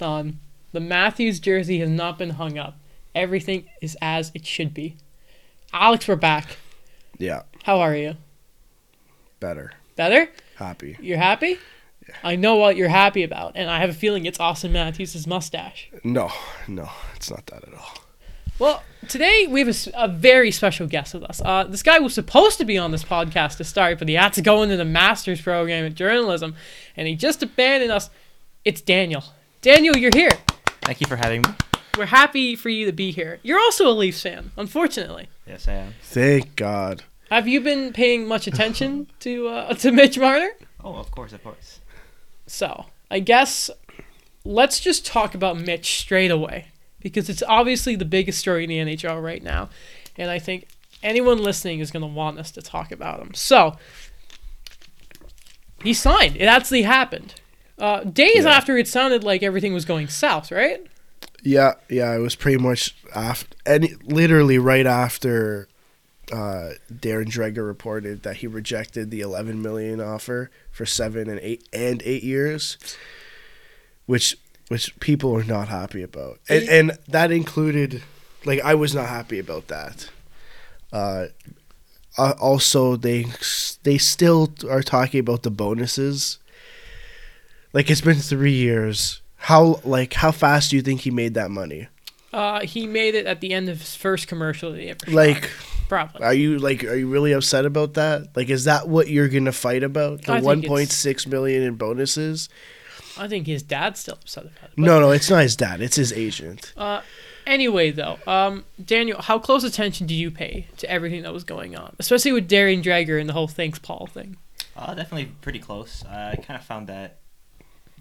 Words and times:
on. 0.00 0.38
The 0.72 0.80
Matthews 0.80 1.40
jersey 1.40 1.80
has 1.80 1.90
not 1.90 2.16
been 2.18 2.30
hung 2.30 2.56
up. 2.56 2.78
Everything 3.14 3.66
is 3.82 3.96
as 4.00 4.30
it 4.34 4.46
should 4.46 4.72
be. 4.72 4.96
Alex, 5.72 6.06
we're 6.08 6.16
back. 6.16 6.56
Yeah, 7.18 7.42
How 7.64 7.80
are 7.80 7.94
you? 7.96 8.16
better. 9.40 9.72
Better? 9.96 10.28
Happy. 10.56 10.96
You're 11.00 11.18
happy? 11.18 11.58
Yeah. 12.08 12.14
I 12.24 12.36
know 12.36 12.56
what 12.56 12.76
you're 12.76 12.88
happy 12.88 13.22
about, 13.22 13.52
and 13.54 13.68
I 13.70 13.80
have 13.80 13.90
a 13.90 13.94
feeling 13.94 14.24
it's 14.24 14.38
Auston 14.38 14.70
Matthews' 14.70 15.26
mustache. 15.26 15.90
No, 16.02 16.30
no, 16.66 16.88
it's 17.14 17.30
not 17.30 17.46
that 17.46 17.66
at 17.68 17.74
all. 17.74 17.94
Well, 18.58 18.82
today 19.08 19.46
we 19.48 19.60
have 19.64 19.88
a 19.94 20.08
very 20.08 20.50
special 20.50 20.86
guest 20.86 21.14
with 21.14 21.24
us. 21.24 21.42
Uh, 21.44 21.64
this 21.64 21.82
guy 21.82 21.98
was 21.98 22.14
supposed 22.14 22.58
to 22.58 22.64
be 22.64 22.78
on 22.78 22.92
this 22.92 23.04
podcast 23.04 23.56
to 23.58 23.64
start, 23.64 23.98
but 23.98 24.08
he 24.08 24.14
had 24.14 24.32
to 24.34 24.42
go 24.42 24.62
into 24.62 24.76
the 24.76 24.84
master's 24.84 25.40
program 25.40 25.84
in 25.84 25.94
journalism, 25.94 26.54
and 26.96 27.06
he 27.08 27.14
just 27.14 27.42
abandoned 27.42 27.92
us. 27.92 28.08
It's 28.64 28.80
Daniel. 28.80 29.24
Daniel, 29.62 29.96
you're 29.96 30.10
here. 30.12 30.32
Thank 30.80 31.00
you 31.00 31.06
for 31.06 31.14
having 31.14 31.42
me. 31.42 31.50
We're 31.96 32.06
happy 32.06 32.56
for 32.56 32.68
you 32.68 32.84
to 32.86 32.92
be 32.92 33.12
here. 33.12 33.38
You're 33.44 33.60
also 33.60 33.86
a 33.88 33.94
Leafs 33.94 34.20
fan, 34.20 34.50
unfortunately. 34.56 35.28
Yes, 35.46 35.68
I 35.68 35.74
am. 35.74 35.94
Thank 36.02 36.56
God. 36.56 37.04
Have 37.30 37.46
you 37.46 37.60
been 37.60 37.92
paying 37.92 38.26
much 38.26 38.48
attention 38.48 39.06
to 39.20 39.46
uh, 39.46 39.74
to 39.74 39.92
Mitch 39.92 40.18
Marner? 40.18 40.50
Oh, 40.82 40.96
of 40.96 41.12
course, 41.12 41.32
of 41.32 41.44
course. 41.44 41.78
So, 42.48 42.86
I 43.08 43.20
guess 43.20 43.70
let's 44.44 44.80
just 44.80 45.06
talk 45.06 45.32
about 45.32 45.56
Mitch 45.56 46.00
straight 46.00 46.32
away 46.32 46.66
because 46.98 47.28
it's 47.28 47.44
obviously 47.46 47.94
the 47.94 48.04
biggest 48.04 48.40
story 48.40 48.64
in 48.64 48.68
the 48.68 48.96
NHL 48.96 49.22
right 49.22 49.44
now. 49.44 49.70
And 50.16 50.28
I 50.28 50.40
think 50.40 50.66
anyone 51.04 51.38
listening 51.38 51.78
is 51.78 51.92
going 51.92 52.02
to 52.02 52.08
want 52.08 52.40
us 52.40 52.50
to 52.50 52.62
talk 52.62 52.90
about 52.90 53.20
him. 53.20 53.32
So, 53.34 53.76
he 55.84 55.94
signed. 55.94 56.34
It 56.34 56.46
actually 56.46 56.82
happened. 56.82 57.34
Uh, 57.82 58.04
days 58.04 58.44
Yeah. 58.44 58.50
after 58.50 58.78
it 58.78 58.86
sounded 58.86 59.24
like 59.24 59.42
everything 59.42 59.74
was 59.74 59.84
going 59.84 60.06
south, 60.08 60.52
right? 60.52 60.86
Yeah, 61.42 61.74
yeah, 61.88 62.14
it 62.14 62.20
was 62.20 62.36
pretty 62.36 62.58
much 62.58 62.94
after, 63.12 63.56
and 63.66 63.98
literally 64.04 64.56
right 64.58 64.86
after 64.86 65.66
uh, 66.30 66.70
Darren 66.92 67.26
Dreger 67.26 67.66
reported 67.66 68.22
that 68.22 68.36
he 68.36 68.46
rejected 68.46 69.10
the 69.10 69.20
11 69.20 69.60
million 69.60 70.00
offer 70.00 70.50
for 70.70 70.86
seven 70.86 71.28
and 71.28 71.40
eight 71.40 71.68
and 71.72 72.00
eight 72.04 72.22
years, 72.22 72.78
which 74.06 74.36
which 74.68 74.98
people 75.00 75.36
are 75.36 75.42
not 75.44 75.66
happy 75.68 76.02
about, 76.02 76.38
and, 76.48 76.68
and 76.68 76.98
that 77.08 77.30
included, 77.32 78.02
like, 78.46 78.60
I 78.60 78.74
was 78.74 78.94
not 78.94 79.08
happy 79.08 79.38
about 79.40 79.66
that. 79.68 80.08
Uh, 80.92 81.26
uh, 82.16 82.34
also, 82.40 82.94
they 82.96 83.26
they 83.82 83.98
still 83.98 84.54
are 84.70 84.82
talking 84.82 85.18
about 85.20 85.42
the 85.42 85.50
bonuses. 85.50 86.38
Like 87.72 87.90
it's 87.90 88.00
been 88.00 88.16
three 88.16 88.52
years. 88.52 89.20
How 89.36 89.80
like 89.84 90.12
how 90.14 90.30
fast 90.32 90.70
do 90.70 90.76
you 90.76 90.82
think 90.82 91.00
he 91.02 91.10
made 91.10 91.34
that 91.34 91.50
money? 91.50 91.88
Uh, 92.32 92.60
he 92.60 92.86
made 92.86 93.14
it 93.14 93.26
at 93.26 93.40
the 93.40 93.52
end 93.52 93.68
of 93.68 93.78
his 93.80 93.94
first 93.94 94.26
commercial 94.26 94.72
that 94.72 94.80
he 94.80 94.88
ever. 94.88 94.98
Like, 95.10 95.50
probably. 95.88 96.22
are 96.22 96.32
you 96.32 96.58
like 96.58 96.82
are 96.84 96.94
you 96.94 97.08
really 97.08 97.32
upset 97.32 97.66
about 97.66 97.94
that? 97.94 98.34
Like, 98.36 98.48
is 98.50 98.64
that 98.64 98.88
what 98.88 99.08
you're 99.08 99.28
gonna 99.28 99.52
fight 99.52 99.82
about? 99.82 100.22
The 100.22 100.32
I 100.32 100.36
think 100.36 100.46
one 100.46 100.58
it's- 100.60 100.68
point 100.68 100.90
six 100.90 101.26
million 101.26 101.62
in 101.62 101.74
bonuses? 101.74 102.48
I 103.18 103.28
think 103.28 103.46
his 103.46 103.62
dad's 103.62 104.00
still 104.00 104.14
upset 104.14 104.44
about 104.44 104.70
it. 104.70 104.78
No, 104.78 104.98
no, 104.98 105.10
it's 105.10 105.28
not 105.28 105.42
his 105.42 105.54
dad. 105.54 105.82
It's 105.82 105.96
his 105.96 106.14
agent. 106.14 106.72
Uh, 106.78 107.02
anyway, 107.46 107.90
though, 107.90 108.16
um, 108.26 108.64
Daniel, 108.82 109.20
how 109.20 109.38
close 109.38 109.64
attention 109.64 110.06
do 110.06 110.14
you 110.14 110.30
pay 110.30 110.66
to 110.78 110.90
everything 110.90 111.22
that 111.24 111.32
was 111.34 111.44
going 111.44 111.76
on, 111.76 111.94
especially 111.98 112.32
with 112.32 112.48
Darren 112.48 112.82
Dreger 112.82 113.20
and 113.20 113.28
the 113.28 113.34
whole 113.34 113.48
thanks 113.48 113.78
Paul 113.78 114.06
thing? 114.06 114.38
Uh, 114.74 114.94
definitely 114.94 115.26
pretty 115.42 115.58
close. 115.58 116.02
I 116.06 116.36
kind 116.36 116.58
of 116.58 116.64
found 116.64 116.86
that, 116.86 117.18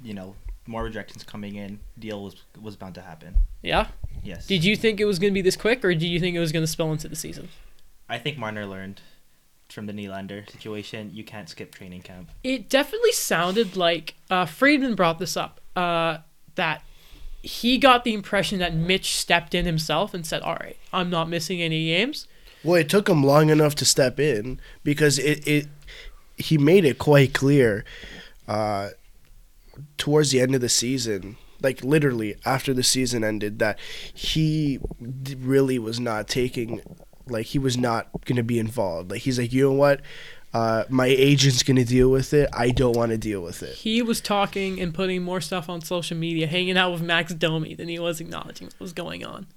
you 0.04 0.14
know, 0.14 0.36
more 0.68 0.84
rejections 0.84 1.24
coming 1.24 1.56
in, 1.56 1.80
deal 1.98 2.24
was 2.24 2.36
was 2.62 2.76
bound 2.76 2.96
to 2.96 3.02
happen. 3.02 3.36
Yeah. 3.62 3.88
Yes. 4.24 4.48
Did 4.48 4.64
you 4.64 4.76
think 4.76 5.00
it 5.00 5.06
was 5.06 5.20
going 5.20 5.32
to 5.32 5.34
be 5.34 5.42
this 5.42 5.56
quick, 5.56 5.84
or 5.84 5.94
did 5.94 6.04
you 6.04 6.20
think 6.20 6.36
it 6.36 6.40
was 6.40 6.52
going 6.52 6.64
to 6.64 6.72
spill 6.72 6.92
into 6.92 7.08
the 7.08 7.16
season? 7.16 7.50
I 8.08 8.18
think 8.18 8.38
Marner 8.38 8.66
learned 8.66 9.02
from 9.70 9.86
the 9.86 9.94
Nylander 9.94 10.50
situation. 10.50 11.12
You 11.14 11.24
can't 11.24 11.50
skip 11.50 11.74
training 11.74 12.02
camp. 12.02 12.30
It 12.44 12.70
definitely 12.70 13.14
sounded 13.14 13.76
like 13.76 14.16
uh, 14.30 14.46
Friedman 14.46 14.96
brought 14.96 15.18
this 15.18 15.38
up 15.38 15.62
uh, 15.76 16.18
that 16.56 16.84
he 17.42 17.78
got 17.78 18.04
the 18.04 18.14
impression 18.14 18.60
that 18.60 18.76
Mitch 18.76 19.16
stepped 19.16 19.56
in 19.56 19.66
himself 19.66 20.14
and 20.14 20.26
said, 20.26 20.42
"All 20.42 20.56
right, 20.56 20.78
I'm 20.94 21.10
not 21.10 21.30
missing 21.30 21.62
any 21.62 21.88
games." 21.88 22.28
Well, 22.64 22.76
it 22.76 22.90
took 22.90 23.10
him 23.10 23.24
long 23.24 23.50
enough 23.50 23.74
to 23.76 23.86
step 23.86 24.20
in 24.20 24.60
because 24.84 25.18
it, 25.18 25.48
it 25.48 25.68
he 26.38 26.58
made 26.58 26.86
it 26.86 27.00
quite 27.00 27.34
clear 27.34 27.84
uh, 28.48 28.90
towards 29.98 30.32
the 30.32 30.42
end 30.42 30.56
of 30.56 30.62
the 30.62 30.70
season, 30.70 31.38
like 31.62 31.84
literally 31.84 32.36
after 32.46 32.74
the 32.74 32.84
season 32.84 33.24
ended, 33.24 33.60
that 33.60 33.80
he 34.14 34.80
really 35.38 35.80
was 35.80 36.00
not 36.00 36.28
taking, 36.28 36.82
like 37.28 37.48
he 37.48 37.60
was 37.60 37.78
not 37.78 38.10
gonna 38.26 38.44
be 38.44 38.60
involved. 38.60 39.12
Like 39.12 39.22
he's 39.22 39.40
like, 39.40 39.54
you 39.54 39.64
know 39.64 39.74
what, 39.74 40.02
uh, 40.54 40.84
my 40.90 41.08
agent's 41.08 41.64
gonna 41.64 41.86
deal 41.86 42.10
with 42.10 42.34
it. 42.34 42.50
I 42.52 42.72
don't 42.72 42.96
want 42.96 43.12
to 43.12 43.18
deal 43.18 43.42
with 43.42 43.64
it. 43.64 43.76
He 43.76 44.02
was 44.02 44.20
talking 44.20 44.80
and 44.82 44.94
putting 44.94 45.24
more 45.24 45.40
stuff 45.42 45.70
on 45.70 45.82
social 45.82 46.18
media, 46.18 46.48
hanging 46.48 46.78
out 46.78 46.92
with 46.92 47.02
Max 47.02 47.34
Domi 47.34 47.76
than 47.76 47.88
he 47.88 48.00
was 48.00 48.20
acknowledging 48.20 48.68
what 48.68 48.80
was 48.80 48.94
going 48.94 49.26
on. 49.26 49.48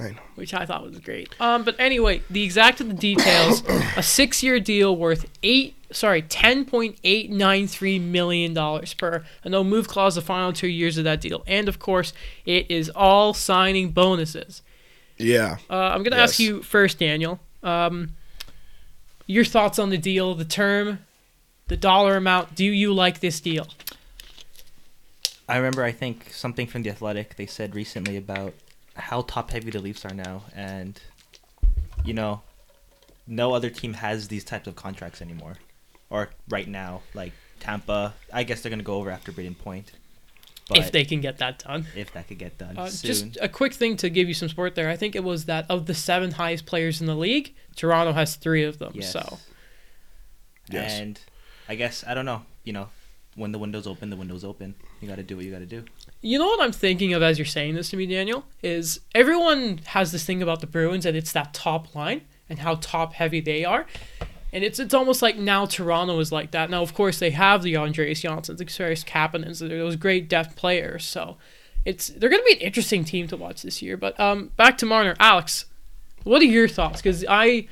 I 0.00 0.10
know. 0.10 0.18
which 0.36 0.54
I 0.54 0.64
thought 0.64 0.82
was 0.82 0.98
great. 1.00 1.34
Um, 1.40 1.64
but 1.64 1.76
anyway, 1.78 2.22
the 2.30 2.42
exact 2.42 2.80
of 2.80 2.88
the 2.88 2.94
details: 2.94 3.62
a 3.96 4.02
six-year 4.02 4.58
deal 4.60 4.96
worth 4.96 5.26
eight, 5.42 5.74
sorry, 5.90 6.22
ten 6.22 6.64
point 6.64 6.98
eight 7.04 7.30
nine 7.30 7.66
three 7.66 7.98
million 7.98 8.54
dollars 8.54 8.94
per 8.94 9.24
a 9.44 9.48
no 9.48 9.62
move 9.62 9.88
clause 9.88 10.14
the 10.14 10.22
final 10.22 10.52
two 10.52 10.68
years 10.68 10.96
of 10.98 11.04
that 11.04 11.20
deal, 11.20 11.42
and 11.46 11.68
of 11.68 11.78
course, 11.78 12.12
it 12.46 12.70
is 12.70 12.90
all 12.90 13.34
signing 13.34 13.90
bonuses. 13.90 14.62
Yeah. 15.18 15.58
Uh, 15.68 15.76
I'm 15.76 16.02
gonna 16.02 16.16
ask 16.16 16.38
you 16.38 16.62
first, 16.62 16.98
Daniel. 16.98 17.38
Um, 17.62 18.14
your 19.26 19.44
thoughts 19.44 19.78
on 19.78 19.90
the 19.90 19.98
deal, 19.98 20.34
the 20.34 20.44
term, 20.44 21.00
the 21.68 21.76
dollar 21.76 22.16
amount. 22.16 22.54
Do 22.54 22.64
you 22.64 22.92
like 22.92 23.20
this 23.20 23.40
deal? 23.40 23.68
I 25.48 25.56
remember, 25.56 25.84
I 25.84 25.92
think 25.92 26.32
something 26.32 26.66
from 26.66 26.82
the 26.82 26.90
Athletic 26.90 27.36
they 27.36 27.46
said 27.46 27.74
recently 27.74 28.16
about 28.16 28.54
how 28.94 29.22
top 29.22 29.50
heavy 29.50 29.70
the 29.70 29.78
Leafs 29.80 30.04
are 30.04 30.14
now, 30.14 30.42
and 30.54 31.00
you 32.04 32.14
know, 32.14 32.42
no 33.26 33.54
other 33.54 33.70
team 33.70 33.94
has 33.94 34.28
these 34.28 34.44
types 34.44 34.66
of 34.66 34.76
contracts 34.76 35.22
anymore, 35.22 35.54
or 36.10 36.30
right 36.48 36.68
now, 36.68 37.02
like 37.14 37.32
Tampa. 37.60 38.14
I 38.32 38.42
guess 38.44 38.60
they're 38.60 38.70
gonna 38.70 38.82
go 38.82 38.96
over 38.96 39.10
after 39.10 39.32
Brayden 39.32 39.56
Point, 39.58 39.92
but 40.68 40.78
if 40.78 40.92
they 40.92 41.04
can 41.04 41.20
get 41.20 41.38
that 41.38 41.60
done. 41.60 41.86
if 41.96 42.12
that 42.12 42.28
could 42.28 42.38
get 42.38 42.58
done 42.58 42.76
Uh, 42.76 42.88
soon. 42.88 43.08
just 43.08 43.38
a 43.40 43.48
quick 43.48 43.72
thing 43.74 43.96
to 43.98 44.10
give 44.10 44.28
you 44.28 44.34
some 44.34 44.48
support 44.48 44.74
there. 44.74 44.88
I 44.90 44.96
think 44.96 45.14
it 45.14 45.24
was 45.24 45.44
that 45.46 45.66
of 45.70 45.86
the 45.86 45.94
seven 45.94 46.32
highest 46.32 46.66
players 46.66 47.00
in 47.00 47.06
the 47.06 47.14
league, 47.16 47.54
Toronto 47.76 48.12
has 48.12 48.36
three 48.36 48.64
of 48.64 48.78
them. 48.78 48.92
Yes. 48.94 49.12
So 49.12 49.38
Yes. 50.70 50.92
And 50.92 51.20
I 51.68 51.74
guess 51.74 52.04
I 52.06 52.14
don't 52.14 52.24
know. 52.26 52.42
You 52.64 52.72
know, 52.72 52.88
when 53.34 53.52
the 53.52 53.58
window's 53.58 53.86
open, 53.86 54.10
the 54.10 54.16
window's 54.16 54.44
open. 54.44 54.74
You 55.00 55.08
got 55.08 55.16
to 55.16 55.22
do 55.22 55.36
what 55.36 55.44
you 55.44 55.50
got 55.50 55.58
to 55.58 55.66
do. 55.66 55.84
You 56.24 56.38
know 56.38 56.46
what 56.46 56.60
I'm 56.60 56.72
thinking 56.72 57.12
of 57.14 57.22
as 57.22 57.36
you're 57.36 57.44
saying 57.44 57.74
this 57.74 57.90
to 57.90 57.96
me, 57.96 58.06
Daniel, 58.06 58.44
is 58.62 59.00
everyone 59.12 59.80
has 59.86 60.12
this 60.12 60.24
thing 60.24 60.40
about 60.40 60.60
the 60.60 60.68
Bruins 60.68 61.04
and 61.04 61.16
it's 61.16 61.32
that 61.32 61.52
top 61.52 61.96
line 61.96 62.22
and 62.48 62.60
how 62.60 62.76
top 62.76 63.14
heavy 63.14 63.40
they 63.40 63.64
are. 63.64 63.86
And 64.52 64.62
it's 64.62 64.78
it's 64.78 64.94
almost 64.94 65.20
like 65.20 65.36
now 65.36 65.66
Toronto 65.66 66.20
is 66.20 66.30
like 66.30 66.52
that. 66.52 66.70
Now, 66.70 66.82
of 66.82 66.94
course, 66.94 67.18
they 67.18 67.30
have 67.30 67.62
the 67.62 67.76
Andreas 67.76 68.22
Johnssons, 68.22 68.58
the 68.58 68.64
Kasperi 68.64 69.04
Kapanens, 69.04 69.58
those 69.58 69.96
great 69.96 70.28
depth 70.28 70.54
players. 70.54 71.04
So 71.04 71.38
it's 71.84 72.08
they're 72.08 72.30
going 72.30 72.42
to 72.42 72.46
be 72.46 72.60
an 72.60 72.60
interesting 72.60 73.04
team 73.04 73.26
to 73.28 73.36
watch 73.36 73.62
this 73.62 73.82
year. 73.82 73.96
But 73.96 74.18
um, 74.20 74.52
back 74.56 74.78
to 74.78 74.86
Marner, 74.86 75.16
Alex, 75.18 75.64
what 76.22 76.40
are 76.40 76.44
your 76.44 76.68
thoughts? 76.68 77.02
Because 77.02 77.24
I 77.28 77.66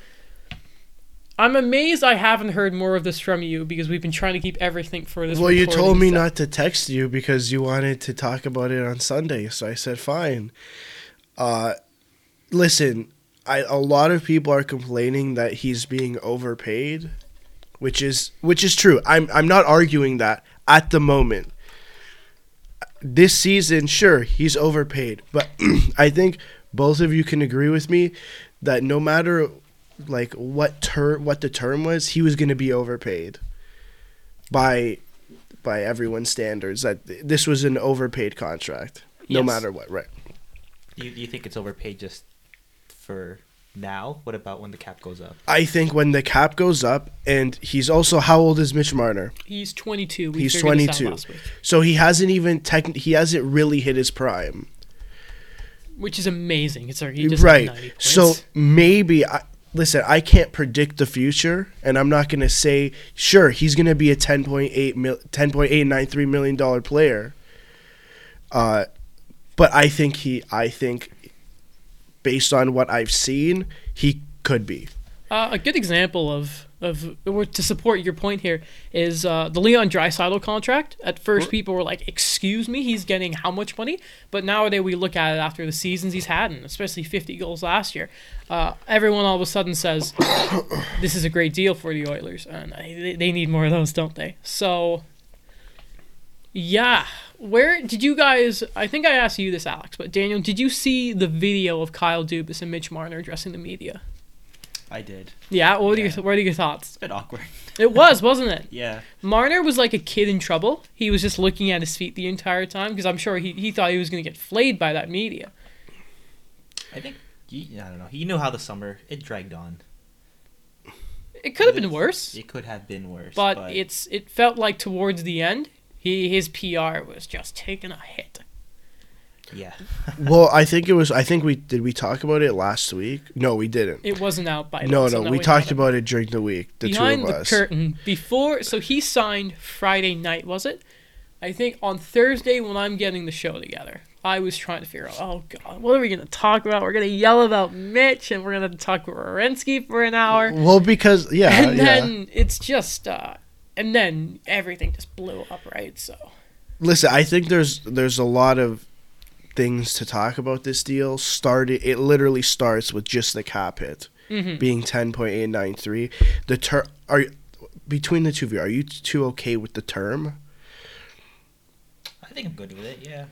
I'm 1.41 1.55
amazed 1.55 2.03
I 2.03 2.13
haven't 2.13 2.49
heard 2.49 2.71
more 2.71 2.95
of 2.95 3.03
this 3.03 3.19
from 3.19 3.41
you 3.41 3.65
because 3.65 3.89
we've 3.89 4.01
been 4.01 4.11
trying 4.11 4.33
to 4.33 4.39
keep 4.39 4.57
everything 4.61 5.07
for 5.07 5.25
this. 5.25 5.39
Well, 5.39 5.51
you 5.51 5.65
told 5.65 5.97
me 5.97 6.09
set. 6.09 6.13
not 6.13 6.35
to 6.35 6.45
text 6.45 6.87
you 6.87 7.09
because 7.09 7.51
you 7.51 7.63
wanted 7.63 7.99
to 8.01 8.13
talk 8.13 8.45
about 8.45 8.69
it 8.69 8.85
on 8.85 8.99
Sunday, 8.99 9.49
so 9.49 9.65
I 9.65 9.73
said 9.73 9.97
fine. 9.97 10.51
Uh, 11.39 11.73
listen, 12.51 13.11
I 13.47 13.61
a 13.61 13.77
lot 13.77 14.11
of 14.11 14.23
people 14.23 14.53
are 14.53 14.61
complaining 14.61 15.33
that 15.33 15.53
he's 15.53 15.87
being 15.87 16.19
overpaid, 16.21 17.09
which 17.79 18.03
is 18.03 18.29
which 18.41 18.63
is 18.63 18.75
true. 18.75 19.01
I'm 19.07 19.27
I'm 19.33 19.47
not 19.47 19.65
arguing 19.65 20.17
that 20.17 20.45
at 20.67 20.91
the 20.91 20.99
moment. 20.99 21.51
This 23.01 23.35
season, 23.35 23.87
sure, 23.87 24.21
he's 24.21 24.55
overpaid, 24.55 25.23
but 25.31 25.47
I 25.97 26.11
think 26.11 26.37
both 26.71 26.99
of 26.99 27.11
you 27.11 27.23
can 27.23 27.41
agree 27.41 27.69
with 27.69 27.89
me 27.89 28.11
that 28.61 28.83
no 28.83 28.99
matter 28.99 29.49
like 30.09 30.33
what 30.33 30.81
term 30.81 31.25
what 31.25 31.41
the 31.41 31.49
term 31.49 31.83
was, 31.83 32.09
he 32.09 32.21
was 32.21 32.35
going 32.35 32.49
to 32.49 32.55
be 32.55 32.71
overpaid 32.73 33.39
by 34.51 34.97
by 35.63 35.83
everyone's 35.83 36.29
standards 36.29 36.81
that 36.81 36.99
this 37.05 37.45
was 37.47 37.63
an 37.63 37.77
overpaid 37.77 38.35
contract 38.35 39.03
no 39.29 39.39
Yes. 39.39 39.45
matter 39.45 39.71
what 39.71 39.89
right 39.89 40.07
You 40.95 41.09
you 41.11 41.27
think 41.27 41.45
it's 41.45 41.55
overpaid 41.57 41.99
just 41.99 42.23
for 42.87 43.39
now? 43.75 44.19
What 44.25 44.35
about 44.35 44.59
when 44.59 44.71
the 44.71 44.77
cap 44.77 44.99
goes 44.99 45.21
up? 45.21 45.35
I 45.47 45.63
think 45.63 45.93
when 45.93 46.11
the 46.11 46.21
cap 46.21 46.57
goes 46.57 46.83
up, 46.83 47.09
and 47.25 47.55
he's 47.61 47.89
also 47.89 48.19
how 48.19 48.37
old 48.39 48.59
is 48.59 48.73
Mitch 48.73 48.93
Marner? 48.93 49.31
He's 49.45 49.71
22. 49.71 50.31
We 50.33 50.41
He's 50.41 50.55
figured 50.55 50.79
this 50.79 50.89
out 50.89 50.97
22. 50.97 51.33
So 51.61 51.79
he 51.79 51.93
hasn't 51.93 52.29
even 52.31 52.59
tech. 52.59 52.87
He 52.97 53.13
hasn't 53.13 53.45
really 53.45 53.79
hit 53.79 53.95
his 53.95 54.11
prime. 54.11 54.67
which 55.95 56.19
is 56.19 56.27
amazing. 56.27 56.89
It's 56.89 56.99
he 56.99 57.27
just 57.27 57.41
right. 57.43 57.67
90. 57.67 57.93
So 57.99 58.33
maybe 58.53 59.25
I 59.25 59.43
listen. 59.73 60.03
I 60.07 60.21
can't 60.21 60.51
predict 60.51 60.97
the 60.97 61.05
future, 61.05 61.71
and 61.83 61.97
I'm 61.97 62.09
not 62.09 62.29
gonna 62.29 62.49
say 62.49 62.91
sure 63.13 63.49
he's 63.49 63.75
gonna 63.75 63.95
be 63.95 64.11
a 64.11 64.15
10.8 64.15 64.95
mil, 64.95 65.17
10.893 65.31 66.27
million 66.27 66.55
dollar 66.55 66.81
player. 66.81 67.33
Uh, 68.51 68.85
but 69.55 69.73
I 69.73 69.89
think 69.89 70.17
he. 70.17 70.43
I 70.51 70.69
think, 70.69 71.31
based 72.23 72.53
on 72.53 72.73
what 72.73 72.89
I've 72.89 73.11
seen, 73.11 73.65
he 73.93 74.21
could 74.43 74.65
be. 74.65 74.87
Uh, 75.29 75.49
a 75.51 75.57
good 75.57 75.75
example 75.75 76.31
of 76.31 76.67
of 76.81 77.17
or 77.25 77.45
to 77.45 77.63
support 77.63 78.01
your 78.01 78.13
point 78.13 78.41
here 78.41 78.61
is 78.91 79.25
uh, 79.25 79.49
the 79.49 79.59
Leon 79.59 79.89
Draisaitl 79.89 80.41
contract. 80.41 80.97
At 81.03 81.19
first, 81.19 81.49
people 81.49 81.73
were 81.73 81.83
like, 81.83 82.07
"Excuse 82.07 82.67
me, 82.67 82.83
he's 82.83 83.05
getting 83.05 83.33
how 83.33 83.51
much 83.51 83.77
money?" 83.77 83.99
But 84.31 84.43
nowadays, 84.43 84.81
we 84.81 84.95
look 84.95 85.15
at 85.15 85.35
it 85.35 85.39
after 85.39 85.65
the 85.65 85.71
seasons 85.71 86.13
he's 86.13 86.25
had, 86.25 86.51
and 86.51 86.65
especially 86.65 87.03
50 87.03 87.37
goals 87.37 87.63
last 87.63 87.95
year. 87.95 88.09
Uh, 88.49 88.73
everyone 88.87 89.25
all 89.25 89.35
of 89.35 89.41
a 89.41 89.45
sudden 89.45 89.75
says, 89.75 90.13
"This 91.01 91.15
is 91.15 91.23
a 91.23 91.29
great 91.29 91.53
deal 91.53 91.75
for 91.75 91.93
the 91.93 92.07
Oilers," 92.07 92.45
and 92.45 92.73
they, 92.73 93.15
they 93.17 93.31
need 93.31 93.49
more 93.49 93.65
of 93.65 93.71
those, 93.71 93.93
don't 93.93 94.15
they? 94.15 94.35
So, 94.43 95.03
yeah. 96.51 97.05
Where 97.37 97.81
did 97.81 98.03
you 98.03 98.15
guys? 98.15 98.63
I 98.75 98.85
think 98.85 99.05
I 99.05 99.13
asked 99.13 99.39
you 99.39 99.51
this, 99.51 99.65
Alex, 99.65 99.97
but 99.97 100.11
Daniel, 100.11 100.39
did 100.39 100.59
you 100.59 100.69
see 100.69 101.11
the 101.11 101.27
video 101.27 101.81
of 101.81 101.91
Kyle 101.91 102.23
Dubas 102.23 102.61
and 102.61 102.69
Mitch 102.69 102.91
Marner 102.91 103.17
addressing 103.17 103.51
the 103.51 103.57
media? 103.57 104.01
I 104.91 105.01
did. 105.01 105.31
Yeah, 105.49 105.77
what 105.77 105.97
are 105.97 106.01
Yeah. 106.01 106.13
your 106.13 106.23
what 106.23 106.31
are 106.37 106.41
your 106.41 106.53
thoughts? 106.53 106.89
It's 106.89 106.97
a 106.97 106.99
bit 106.99 107.11
awkward. 107.11 107.41
It 107.79 107.93
was, 107.93 108.21
wasn't 108.21 108.49
it? 108.51 108.67
Yeah. 108.71 109.01
Marner 109.21 109.63
was 109.63 109.77
like 109.77 109.93
a 109.93 109.97
kid 109.99 110.27
in 110.27 110.37
trouble. 110.39 110.83
He 110.93 111.09
was 111.09 111.21
just 111.21 111.39
looking 111.39 111.71
at 111.71 111.81
his 111.81 111.95
feet 111.95 112.15
the 112.15 112.27
entire 112.27 112.65
time 112.65 112.89
because 112.91 113.05
I'm 113.05 113.17
sure 113.17 113.37
he, 113.37 113.53
he 113.53 113.71
thought 113.71 113.91
he 113.91 113.97
was 113.97 114.09
going 114.09 114.23
to 114.23 114.29
get 114.29 114.37
flayed 114.37 114.77
by 114.77 114.91
that 114.93 115.09
media. 115.09 115.51
I 116.93 116.99
think. 116.99 117.15
He, 117.47 117.79
I 117.79 117.87
don't 117.89 117.99
know. 117.99 118.07
You 118.11 118.25
know 118.25 118.37
how 118.37 118.49
the 118.49 118.59
summer 118.59 118.99
it 119.09 119.23
dragged 119.23 119.53
on. 119.53 119.79
It 121.43 121.51
could 121.55 121.65
have 121.65 121.75
been 121.75 121.89
worse, 121.89 122.35
It 122.35 122.47
could 122.47 122.65
have 122.65 122.87
been 122.87 123.09
worse. 123.09 123.33
but, 123.33 123.57
it's 123.71 124.05
it 124.11 124.29
felt 124.29 124.57
like 124.57 124.77
towards 124.77 125.23
the 125.23 125.41
end, 125.41 125.69
he 125.97 126.29
his 126.29 126.47
PR 126.47 127.01
was 127.03 127.25
just 127.27 127.55
taking 127.55 127.91
a 127.91 127.97
hit. 127.97 128.40
Yeah. 129.53 129.73
well, 130.19 130.49
I 130.51 130.65
think 130.65 130.87
it 130.89 130.93
was. 130.93 131.11
I 131.11 131.23
think 131.23 131.43
we 131.43 131.55
did. 131.55 131.81
We 131.81 131.93
talk 131.93 132.23
about 132.23 132.41
it 132.41 132.53
last 132.53 132.91
week. 132.93 133.21
No, 133.35 133.55
we 133.55 133.67
didn't. 133.67 134.01
It 134.03 134.19
wasn't 134.19 134.47
out 134.47 134.71
by 134.71 134.83
No, 134.83 135.09
then, 135.09 135.19
no, 135.19 135.23
now 135.25 135.31
we 135.31 135.39
talked 135.39 135.67
it. 135.67 135.71
about 135.73 135.93
it 135.93 136.05
during 136.05 136.29
the 136.29 136.41
week. 136.41 136.69
The 136.79 136.89
behind 136.89 137.21
two 137.21 137.27
of 137.27 137.33
the 137.33 137.39
us. 137.41 137.49
curtain 137.49 137.97
before. 138.05 138.63
So 138.63 138.79
he 138.79 139.01
signed 139.01 139.55
Friday 139.57 140.15
night, 140.15 140.45
was 140.45 140.65
it? 140.65 140.81
I 141.41 141.51
think 141.51 141.77
on 141.81 141.97
Thursday 141.97 142.59
when 142.59 142.77
I'm 142.77 142.97
getting 142.97 143.25
the 143.25 143.31
show 143.31 143.59
together, 143.59 144.01
I 144.23 144.39
was 144.39 144.55
trying 144.55 144.81
to 144.81 144.87
figure 144.87 145.09
out, 145.09 145.19
oh 145.19 145.43
god, 145.49 145.81
what 145.81 145.95
are 145.95 145.99
we 145.99 146.07
gonna 146.09 146.25
talk 146.25 146.65
about? 146.67 146.83
We're 146.83 146.91
gonna 146.91 147.05
yell 147.07 147.41
about 147.41 147.73
Mitch, 147.73 148.29
and 148.29 148.43
we're 148.43 148.53
gonna 148.53 148.69
talk 148.69 149.07
about 149.07 149.25
Werenski 149.25 149.87
for 149.87 150.03
an 150.03 150.13
hour, 150.13 150.53
Well, 150.53 150.79
because 150.79 151.33
yeah, 151.33 151.49
and 151.51 151.77
yeah. 151.77 151.83
then 151.83 152.27
it's 152.31 152.59
just, 152.59 153.07
uh, 153.07 153.33
and 153.75 153.95
then 153.95 154.39
everything 154.45 154.93
just 154.93 155.15
blew 155.15 155.41
up, 155.49 155.61
right? 155.73 155.97
So 155.97 156.15
Listen, 156.79 157.09
I 157.11 157.23
think 157.23 157.47
there's 157.47 157.79
there's 157.79 158.19
a 158.19 158.23
lot 158.23 158.59
of 158.59 158.85
things 159.55 159.93
to 159.95 160.05
talk 160.05 160.37
about 160.37 160.63
this 160.63 160.83
deal. 160.83 161.17
Started 161.17 161.81
it 161.83 161.97
literally 161.97 162.41
starts 162.41 162.93
with 162.93 163.05
just 163.05 163.33
the 163.33 163.43
cap 163.43 163.79
hit 163.79 164.09
mhm. 164.29 164.59
being 164.59 164.81
ten 164.81 165.11
point 165.11 165.33
eight 165.33 165.47
nine 165.47 165.73
three. 165.73 166.09
The 166.47 166.57
term 166.57 166.85
are 167.09 167.25
between 167.87 168.23
the 168.23 168.31
two 168.31 168.45
of 168.45 168.53
you. 168.53 168.59
Are 168.59 168.67
you 168.67 168.83
two 168.83 169.25
okay 169.25 169.57
with 169.57 169.73
the 169.73 169.81
term? 169.81 170.37
I 172.23 172.33
think 172.33 172.47
I'm 172.47 172.53
good 172.53 172.73
with 172.73 172.85
it. 172.85 172.99
Yeah. 173.07 173.25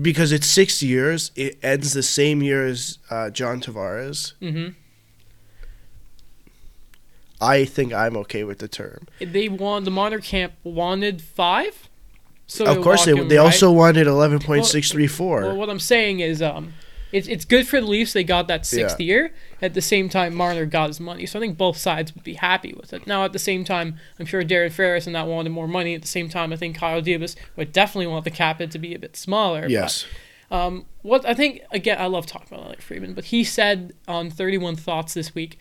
Because 0.00 0.32
it's 0.32 0.46
six 0.46 0.82
years. 0.82 1.30
It 1.36 1.58
ends 1.62 1.92
the 1.92 2.02
same 2.02 2.42
year 2.42 2.66
as 2.66 2.98
uh, 3.08 3.30
John 3.30 3.60
Tavares. 3.60 4.34
hmm 4.40 4.70
I 7.40 7.66
think 7.66 7.92
I'm 7.92 8.16
okay 8.18 8.44
with 8.44 8.60
the 8.60 8.68
term. 8.68 9.06
They 9.20 9.48
want 9.48 9.84
the 9.84 9.90
Marner 9.90 10.20
camp 10.20 10.54
wanted 10.64 11.20
five. 11.20 11.85
So 12.46 12.64
of 12.66 12.80
course, 12.82 13.04
they 13.04 13.12
him 13.12 13.28
they 13.28 13.38
right- 13.38 13.44
also 13.44 13.72
wanted 13.72 14.06
eleven 14.06 14.38
point 14.38 14.66
six 14.66 14.90
three 14.90 15.06
four. 15.08 15.42
Well, 15.42 15.56
what 15.56 15.68
I'm 15.70 15.80
saying 15.80 16.20
is, 16.20 16.40
um, 16.40 16.74
it's 17.12 17.26
it's 17.28 17.44
good 17.44 17.66
for 17.66 17.80
the 17.80 17.86
Leafs. 17.86 18.12
They 18.12 18.22
got 18.24 18.46
that 18.48 18.64
sixth 18.66 19.00
Yeah. 19.00 19.06
year. 19.06 19.34
At 19.62 19.74
the 19.74 19.80
same 19.80 20.08
time, 20.08 20.34
Marner 20.34 20.64
got 20.66 20.88
his 20.88 21.00
money. 21.00 21.26
So 21.26 21.38
I 21.38 21.42
think 21.42 21.56
both 21.56 21.76
sides 21.76 22.14
would 22.14 22.22
be 22.24 22.34
happy 22.34 22.72
with 22.78 22.92
it. 22.92 23.06
Now, 23.06 23.24
at 23.24 23.32
the 23.32 23.38
same 23.38 23.64
time, 23.64 23.96
I'm 24.20 24.26
sure 24.26 24.42
Darren 24.44 24.70
Ferris 24.70 25.06
and 25.06 25.16
that 25.16 25.26
wanted 25.26 25.50
more 25.50 25.66
money. 25.68 25.94
At 25.94 26.02
the 26.02 26.08
same 26.08 26.28
time, 26.28 26.52
I 26.52 26.56
think 26.56 26.76
Kyle 26.76 27.00
Dubas 27.02 27.34
would 27.56 27.72
definitely 27.72 28.06
want 28.08 28.24
the 28.24 28.30
cap 28.30 28.58
hit 28.58 28.70
to 28.72 28.78
be 28.78 28.94
a 28.94 28.98
bit 28.98 29.16
smaller. 29.16 29.62
but, 29.62 29.70
Yes. 29.70 30.04
um, 30.50 30.84
what 31.02 31.26
I 31.26 31.34
think 31.34 31.62
again, 31.72 31.96
I 31.98 32.06
love 32.06 32.26
talking 32.26 32.48
about 32.52 32.66
Alex 32.66 32.84
Friedman, 32.84 33.14
but 33.14 33.26
he 33.26 33.42
said 33.44 33.92
on 34.06 34.30
31 34.30 34.76
Thoughts 34.76 35.14
this 35.14 35.34
week, 35.34 35.58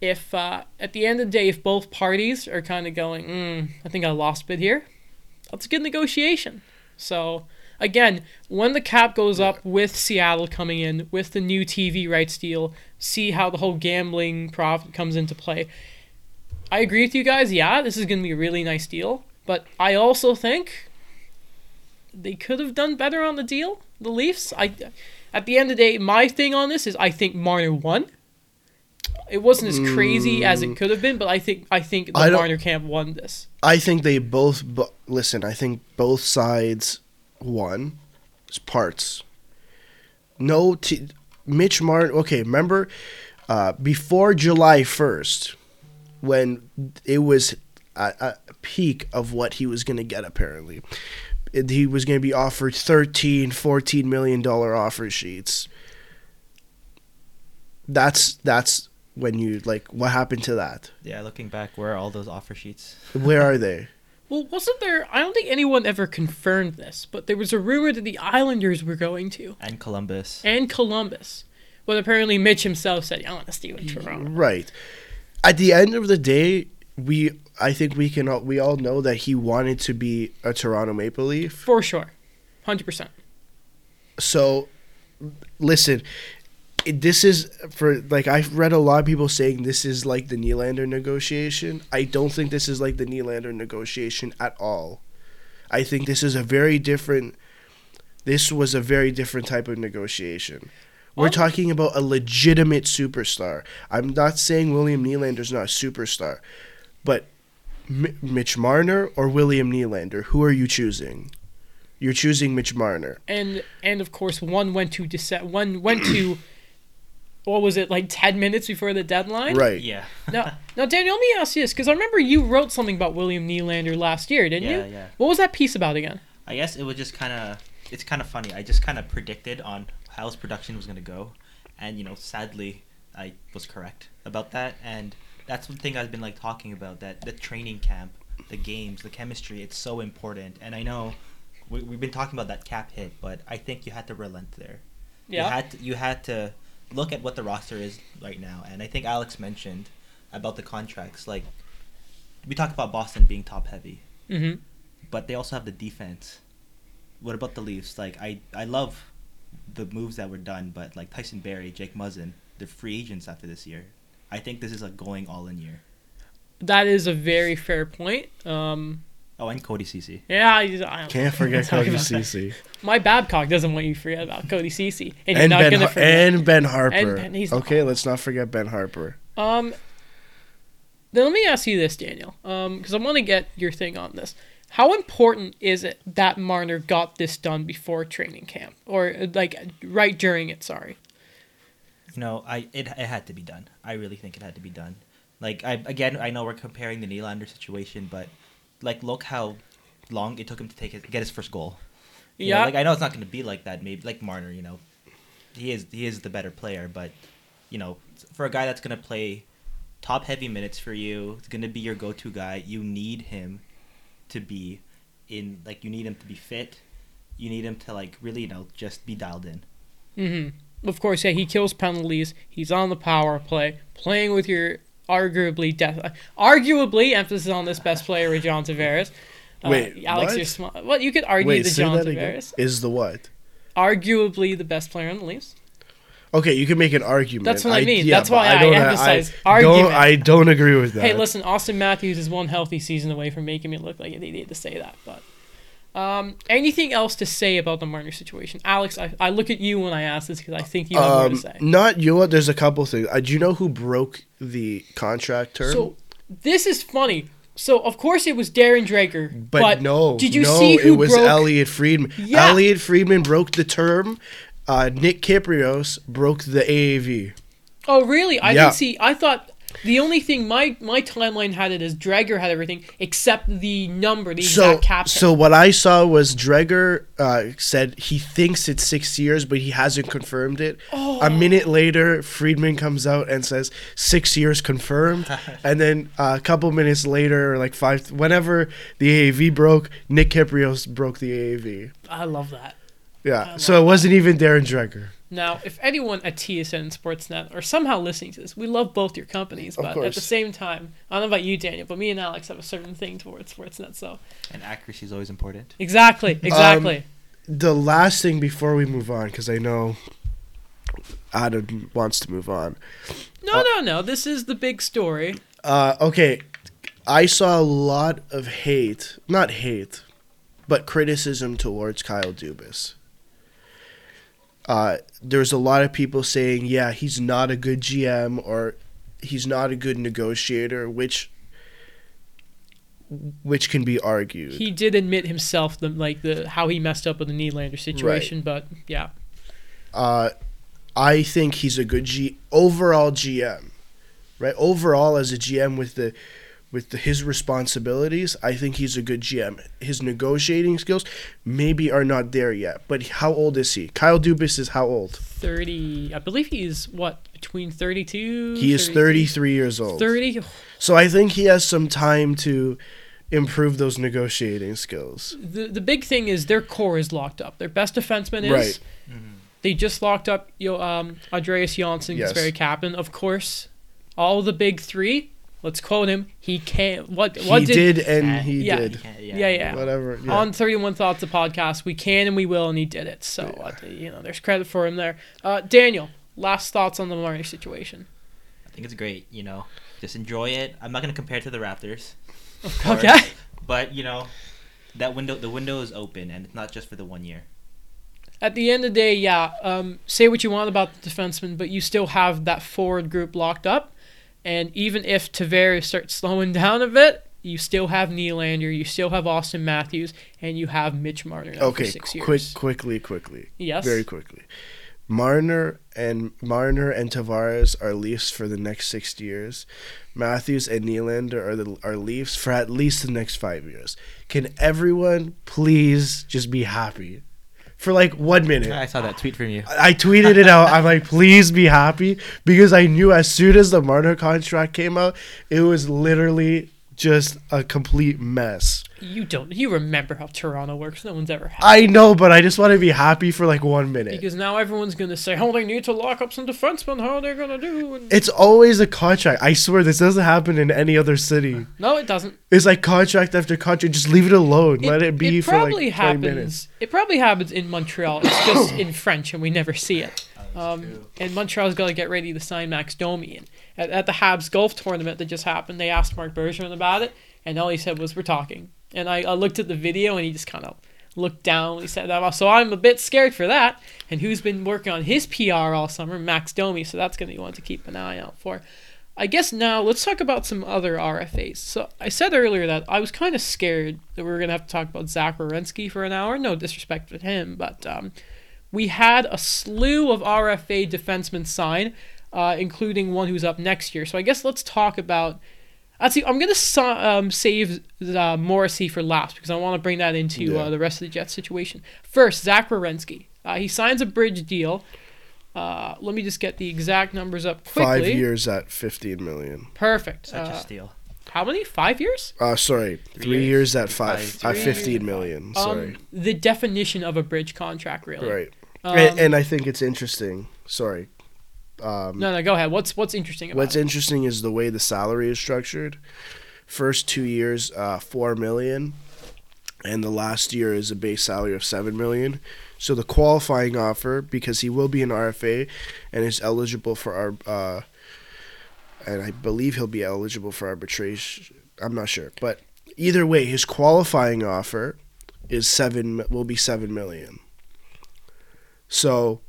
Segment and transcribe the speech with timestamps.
[0.00, 3.24] if uh, at the end of the day, if both parties are kind of going,
[3.26, 4.84] mm, I think I lost a bit here,
[5.50, 6.62] that's a good negotiation.
[6.96, 7.46] So
[7.80, 12.38] again, when the cap goes up with Seattle coming in with the new TV rights
[12.38, 15.68] deal, see how the whole gambling profit comes into play.
[16.70, 17.52] I agree with you guys.
[17.52, 20.88] Yeah, this is going to be a really nice deal, but I also think
[22.12, 23.80] they could have done better on the deal.
[24.00, 24.52] The Leafs.
[24.56, 24.74] I,
[25.32, 28.06] at the end of the day, my thing on this is I think Marner won.
[29.30, 32.18] It wasn't as crazy as it could have been, but I think I think the
[32.18, 33.48] I Marner camp won this.
[33.62, 34.64] I think they both.
[34.64, 37.00] Bu- listen, I think both sides
[37.40, 37.98] won.
[38.48, 39.22] It's parts.
[40.38, 41.08] No, t-
[41.46, 42.10] Mitch Martin.
[42.18, 42.88] Okay, remember
[43.48, 45.56] uh, before July first,
[46.20, 46.70] when
[47.04, 47.54] it was
[47.96, 50.24] at a peak of what he was going to get.
[50.24, 50.82] Apparently,
[51.52, 55.68] It- he was going to be offered 13 14 million dollar offer sheets.
[57.88, 60.90] That's that's when you like what happened to that.
[61.02, 61.20] Yeah.
[61.22, 62.96] Looking back, where are all those offer sheets?
[63.12, 63.88] Where are they?
[64.30, 65.06] Well, wasn't there?
[65.12, 68.82] I don't think anyone ever confirmed this, but there was a rumor that the Islanders
[68.82, 70.40] were going to And Columbus.
[70.42, 71.44] and Columbus.
[71.84, 74.72] But apparently, Mitch himself said, "I want to stay with Toronto." Right.
[75.44, 79.02] At the end of the day, we I think we can all, we all know
[79.02, 81.52] that he wanted to be a Toronto Maple Leaf.
[81.52, 82.12] For sure,
[82.62, 83.10] hundred percent.
[84.18, 84.68] So
[85.58, 86.02] listen,
[86.84, 90.28] it- this is for like I've read a lot of people saying this is like
[90.28, 91.82] the Nylander negotiation.
[91.92, 95.00] I don't think this is like the Nylander negotiation at all.
[95.70, 97.34] I think this is a very different
[98.24, 100.70] this was a very different type of negotiation.
[101.16, 103.62] We're talking about a legitimate superstar.
[103.90, 106.38] I'm not saying William Nylander's not a superstar,
[107.04, 107.26] but
[107.88, 111.30] M- Mitch Marner or William Nylander, who are you choosing?
[112.00, 113.18] You're choosing Mitch Marner.
[113.28, 116.38] And and of course, one went to Dece- one went to.
[117.44, 118.06] What was it like?
[118.08, 119.56] Ten minutes before the deadline.
[119.56, 119.80] Right.
[119.80, 120.04] Yeah.
[120.32, 123.14] Now, now, Daniel, let me ask you this because I remember you wrote something about
[123.14, 124.92] William Nylander last year, didn't Yeah, you?
[124.92, 125.06] yeah.
[125.18, 126.20] What was that piece about again?
[126.46, 127.58] I guess it was just kind of
[127.90, 128.52] it's kind of funny.
[128.54, 131.32] I just kind of predicted on how his production was gonna go,
[131.78, 132.82] and you know, sadly,
[133.16, 135.14] I was correct about that, and
[135.46, 138.12] that's one thing I've been like talking about that the training camp,
[138.48, 139.62] the games, the chemistry.
[139.62, 141.12] It's so important, and I know
[141.68, 144.52] we, we've been talking about that cap hit, but I think you had to relent
[144.52, 144.80] there.
[145.28, 145.50] You Yeah.
[145.50, 146.52] had to, you had to
[146.94, 149.88] look at what the roster is right now, and I think Alex mentioned
[150.32, 151.26] about the contracts.
[151.28, 151.44] Like
[152.46, 154.60] we talked about Boston being top heavy, Mm-hmm.
[155.10, 156.40] but they also have the defense.
[157.20, 157.98] What about the Leafs?
[157.98, 159.10] Like I, I love
[159.72, 163.46] the moves that were done, but like Tyson Barrie, Jake Muzzin, they're free agents after
[163.46, 163.84] this year.
[164.30, 165.80] I think this is a going all in year.
[166.60, 168.26] That is a very fair point.
[168.46, 169.04] Um,
[169.38, 170.22] Oh, and Cody Ceci.
[170.28, 171.30] yeah, I, I don't Can't know.
[171.32, 172.54] forget Cody Ceci.
[172.82, 175.70] My Babcock doesn't want you to forget about Cody Ceci, and, you're and not Ben
[175.72, 176.34] gonna Har- forget.
[176.34, 176.92] and Ben Harpur.
[176.94, 179.14] And Ben- he's not- okay, let's not forget Ben Harpur.
[179.36, 179.74] Um,
[181.12, 184.12] then let me ask you this, Daniel, because I want to get your thing on
[184.14, 184.34] this.
[184.70, 189.56] How important is it that Marner got this done before training camp, or uh, like
[189.82, 190.62] right during it?
[190.64, 190.96] Sorry.
[192.14, 193.68] You know, I it, it had to be done.
[193.84, 194.96] I really think it had to be done.
[195.40, 198.28] Like I again, I know we're comparing the Nylander situation, but
[198.84, 199.56] like look how
[200.10, 201.78] long it took him to take it, get his first goal.
[202.38, 202.64] You know, Yeah.
[202.66, 203.82] like I know it's not going to be like that.
[203.82, 204.78] Maybe like Marner, you know,
[205.54, 207.10] he is he is the better player, but
[207.70, 207.96] you know,
[208.34, 209.44] for a guy that's going to play
[210.02, 212.62] top heavy minutes for you, it's going to be your go to guy.
[212.64, 213.60] You need him
[214.28, 214.80] to be
[215.28, 216.80] in like you need him to be fit.
[217.36, 219.62] You need him to like really you know just be dialed in.
[220.18, 220.88] Mm-hmm.
[220.88, 222.34] Of course, yeah, he kills penalties.
[222.48, 228.04] He's on the power play, playing with your arguably death, arguably emphasis on this best
[228.04, 229.10] player with John Tavares.
[229.62, 230.36] Uh, Wait, Alex, what?
[230.36, 230.84] you're smart.
[230.84, 232.34] Well, you could argue Wait, the John that again.
[232.36, 233.30] Tavares, Is the what?
[233.76, 235.54] arguably the best player on the Leafs.
[236.32, 237.44] Okay, you can make an argument.
[237.44, 238.08] That's what I mean.
[238.08, 239.94] That's why I don't- emphasize I don't, argument.
[239.94, 241.02] I don't agree with that.
[241.02, 244.22] Hey, listen, Auston Matthews is one healthy season away from making me look like an
[244.24, 244.96] idiot to say that.
[245.06, 245.22] But
[245.94, 248.98] um, anything else to say about the Marner situation, Alex?
[248.98, 251.22] I, I look at you when I ask this because I think you have more
[251.28, 251.56] to Um, say.
[251.60, 252.16] not you.
[252.16, 253.06] know There's a couple things.
[253.10, 255.72] Uh, do you know who broke the contract term?
[255.72, 255.96] So
[256.42, 257.28] this is funny.
[257.56, 260.94] So of course it was Darren Dreger, but, but, no, Did you no, see who
[260.94, 261.28] it was broke?
[261.28, 262.12] Elliotte Friedman.
[262.18, 262.48] Yeah.
[262.48, 264.18] Elliotte Friedman broke the term.
[264.66, 267.32] Uh, Nick Kypreos broke the AAV.
[267.86, 268.40] Oh really?
[268.40, 268.62] I Yeah.
[268.64, 268.96] didn't see.
[268.98, 269.52] I thought
[269.84, 273.88] the only thing my my timeline had it is as Dreger had everything except the
[273.88, 275.08] number, the So, exact cap.
[275.08, 279.70] so what I saw was Dreger uh, said he thinks it's six years, but he
[279.70, 280.78] hasn't confirmed it.
[280.92, 281.20] Oh.
[281.20, 285.26] A minute later, Friedman comes out and says six years confirmed,
[285.64, 290.88] and then uh, a couple minutes later, like five, whenever the AAV broke, Nick Kypreos
[290.88, 291.92] broke the AAV.
[292.08, 292.74] I love that.
[293.24, 295.08] Yeah, so it wasn't even Darren Dreger.
[295.30, 299.16] Now, if anyone at TSN and Sportsnet are somehow listening to this, we love both
[299.16, 302.10] your companies, but at the same time, I don't know about you, Daniel, but me
[302.10, 303.96] and Alex have a certain thing towards Sportsnet.
[303.96, 304.20] So
[304.52, 305.74] And accuracy is always important.
[305.78, 307.04] exactly, exactly.
[307.48, 309.96] The last thing before we move on, because I know
[311.32, 312.76] Adam wants to move on.
[313.42, 314.02] no, no, no.
[314.02, 315.34] This is the big story.
[315.64, 316.40] Uh, okay,
[317.06, 320.02] I saw a lot of hate, not hate,
[320.68, 322.94] but criticism towards Kyle Dubas.
[324.66, 328.76] Uh, there's a lot of people saying, yeah, he's not a good GM or
[329.22, 331.30] he's not a good negotiator, which
[333.42, 334.54] which can be argued.
[334.54, 338.40] He did admit himself the like the how he messed up with the Nylander situation,
[338.40, 339.10] but yeah,
[339.92, 340.30] uh,
[340.96, 343.70] I think he's a good G overall GM,
[344.38, 344.54] right?
[344.56, 346.12] Overall, as a GM with the
[346.74, 349.64] with the, his responsibilities, I think he's a good GM.
[349.80, 351.04] His negotiating skills
[351.44, 353.88] maybe are not there yet, but how old is he?
[353.88, 355.16] Kyle Dubas is how old?
[355.44, 356.12] thirty.
[356.14, 358.54] I believe he's what between thirty-two.
[358.54, 359.98] He is 33 years old.
[359.98, 360.40] Thirty.
[360.78, 362.76] So I think he has some time to
[363.30, 365.36] improve those negotiating skills.
[365.40, 367.58] The the big thing is their core is locked up.
[367.58, 368.50] Their best defenseman is.
[368.50, 368.80] Right.
[369.62, 372.32] They just locked up yo um Andreas Johnsson, yes.
[372.32, 372.94] very captain.
[372.94, 373.68] Of course,
[374.16, 375.30] all the big three.
[375.64, 376.26] Let's quote him.
[376.38, 377.08] He can't.
[377.08, 377.36] What?
[377.36, 378.76] He what did, and Uh, he yeah.
[378.76, 379.00] did.
[379.18, 379.48] Yeah, yeah.
[379.48, 379.74] yeah.
[379.74, 380.20] Whatever.
[380.22, 380.36] Yeah.
[380.36, 383.24] On Thirty One Thoughts, the podcast, we can and we will, and he did it.
[383.24, 385.16] So uh, you know, there's credit for him there.
[385.42, 388.06] Uh, Daniel, last thoughts on the Marner situation.
[388.66, 389.26] I think it's great.
[389.30, 389.64] You know,
[390.02, 390.76] just enjoy it.
[390.82, 392.12] I'm not gonna compare it to the Raptors,
[392.82, 393.02] course.
[393.02, 393.20] Okay.
[393.66, 394.26] but you know,
[394.96, 397.44] that window the window is open, and it's not just for the one year.
[398.42, 399.52] At the end of the day, yeah.
[399.62, 403.34] Um, say what you want about the defenseman, but you still have that forward group
[403.34, 403.93] locked up.
[404.44, 409.10] And even if Tavares starts slowing down a bit, you still have Nylander, you still
[409.10, 412.24] have Auston Matthews, and you have Mitch Marner okay, for six years.
[412.24, 413.50] quick, quickly, quickly.
[413.58, 413.84] Yes.
[413.84, 414.42] Very quickly.
[415.06, 419.66] Marner and Marner and Tavares are Leafs for the next six years.
[420.14, 423.96] Matthews and Nylander are the are Leafs for at least the next five years.
[424.28, 427.22] Can everyone please just be happy
[427.84, 428.72] for like one minute.
[428.72, 429.62] I saw that tweet from you.
[429.68, 430.70] I tweeted it out.
[430.70, 434.98] I'm like, please be happy because I knew as soon as the Marner contract came
[434.98, 435.14] out,
[435.50, 438.82] it was literally just a complete mess.
[439.04, 439.52] You don't.
[439.54, 441.04] You remember how Toronto works.
[441.04, 441.62] No one's ever had.
[441.62, 444.12] I know, but I just want to be happy for like one minute.
[444.12, 447.00] Because now everyone's gonna say, "Oh, they need to lock up some defensemen.
[447.00, 449.42] How are they gonna do?" And It's always a contract.
[449.42, 451.66] I swear this doesn't happen in any other city.
[451.78, 452.38] no, it doesn't.
[452.50, 453.94] It's like contract after contract.
[453.94, 454.78] Just leave it alone.
[454.78, 456.22] Let it be for like probably 20 happens.
[456.22, 456.68] minutes.
[456.80, 458.20] It probably happens in Montreal.
[458.24, 460.28] It's just in French, and we never see it.
[460.56, 463.36] Um, and Montreal's got to get ready to sign Max Domi.
[463.36, 467.02] And at, at the Habs golf tournament that just happened, they asked Marc Bergevin about
[467.02, 467.12] it,
[467.44, 470.24] and all he said was, "We're talking." And I, I looked at the video, and
[470.24, 470.76] he just kind of
[471.16, 471.80] looked down.
[471.80, 472.30] He said that.
[472.30, 473.82] So I'm a bit scared for that.
[474.10, 476.18] And who's been working on his PR all summer?
[476.18, 476.84] Max Domi.
[476.84, 478.62] So that's going to be one to keep an eye out for.
[479.16, 481.58] I guess now let's talk about some other RFAs.
[481.58, 484.66] So I said earlier that I was kind of scared that we were gonna have
[484.66, 486.36] to talk about Zach Werenski for an hour.
[486.36, 488.10] No disrespect to him, but um,
[488.72, 491.94] we had a slew of RFA defensemen sign,
[492.32, 494.04] uh, including one who's up next year.
[494.04, 495.40] So I guess let's talk about.
[496.00, 497.80] Actually, I'm gonna so, um, save
[498.14, 500.62] uh, Morrissey for last because I want to bring that into Yeah.
[500.64, 501.82] uh, the rest of the Jets situation.
[502.02, 503.26] First, Zach Werenski.
[503.44, 504.84] Uh, he signs a bridge deal.
[505.54, 507.84] Uh, let me just get the exact numbers up quickly.
[507.84, 509.68] Five years at 15 million.
[509.74, 510.26] Perfect.
[510.26, 510.92] Such Uh, a steal.
[511.30, 511.62] how many?
[511.62, 512.32] Five years?
[512.40, 513.74] Uh, sorry, three, years.
[513.74, 513.76] years.
[513.76, 514.56] at five, Five.
[514.56, 515.02] at Three 15 years.
[515.02, 515.54] million.
[515.54, 518.28] Sorry, Um, the definition of a bridge contract, really.
[518.28, 518.50] right.
[518.82, 520.48] Um, and, and I think it's interesting.
[520.66, 521.08] Sorry.
[521.82, 522.70] Um, no, no, go ahead.
[522.70, 523.80] What's what's interesting about What's it?
[523.80, 525.98] interesting is the way the salary is structured.
[526.66, 528.94] First two years, uh, four million,
[529.84, 532.40] and the last year is a base salary of seven million.
[532.78, 535.68] So the qualifying offer, because he will be an RFA,
[536.12, 537.82] and is eligible for our, uh,
[539.06, 541.56] and I believe he'll be eligible for arbitration.
[541.82, 542.60] I'm not sure, but
[542.96, 544.96] either way, his qualifying offer
[545.48, 546.24] is seven.
[546.30, 547.40] Will be seven million.
[548.88, 549.40] So.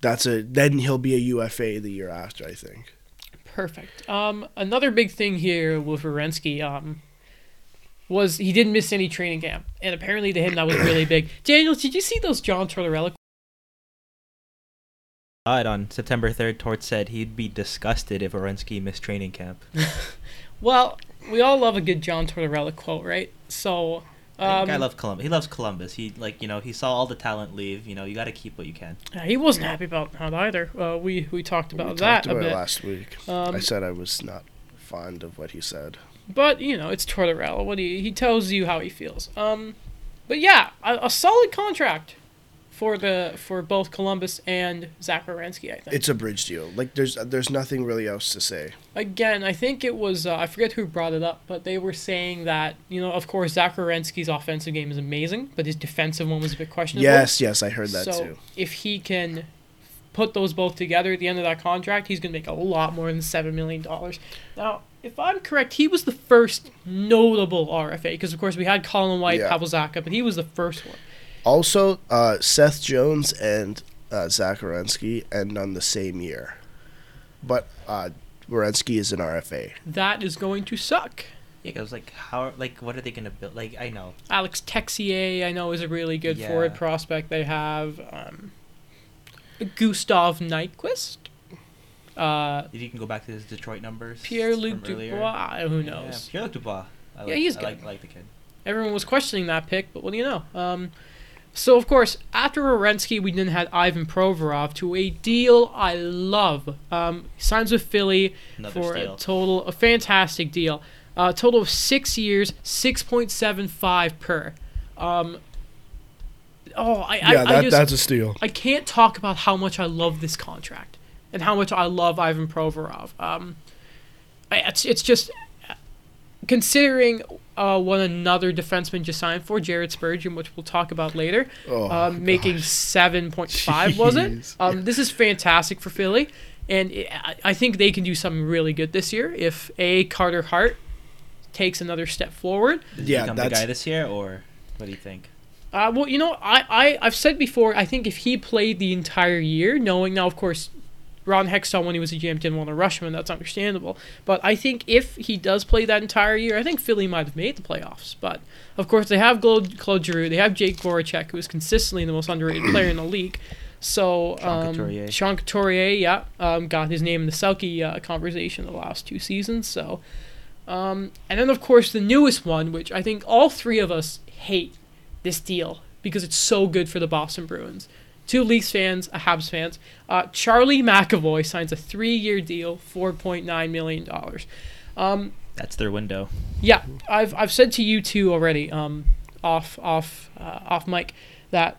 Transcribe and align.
That's 0.00 0.26
a 0.26 0.42
then 0.42 0.78
he'll 0.78 0.98
be 0.98 1.14
a 1.14 1.18
UFA 1.18 1.80
the 1.80 1.90
year 1.90 2.08
after, 2.08 2.46
I 2.46 2.54
think. 2.54 2.94
Perfect. 3.44 4.08
Um, 4.08 4.48
another 4.56 4.90
big 4.90 5.10
thing 5.10 5.36
here 5.36 5.80
with 5.80 6.02
Werenski, 6.02 6.62
um, 6.62 7.02
was 8.08 8.36
he 8.36 8.52
didn't 8.52 8.72
miss 8.72 8.92
any 8.92 9.08
training 9.08 9.40
camp, 9.40 9.66
and 9.80 9.94
apparently 9.94 10.32
to 10.32 10.42
him 10.42 10.54
that 10.54 10.66
was 10.66 10.76
really 10.76 11.04
big. 11.04 11.28
Daniel, 11.44 11.74
did 11.74 11.94
you 11.94 12.00
see 12.00 12.18
those 12.18 12.40
John 12.40 12.68
Tortorella? 12.68 13.12
But 15.44 15.66
on 15.66 15.90
September 15.90 16.32
3rd, 16.32 16.58
Tort 16.58 16.82
said 16.82 17.10
he'd 17.10 17.36
be 17.36 17.48
disgusted 17.48 18.20
if 18.20 18.32
Werenski 18.32 18.82
missed 18.82 19.02
training 19.02 19.30
camp. 19.30 19.64
Well, 20.60 20.98
we 21.30 21.40
all 21.40 21.58
love 21.58 21.76
a 21.76 21.80
good 21.80 22.00
John 22.00 22.26
Tortorella 22.26 22.74
quote, 22.74 23.04
right? 23.04 23.32
So, 23.48 24.02
um, 24.38 24.70
I 24.70 24.76
love 24.76 24.96
Columbus. 24.96 25.22
He 25.22 25.28
loves 25.28 25.46
Columbus. 25.46 25.94
He 25.94 26.12
like 26.18 26.42
you 26.42 26.48
know 26.48 26.60
he 26.60 26.72
saw 26.72 26.92
all 26.92 27.06
the 27.06 27.14
talent 27.14 27.54
leave. 27.54 27.86
You 27.86 27.94
know 27.94 28.04
you 28.04 28.14
got 28.14 28.24
to 28.24 28.32
keep 28.32 28.58
what 28.58 28.66
you 28.66 28.72
can. 28.72 28.96
yeah, 29.14 29.24
he 29.24 29.36
wasn't 29.36 29.66
happy 29.66 29.84
about 29.84 30.12
that 30.12 30.34
either. 30.34 30.70
Uh, 30.78 30.98
we 30.98 31.28
we 31.30 31.42
talked 31.42 31.72
about 31.72 31.90
we 31.90 31.94
that 32.00 32.24
talked 32.24 32.36
a 32.36 32.40
bit. 32.40 32.52
last 32.52 32.82
week. 32.82 33.16
Um, 33.28 33.54
I 33.54 33.60
said 33.60 33.82
I 33.82 33.90
was 33.92 34.22
not 34.22 34.44
fond 34.76 35.22
of 35.22 35.38
what 35.38 35.52
he 35.52 35.60
said. 35.60 35.98
But 36.28 36.60
you 36.60 36.76
know, 36.76 36.90
it's 36.90 37.06
Tortorella. 37.06 37.64
What 37.64 37.78
he 37.78 38.00
he 38.00 38.12
tells 38.12 38.50
you 38.50 38.66
how 38.66 38.80
he 38.80 38.88
feels. 38.88 39.30
Um, 39.36 39.74
but 40.28 40.38
yeah, 40.38 40.70
a, 40.82 40.98
a 41.02 41.10
solid 41.10 41.52
contract 41.52 42.16
for 42.76 42.98
the 42.98 43.32
for 43.36 43.62
both 43.62 43.90
Columbus 43.90 44.38
and 44.46 44.88
Zach 45.00 45.24
Werenski, 45.26 45.72
I 45.72 45.80
think. 45.80 45.96
It's 45.96 46.10
a 46.10 46.14
bridge 46.14 46.44
deal. 46.44 46.70
Like 46.76 46.94
there's 46.94 47.14
there's 47.14 47.48
nothing 47.48 47.84
really 47.86 48.06
else 48.06 48.30
to 48.34 48.40
say. 48.40 48.74
Again, 48.94 49.42
I 49.42 49.54
think 49.54 49.82
it 49.82 49.96
was 49.96 50.26
uh, 50.26 50.36
I 50.36 50.46
forget 50.46 50.72
who 50.72 50.84
brought 50.84 51.14
it 51.14 51.22
up, 51.22 51.40
but 51.46 51.64
they 51.64 51.78
were 51.78 51.94
saying 51.94 52.44
that 52.44 52.76
you 52.90 53.00
know, 53.00 53.12
of 53.12 53.26
course, 53.26 53.54
Zach 53.54 53.76
Wierenski's 53.76 54.28
offensive 54.28 54.74
game 54.74 54.90
is 54.90 54.98
amazing, 54.98 55.52
but 55.56 55.64
his 55.64 55.74
defensive 55.74 56.28
one 56.28 56.42
was 56.42 56.52
a 56.52 56.56
bit 56.58 56.68
questionable. 56.68 57.04
Yes, 57.04 57.40
yes, 57.40 57.62
I 57.62 57.70
heard 57.70 57.88
that 57.90 58.04
so 58.04 58.24
too. 58.24 58.38
if 58.56 58.72
he 58.72 58.98
can 58.98 59.46
put 60.12 60.34
those 60.34 60.52
both 60.52 60.76
together 60.76 61.14
at 61.14 61.18
the 61.18 61.28
end 61.28 61.38
of 61.38 61.44
that 61.44 61.62
contract, 61.62 62.08
he's 62.08 62.20
gonna 62.20 62.32
make 62.32 62.46
a 62.46 62.52
lot 62.52 62.92
more 62.92 63.10
than 63.10 63.22
seven 63.22 63.54
million 63.54 63.80
dollars. 63.80 64.20
Now, 64.54 64.82
if 65.02 65.18
I'm 65.18 65.40
correct, 65.40 65.74
he 65.74 65.88
was 65.88 66.04
the 66.04 66.12
first 66.12 66.70
notable 66.84 67.68
RFA 67.68 68.02
because 68.12 68.34
of 68.34 68.38
course 68.38 68.54
we 68.54 68.66
had 68.66 68.84
Colin 68.84 69.20
White, 69.22 69.40
Yeah. 69.40 69.48
Pavel 69.48 69.66
Zacha, 69.66 70.04
but 70.04 70.12
he 70.12 70.20
was 70.20 70.36
the 70.36 70.42
first 70.42 70.84
one. 70.84 70.98
Also, 71.46 72.00
uh, 72.10 72.38
Seth 72.40 72.82
Jones 72.82 73.32
and 73.32 73.80
uh, 74.10 74.28
Zach 74.28 74.58
Werenski 74.58 75.24
end 75.32 75.56
on 75.56 75.74
the 75.74 75.80
same 75.80 76.20
year, 76.20 76.56
but 77.42 77.68
uh, 77.86 78.10
Werenski 78.50 78.98
is 78.98 79.12
an 79.12 79.20
RFA. 79.20 79.70
That 79.86 80.24
is 80.24 80.34
going 80.34 80.64
to 80.64 80.76
suck. 80.76 81.24
Yeah, 81.62 81.72
cause 81.72 81.92
like 81.92 82.10
how 82.12 82.52
like 82.58 82.78
what 82.78 82.96
are 82.96 83.00
they 83.00 83.10
gonna 83.12 83.30
build? 83.30 83.54
Like 83.56 83.76
I 83.80 83.88
know 83.90 84.14
Alex 84.30 84.60
Texier, 84.60 85.44
I 85.46 85.52
know, 85.52 85.70
is 85.72 85.80
a 85.82 85.88
really 85.88 86.18
good 86.18 86.36
Yeah. 86.36 86.48
forward 86.48 86.74
prospect. 86.74 87.28
They 87.28 87.42
have 87.44 87.98
um, 88.12 88.52
Gustav 89.76 90.38
Nyquist, 90.40 91.16
uh, 92.16 92.64
if 92.72 92.80
you 92.82 92.88
can 92.88 92.98
go 92.98 93.06
back 93.06 93.24
to 93.26 93.32
his 93.32 93.44
Detroit 93.44 93.82
numbers. 93.82 94.20
Pierre 94.22 94.54
Luc. 94.56 94.82
Dubois. 94.84 95.60
Who 95.68 95.78
Yeah, 95.80 95.90
knows? 95.90 96.28
Pierre 96.28 96.44
Luc 96.44 96.52
Dubois. 96.52 96.84
I 97.16 97.20
Yeah, 97.20 97.24
like, 97.26 97.34
he's 97.36 97.56
I 97.56 97.60
good. 97.60 97.66
like, 97.66 97.82
I 97.82 97.86
like 97.86 98.00
the 98.00 98.06
kid. 98.08 98.24
Everyone 98.64 98.92
was 98.92 99.04
questioning 99.04 99.46
that 99.46 99.66
pick, 99.68 99.92
but 99.92 100.02
what 100.04 100.10
do 100.12 100.18
you 100.18 100.24
know? 100.24 100.42
Um, 100.54 100.90
so 101.56 101.76
of 101.76 101.86
course, 101.88 102.18
after 102.32 102.62
Werenski, 102.62 103.20
we 103.20 103.32
then 103.32 103.48
had 103.48 103.68
Ivan 103.72 104.04
Provorov 104.04 104.74
to 104.74 104.94
a 104.94 105.10
deal 105.10 105.72
I 105.74 105.94
love. 105.94 106.76
Um, 106.92 107.30
he 107.34 107.42
signs 107.42 107.72
with 107.72 107.82
Philly 107.82 108.34
Another 108.58 108.82
for 108.82 108.92
steal. 108.96 109.14
a 109.14 109.18
total, 109.18 109.64
a 109.64 109.72
fantastic 109.72 110.52
deal. 110.52 110.82
A 111.16 111.32
total 111.32 111.62
of 111.62 111.70
six 111.70 112.18
years, 112.18 112.52
six 112.62 113.02
point 113.02 113.30
seven 113.30 113.68
five 113.68 114.20
per. 114.20 114.52
Um, 114.98 115.38
oh, 116.76 117.00
I, 117.00 117.14
I, 117.14 117.32
yeah, 117.32 117.40
I 117.40 117.44
that, 117.44 117.62
just, 117.62 117.76
that's 117.76 117.92
a 117.92 117.98
steal. 117.98 118.34
I 118.42 118.48
can't 118.48 118.86
talk 118.86 119.16
about 119.16 119.38
how 119.38 119.56
much 119.56 119.80
I 119.80 119.86
love 119.86 120.20
this 120.20 120.36
contract 120.36 120.98
and 121.32 121.40
how 121.40 121.54
much 121.54 121.72
I 121.72 121.84
love 121.84 122.18
Ivan 122.18 122.48
Provorov. 122.48 123.18
Um, 123.18 123.56
I, 124.52 124.58
it's 124.58 124.84
it's 124.84 125.02
just 125.02 125.30
considering 126.46 127.22
uh, 127.56 127.80
what 127.80 128.00
another 128.00 128.52
defenseman 128.52 129.02
just 129.02 129.18
signed 129.18 129.44
for, 129.44 129.60
Jared 129.60 129.92
Spurgeon, 129.92 130.34
which 130.34 130.54
we'll 130.56 130.64
talk 130.64 130.90
about 130.92 131.14
later, 131.14 131.46
Oh, 131.68 131.90
um, 131.90 132.24
making 132.24 132.58
seven 132.58 133.30
point 133.30 133.50
five, 133.50 133.98
was 133.98 134.16
it? 134.16 134.32
Jeez. 134.32 134.56
Um, 134.60 134.84
This 134.84 134.98
is 134.98 135.10
fantastic 135.10 135.80
for 135.80 135.90
Philly, 135.90 136.28
and 136.68 136.90
it, 136.92 137.08
I- 137.10 137.36
I 137.44 137.54
think 137.54 137.78
they 137.78 137.90
can 137.92 138.04
do 138.04 138.14
something 138.14 138.42
really 138.44 138.72
good 138.72 138.92
this 138.92 139.12
year 139.12 139.32
if 139.36 139.70
a 139.78 140.04
Carter 140.04 140.42
Hart 140.42 140.76
takes 141.52 141.80
another 141.80 142.06
step 142.06 142.32
forward. 142.32 142.82
Did 142.96 143.06
he 143.06 143.12
Yeah, 143.14 143.22
become 143.22 143.36
the 143.36 143.42
that's- 143.44 143.60
guy 143.60 143.66
this 143.66 143.86
year, 143.86 144.06
or 144.06 144.42
what 144.76 144.86
do 144.86 144.92
you 144.92 144.98
think? 144.98 145.30
Uh, 145.72 145.92
well, 145.94 146.08
you 146.08 146.16
know, 146.18 146.36
I, 146.40 146.64
I, 146.68 146.98
I've 147.02 147.14
said 147.14 147.38
before, 147.38 147.74
I 147.76 147.84
think 147.84 148.06
if 148.06 148.18
he 148.18 148.36
played 148.36 148.78
the 148.78 148.92
entire 148.92 149.38
year, 149.38 149.78
knowing 149.78 150.14
now, 150.14 150.26
of 150.26 150.36
course, 150.36 150.70
Ron 151.26 151.48
Hextall, 151.48 151.84
when 151.84 151.94
he 151.94 152.00
was 152.00 152.12
a 152.12 152.16
GM, 152.16 152.40
didn't 152.40 152.56
want 152.56 152.68
to 152.68 152.74
rush 152.74 153.00
him, 153.00 153.06
and 153.06 153.14
that's 153.14 153.30
understandable. 153.30 153.98
But 154.24 154.40
I 154.42 154.54
think 154.54 154.84
if 154.86 155.16
he 155.16 155.36
does 155.36 155.64
play 155.64 155.84
that 155.84 156.02
entire 156.02 156.36
year, 156.36 156.56
I 156.56 156.62
think 156.62 156.80
Philly 156.80 157.06
might 157.06 157.26
have 157.26 157.36
made 157.36 157.56
the 157.56 157.62
playoffs. 157.62 158.14
But, 158.20 158.40
of 158.78 158.88
course, 158.88 159.08
they 159.08 159.18
have 159.18 159.40
Claude, 159.40 159.76
Claude 159.76 160.04
Giroux, 160.04 160.28
they 160.28 160.36
have 160.36 160.54
Jake 160.54 160.76
Voracek, 160.76 161.32
who 161.32 161.36
is 161.36 161.48
consistently 161.48 162.04
the 162.04 162.12
most 162.12 162.28
underrated 162.28 162.64
player 162.70 162.88
in 162.88 162.96
the 162.96 163.04
league. 163.04 163.38
So, 163.80 164.36
Sean 164.40 164.66
um, 164.66 164.74
Couturier. 164.74 165.10
Sean 165.10 165.36
Couturier, 165.36 165.90
yeah, 165.90 166.24
um, 166.40 166.68
got 166.68 166.90
his 166.90 167.02
name 167.02 167.22
in 167.22 167.26
the 167.26 167.32
Selke 167.32 167.82
uh, 167.82 168.00
conversation 168.00 168.64
the 168.64 168.72
last 168.72 169.06
two 169.06 169.18
seasons. 169.18 169.66
So, 169.66 170.00
um, 170.68 171.12
and 171.28 171.38
then, 171.40 171.50
of 171.50 171.60
course, 171.60 171.92
the 171.92 172.00
newest 172.00 172.46
one, 172.46 172.72
which 172.72 172.90
I 172.92 173.02
think 173.02 173.24
all 173.26 173.50
three 173.50 173.78
of 173.78 173.90
us 173.90 174.20
hate 174.26 174.76
this 175.22 175.40
deal 175.40 175.80
because 176.02 176.22
it's 176.22 176.36
so 176.36 176.66
good 176.66 176.88
for 176.88 177.00
the 177.00 177.06
Boston 177.06 177.46
Bruins. 177.46 177.88
Two 178.26 178.42
Leafs 178.42 178.70
fans, 178.72 179.08
a 179.12 179.18
Habs 179.20 179.48
fans. 179.50 179.78
Uh, 180.08 180.24
Charlie 180.32 180.82
McAvoy 180.82 181.44
signs 181.46 181.70
a 181.72 181.76
three-year 181.76 182.40
deal, 182.40 182.76
four 182.76 183.12
point 183.12 183.46
nine 183.46 183.70
million 183.72 184.04
dollars. 184.04 184.46
Um, 184.96 185.32
That's 185.54 185.76
their 185.76 185.90
window. 185.90 186.28
yeah, 186.60 186.82
I've 187.08 187.34
I've 187.34 187.52
said 187.52 187.72
to 187.72 187.82
you 187.82 188.00
two 188.02 188.32
already, 188.32 188.70
um, 188.72 189.04
off 189.44 189.78
off 189.80 190.30
uh, 190.38 190.60
off 190.66 190.86
mic, 190.86 191.12
that 191.50 191.76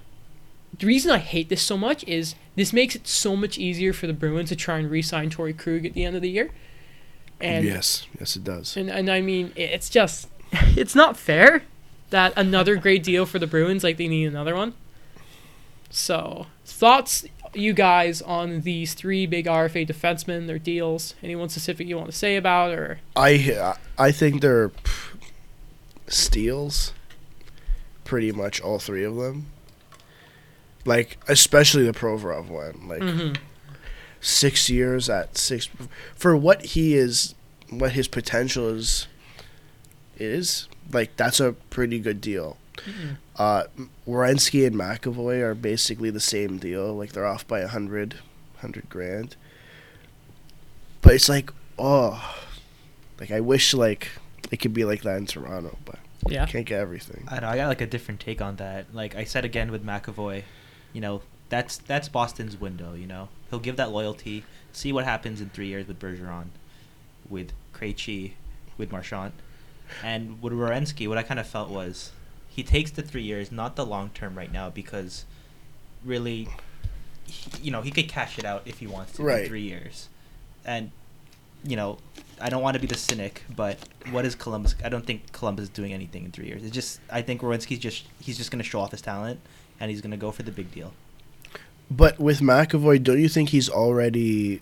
the 0.78 0.86
reason 0.88 1.12
I 1.12 1.18
hate 1.18 1.50
this 1.50 1.62
so 1.62 1.78
much 1.78 2.04
is 2.06 2.36
this 2.56 2.72
makes 2.74 2.96
it 2.96 3.08
so 3.08 3.36
much 3.36 3.58
easier 3.58 3.94
for 3.94 4.08
the 4.08 4.14
Bruins 4.14 4.50
to 4.50 4.56
try 4.56 4.78
and 4.78 4.90
re-sign 4.90 5.30
Torey 5.30 5.58
Krug 5.58 5.86
at 5.86 5.94
the 5.94 6.04
end 6.04 6.16
of 6.16 6.22
the 6.22 6.30
year. 6.30 6.52
And 7.40 7.66
yes, 7.66 8.06
yes, 8.20 8.36
it 8.36 8.44
does. 8.44 8.76
and 8.78 8.90
and 8.90 9.10
I 9.10 9.22
mean, 9.22 9.52
it's 9.56 9.90
just 9.90 10.28
it's 10.52 10.96
not 10.96 11.18
fair 11.18 11.64
that 12.10 12.34
another 12.38 12.76
great 12.78 13.04
deal 13.04 13.26
for 13.26 13.38
the 13.38 13.48
Bruins 13.48 13.84
like 13.84 13.98
they 13.98 14.08
need 14.08 14.26
another 14.26 14.56
one. 14.56 14.74
So 15.90 16.48
thoughts, 16.66 17.26
you 17.54 17.74
guys, 17.74 18.22
on 18.22 18.62
these 18.62 18.94
three 18.94 19.26
big 19.26 19.46
RFA 19.46 19.88
defensemen, 19.88 20.48
their 20.48 20.60
deals? 20.60 21.16
Anyone 21.24 21.50
specific 21.50 21.88
you 21.88 21.98
want 21.98 22.12
to 22.12 22.16
say 22.18 22.36
about 22.36 22.72
or? 22.72 23.00
I 23.16 23.76
I 23.98 24.12
think 24.12 24.42
they're 24.42 24.72
steals. 26.08 26.94
Pretty 28.04 28.32
much 28.32 28.62
all 28.62 28.80
three 28.80 29.04
of 29.04 29.16
them. 29.16 29.48
Like 30.86 31.18
especially 31.28 31.84
the 31.86 31.92
Provorov 31.92 32.48
one. 32.48 32.88
Like 32.88 33.02
Mhm. 33.02 33.38
six 34.22 34.70
years 34.70 35.10
at 35.10 35.38
six 35.38 35.70
for 36.16 36.36
what 36.36 36.64
he 36.68 36.96
is, 36.96 37.36
what 37.70 37.92
his 37.94 38.08
potential 38.08 38.70
is. 38.70 39.08
Is 40.20 40.68
like 40.92 41.16
that's 41.16 41.40
a 41.40 41.54
pretty 41.70 42.00
good 42.00 42.22
deal. 42.22 42.58
Mhm. 42.86 43.18
Uh, 43.38 43.64
Werenski 44.08 44.66
and 44.68 44.76
McAvoy 44.76 45.42
are 45.42 45.56
basically 45.56 46.10
the 46.10 46.20
same 46.20 46.58
deal. 46.58 46.94
Like 46.96 47.12
they're 47.14 47.26
off 47.26 47.48
by 47.48 47.60
a 47.60 47.68
hundred, 47.68 48.16
hundred 48.58 48.90
grand. 48.90 49.36
But 51.02 51.14
it's 51.14 51.30
like, 51.30 51.52
oh, 51.80 52.36
like 53.20 53.32
I 53.32 53.40
wish 53.40 53.74
like 53.74 54.10
it 54.52 54.58
could 54.58 54.74
be 54.74 54.86
like 54.86 55.02
that 55.04 55.18
in 55.18 55.26
Toronto, 55.26 55.78
but 55.86 56.00
Yeah. 56.28 56.46
can't 56.46 56.66
get 56.66 56.80
everything. 56.80 57.28
I 57.30 57.40
know. 57.40 57.48
I 57.50 57.58
got 57.58 57.68
like 57.68 57.82
a 57.82 57.86
different 57.88 58.20
take 58.20 58.42
on 58.42 58.56
that. 58.58 58.94
Like 58.94 59.16
I 59.16 59.24
said 59.24 59.46
again 59.46 59.72
with 59.72 59.86
McAvoy, 59.86 60.44
you 60.94 61.02
know, 61.02 61.22
that's 61.50 61.78
that's 61.78 62.10
Boston's 62.10 62.58
window. 62.60 62.94
You 62.94 63.08
know, 63.08 63.30
he'll 63.50 63.60
give 63.60 63.78
that 63.78 63.92
loyalty. 63.92 64.44
See 64.74 64.92
what 64.94 65.06
happens 65.06 65.42
in 65.42 65.50
three 65.50 65.68
years 65.68 65.88
with 65.88 66.00
Bergeron, 66.00 66.48
with 67.30 67.52
Krejci, 67.74 68.34
with 68.78 68.92
Marchand, 68.92 69.34
and 70.04 70.42
with 70.42 70.54
Wierenski. 70.54 71.08
What 71.08 71.18
I 71.18 71.24
kind 71.24 71.40
of 71.40 71.48
felt 71.48 71.70
was 71.70 72.12
he 72.58 72.64
takes 72.64 72.90
the 72.90 73.04
three 73.04 73.22
years, 73.22 73.52
not 73.52 73.76
the 73.76 73.86
long 73.86 74.10
term 74.10 74.36
right 74.36 74.52
now, 74.52 74.70
because 74.72 75.26
really, 76.04 76.50
he, 77.28 77.52
you 77.66 77.72
know, 77.72 77.82
he 77.84 77.92
could 77.92 78.10
cash 78.10 78.40
it 78.40 78.46
out 78.46 78.64
if 78.66 78.80
he 78.80 78.88
wants 78.88 79.12
to 79.14 79.24
Right. 79.24 79.44
in 79.44 79.48
three 79.48 79.62
years, 79.62 80.10
and 80.66 80.90
you 81.64 81.76
know, 81.76 82.00
I 82.42 82.50
don't 82.50 82.62
want 82.64 82.74
to 82.74 82.80
be 82.80 82.88
the 82.88 82.98
cynic, 82.98 83.44
but 83.56 83.78
what 84.12 84.26
is 84.26 84.34
Columbus? 84.36 84.76
I 84.84 84.90
don't 84.90 85.06
think 85.06 85.32
Columbus 85.34 85.64
is 85.64 85.70
doing 85.70 85.94
anything 85.94 86.24
in 86.26 86.32
three 86.32 86.48
years. 86.48 86.64
It's 86.64 86.74
just 86.74 87.00
I 87.12 87.22
think 87.22 87.42
Werenski's 87.42 87.80
just 87.80 88.06
he's 88.20 88.38
just 88.38 88.50
going 88.50 88.60
to 88.64 88.68
show 88.68 88.80
off 88.80 88.90
his 88.92 89.02
talent, 89.02 89.40
and 89.80 89.92
he's 89.92 90.02
going 90.02 90.12
to 90.12 90.18
go 90.18 90.32
for 90.32 90.42
the 90.44 90.52
big 90.52 90.72
deal. 90.72 90.94
But 91.92 92.20
with 92.20 92.40
McAvoy, 92.40 93.04
don't 93.04 93.22
you 93.22 93.30
think 93.30 93.50
he's 93.50 93.70
already 93.70 94.62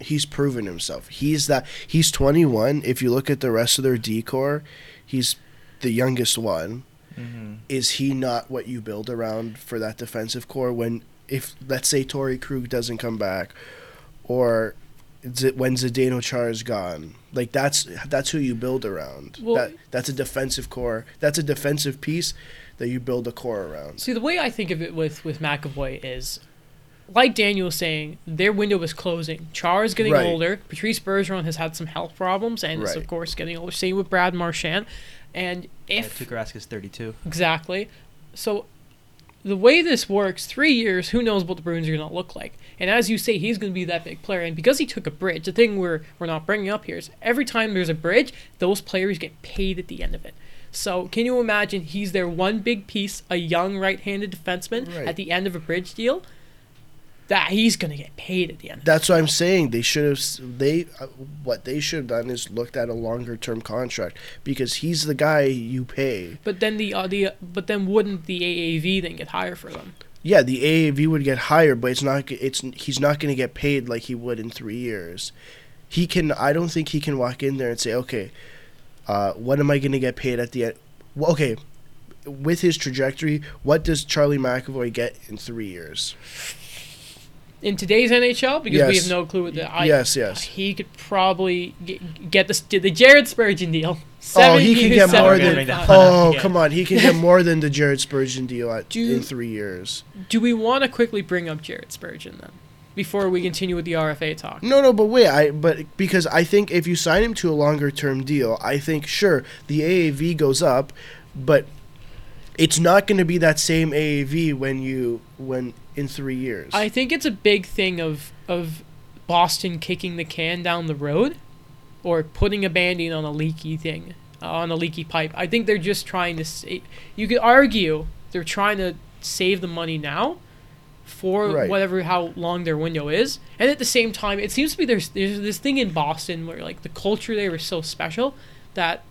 he's 0.00 0.24
proven 0.24 0.64
himself? 0.64 1.08
He's 1.08 1.46
that 1.46 1.66
he's 1.86 2.10
21. 2.10 2.80
If 2.86 3.02
you 3.02 3.10
look 3.10 3.28
at 3.28 3.40
the 3.40 3.50
rest 3.50 3.78
of 3.78 3.84
their 3.84 3.98
decor, 3.98 4.64
he's 5.04 5.36
the 5.82 5.90
youngest 5.92 6.38
one. 6.38 6.84
Mm-hmm. 7.22 7.54
Is 7.68 7.90
he 7.92 8.12
not 8.14 8.50
what 8.50 8.66
you 8.68 8.80
build 8.80 9.08
around 9.10 9.58
for 9.58 9.78
that 9.78 9.96
defensive 9.98 10.48
core 10.48 10.72
when 10.72 11.02
if 11.28 11.54
let's 11.66 11.88
say 11.88 12.04
Torey 12.04 12.40
Krug 12.40 12.68
doesn't 12.68 12.98
come 12.98 13.16
back 13.16 13.54
or 14.24 14.74
when 15.54 15.76
Zdeno 15.76 16.20
Char 16.20 16.48
is 16.50 16.62
gone, 16.62 17.14
like 17.32 17.52
that's 17.52 17.86
that's 18.06 18.30
who 18.30 18.38
you 18.38 18.54
build 18.54 18.84
around. 18.84 19.38
Well- 19.42 19.54
that 19.56 19.72
that's 19.90 20.08
a 20.08 20.12
defensive 20.12 20.68
core. 20.68 21.04
That's 21.20 21.38
a 21.38 21.42
defensive 21.42 22.00
piece 22.00 22.34
that 22.78 22.88
you 22.88 22.98
build 23.00 23.28
a 23.28 23.32
core 23.32 23.62
around. 23.62 24.00
See, 24.00 24.12
the 24.12 24.20
way 24.20 24.38
I 24.38 24.50
think 24.50 24.70
of 24.70 24.82
it 24.82 24.94
with 24.94 25.24
with 25.24 25.38
McAvoy 25.40 26.00
is, 26.02 26.40
like 27.14 27.34
Daniel 27.34 27.66
was 27.66 27.76
saying, 27.76 28.18
their 28.26 28.52
window 28.52 28.82
is 28.82 28.92
closing. 28.92 29.46
Char 29.52 29.84
is 29.84 29.94
getting 29.94 30.12
Right. 30.12 30.26
older. 30.26 30.56
Patrice 30.68 30.98
Bergeron 30.98 31.44
has 31.44 31.56
had 31.56 31.76
some 31.76 31.86
health 31.86 32.16
problems, 32.16 32.64
and 32.64 32.82
is 32.82 32.96
of 32.96 33.06
course 33.06 33.34
getting 33.36 33.56
older. 33.56 33.70
Same 33.72 33.96
with 33.96 34.10
Brad 34.10 34.34
Marchand, 34.34 34.86
and 35.34 35.68
if 35.88 36.18
Tuukka 36.18 36.32
Rask 36.36 36.56
is 36.56 36.66
32. 36.66 37.14
Exactly. 37.26 37.88
So 38.34 38.66
the 39.44 39.56
way 39.56 39.82
this 39.82 40.08
works, 40.08 40.46
three 40.46 40.72
years, 40.72 41.08
who 41.10 41.22
knows 41.22 41.44
what 41.44 41.56
the 41.56 41.62
Bruins 41.62 41.88
are 41.88 41.96
going 41.96 42.08
to 42.08 42.14
look 42.14 42.36
like. 42.36 42.54
And 42.78 42.88
as 42.88 43.10
you 43.10 43.18
say, 43.18 43.38
he's 43.38 43.58
going 43.58 43.72
to 43.72 43.74
be 43.74 43.84
that 43.84 44.04
big 44.04 44.22
player. 44.22 44.40
And 44.40 44.54
because 44.54 44.78
he 44.78 44.86
took 44.86 45.06
a 45.06 45.10
bridge, 45.10 45.44
the 45.46 45.52
thing 45.52 45.78
we're, 45.78 46.02
we're 46.18 46.26
not 46.26 46.46
bringing 46.46 46.68
up 46.68 46.84
here 46.84 46.96
is 46.98 47.10
every 47.20 47.44
time 47.44 47.74
there's 47.74 47.88
a 47.88 47.94
bridge, 47.94 48.32
those 48.60 48.80
players 48.80 49.18
get 49.18 49.40
paid 49.42 49.78
at 49.78 49.88
the 49.88 50.02
end 50.02 50.14
of 50.14 50.24
it. 50.24 50.34
So 50.70 51.08
can 51.08 51.26
you 51.26 51.38
imagine 51.40 51.82
he's 51.82 52.12
their 52.12 52.28
one 52.28 52.60
big 52.60 52.86
piece, 52.86 53.22
a 53.28 53.36
young 53.36 53.76
right-handed 53.78 54.30
defenseman 54.32 54.86
Right. 54.96 55.06
at 55.08 55.16
the 55.16 55.30
end 55.30 55.46
of 55.46 55.54
a 55.54 55.60
bridge 55.60 55.92
deal? 55.94 56.22
That 57.32 57.48
he's 57.48 57.76
going 57.76 57.92
to 57.92 57.96
get 57.96 58.14
paid 58.16 58.50
at 58.50 58.58
the 58.58 58.68
end. 58.68 58.82
That's 58.84 59.08
what 59.08 59.16
I'm 59.16 59.26
saying. 59.26 59.70
They 59.70 59.80
should 59.80 60.04
have 60.04 60.58
they 60.58 60.84
uh, 61.00 61.06
what 61.42 61.64
they 61.64 61.80
should 61.80 62.00
have 62.00 62.06
done 62.08 62.28
is 62.28 62.50
looked 62.50 62.76
at 62.76 62.90
a 62.90 62.92
longer 62.92 63.38
term 63.38 63.62
contract 63.62 64.18
because 64.44 64.74
he's 64.74 65.06
the 65.06 65.14
guy 65.14 65.44
you 65.44 65.86
pay. 65.86 66.36
But 66.44 66.60
then 66.60 66.76
the 66.76 66.92
uh, 66.92 67.06
the 67.06 67.30
but 67.40 67.68
then 67.68 67.86
wouldn't 67.86 68.26
the 68.26 68.40
AAV 68.40 69.00
then 69.00 69.16
get 69.16 69.28
higher 69.28 69.56
for 69.56 69.70
them? 69.70 69.94
Yeah, 70.22 70.42
the 70.42 70.62
AAV 70.62 71.06
would 71.08 71.24
get 71.24 71.38
higher, 71.48 71.74
but 71.74 71.92
it's 71.92 72.02
not. 72.02 72.30
It's 72.30 72.60
he's 72.74 73.00
not 73.00 73.18
going 73.18 73.32
to 73.32 73.34
get 73.34 73.54
paid 73.54 73.88
like 73.88 74.02
he 74.02 74.14
would 74.14 74.38
in 74.38 74.50
three 74.50 74.76
years. 74.76 75.32
He 75.88 76.06
can. 76.06 76.32
I 76.32 76.52
don't 76.52 76.68
think 76.68 76.90
he 76.90 77.00
can 77.00 77.16
walk 77.16 77.42
in 77.42 77.56
there 77.56 77.70
and 77.70 77.80
say, 77.80 77.94
"Okay, 77.94 78.30
uh, 79.08 79.32
what 79.32 79.58
am 79.58 79.70
I 79.70 79.78
going 79.78 79.92
to 79.92 79.98
get 79.98 80.16
paid 80.16 80.38
at 80.38 80.52
the 80.52 80.66
end?" 80.66 80.74
Well, 81.16 81.32
okay, 81.32 81.56
with 82.26 82.60
his 82.60 82.76
trajectory, 82.76 83.40
what 83.62 83.84
does 83.84 84.04
Charlie 84.04 84.36
McAvoy 84.36 84.92
get 84.92 85.16
in 85.30 85.38
three 85.38 85.68
years? 85.68 86.14
In 87.62 87.76
today's 87.76 88.10
NHL 88.10 88.62
because 88.62 88.88
we 88.88 88.96
have 88.96 89.08
no 89.08 89.24
clue 89.24 89.44
what 89.44 89.54
the 89.54 89.72
I, 89.72 89.84
Yes, 89.84 90.16
yes. 90.16 90.42
he 90.42 90.74
could 90.74 90.92
probably 90.96 91.74
get, 91.84 92.30
get 92.30 92.48
the 92.48 92.78
the 92.78 92.90
Jared 92.90 93.28
Spurgeon 93.28 93.70
deal. 93.72 93.98
Oh, 94.00 94.04
Seven 94.20 94.60
he 94.60 94.74
can 94.74 94.88
get 94.90 95.10
more 95.12 95.36
than. 95.38 95.54
point 95.54 95.68
five. 95.68 95.86
Oh, 95.88 96.32
Yeah. 96.32 96.40
come 96.40 96.56
on, 96.56 96.70
he 96.72 96.84
can 96.84 96.98
get 96.98 97.14
more 97.14 97.42
than 97.42 97.60
the 97.60 97.70
Jared 97.70 98.00
Spurgeon 98.00 98.46
deal 98.46 98.70
at, 98.72 98.88
Do 98.88 99.14
in 99.14 99.22
three 99.22 99.48
years. 99.48 100.04
Do 100.28 100.40
we 100.40 100.52
want 100.52 100.82
to 100.84 100.88
quickly 100.88 101.22
bring 101.22 101.48
up 101.48 101.60
Jared 101.62 101.90
Spurgeon 101.92 102.38
then, 102.40 102.50
before 102.94 103.28
we 103.28 103.42
continue 103.42 103.74
with 103.76 103.84
the 103.84 103.92
RFA 103.94 104.36
talk? 104.36 104.62
No, 104.62 104.80
no, 104.80 104.92
but 104.92 105.06
wait, 105.06 105.26
I 105.28 105.50
but 105.50 105.78
because 105.96 106.26
I 106.28 106.44
think 106.44 106.70
if 106.70 106.86
you 106.86 106.94
sign 106.96 107.22
him 107.22 107.34
to 107.34 107.50
a 107.50 107.54
longer 107.54 107.90
term 107.90 108.22
deal, 108.24 108.58
I 108.62 108.78
think 108.78 109.06
sure 109.06 109.44
the 109.66 109.80
AAV 109.80 110.36
goes 110.36 110.62
up, 110.62 110.92
but 111.34 111.66
it's 112.58 112.78
not 112.78 113.06
going 113.06 113.18
to 113.18 113.24
be 113.24 113.38
that 113.38 113.58
same 113.58 113.90
AAV 113.92 114.54
when 114.54 114.82
you 114.82 115.20
when 115.38 115.74
in 115.96 116.08
three 116.08 116.36
years. 116.36 116.70
I 116.74 116.88
think 116.88 117.12
it's 117.12 117.26
a 117.26 117.30
big 117.30 117.66
thing 117.66 118.00
of 118.00 118.32
of 118.48 118.82
Boston 119.26 119.78
kicking 119.78 120.16
the 120.16 120.24
can 120.24 120.62
down 120.62 120.86
the 120.86 120.94
road, 120.94 121.36
or 122.02 122.22
putting 122.22 122.64
a 122.64 122.70
band-aid 122.70 123.12
on 123.12 123.24
a 123.24 123.30
leaky 123.30 123.76
thing, 123.76 124.14
uh, 124.42 124.50
on 124.50 124.70
a 124.70 124.74
leaky 124.74 125.04
pipe. 125.04 125.30
I 125.34 125.46
think 125.46 125.66
they're 125.66 125.78
just 125.78 126.06
trying 126.06 126.36
to. 126.36 126.44
Sa- 126.44 126.68
you 127.16 127.28
could 127.28 127.38
argue 127.38 128.06
they're 128.32 128.44
trying 128.44 128.78
to 128.78 128.94
save 129.20 129.60
the 129.60 129.68
money 129.68 129.98
now, 129.98 130.38
for 131.04 131.48
Right. 131.50 131.70
whatever 131.70 132.02
how 132.02 132.32
long 132.36 132.64
their 132.64 132.76
window 132.76 133.08
is, 133.08 133.38
and 133.58 133.70
at 133.70 133.78
the 133.78 133.84
same 133.84 134.12
time, 134.12 134.38
it 134.38 134.50
seems 134.50 134.72
to 134.72 134.78
be 134.78 134.84
there's 134.84 135.08
there's 135.10 135.40
this 135.40 135.58
thing 135.58 135.78
in 135.78 135.90
Boston 135.92 136.46
where 136.46 136.62
like 136.62 136.82
the 136.82 136.88
culture 136.90 137.34
there 137.34 137.54
is 137.54 137.62
so 137.62 137.80
special 137.80 138.34
that. 138.74 139.02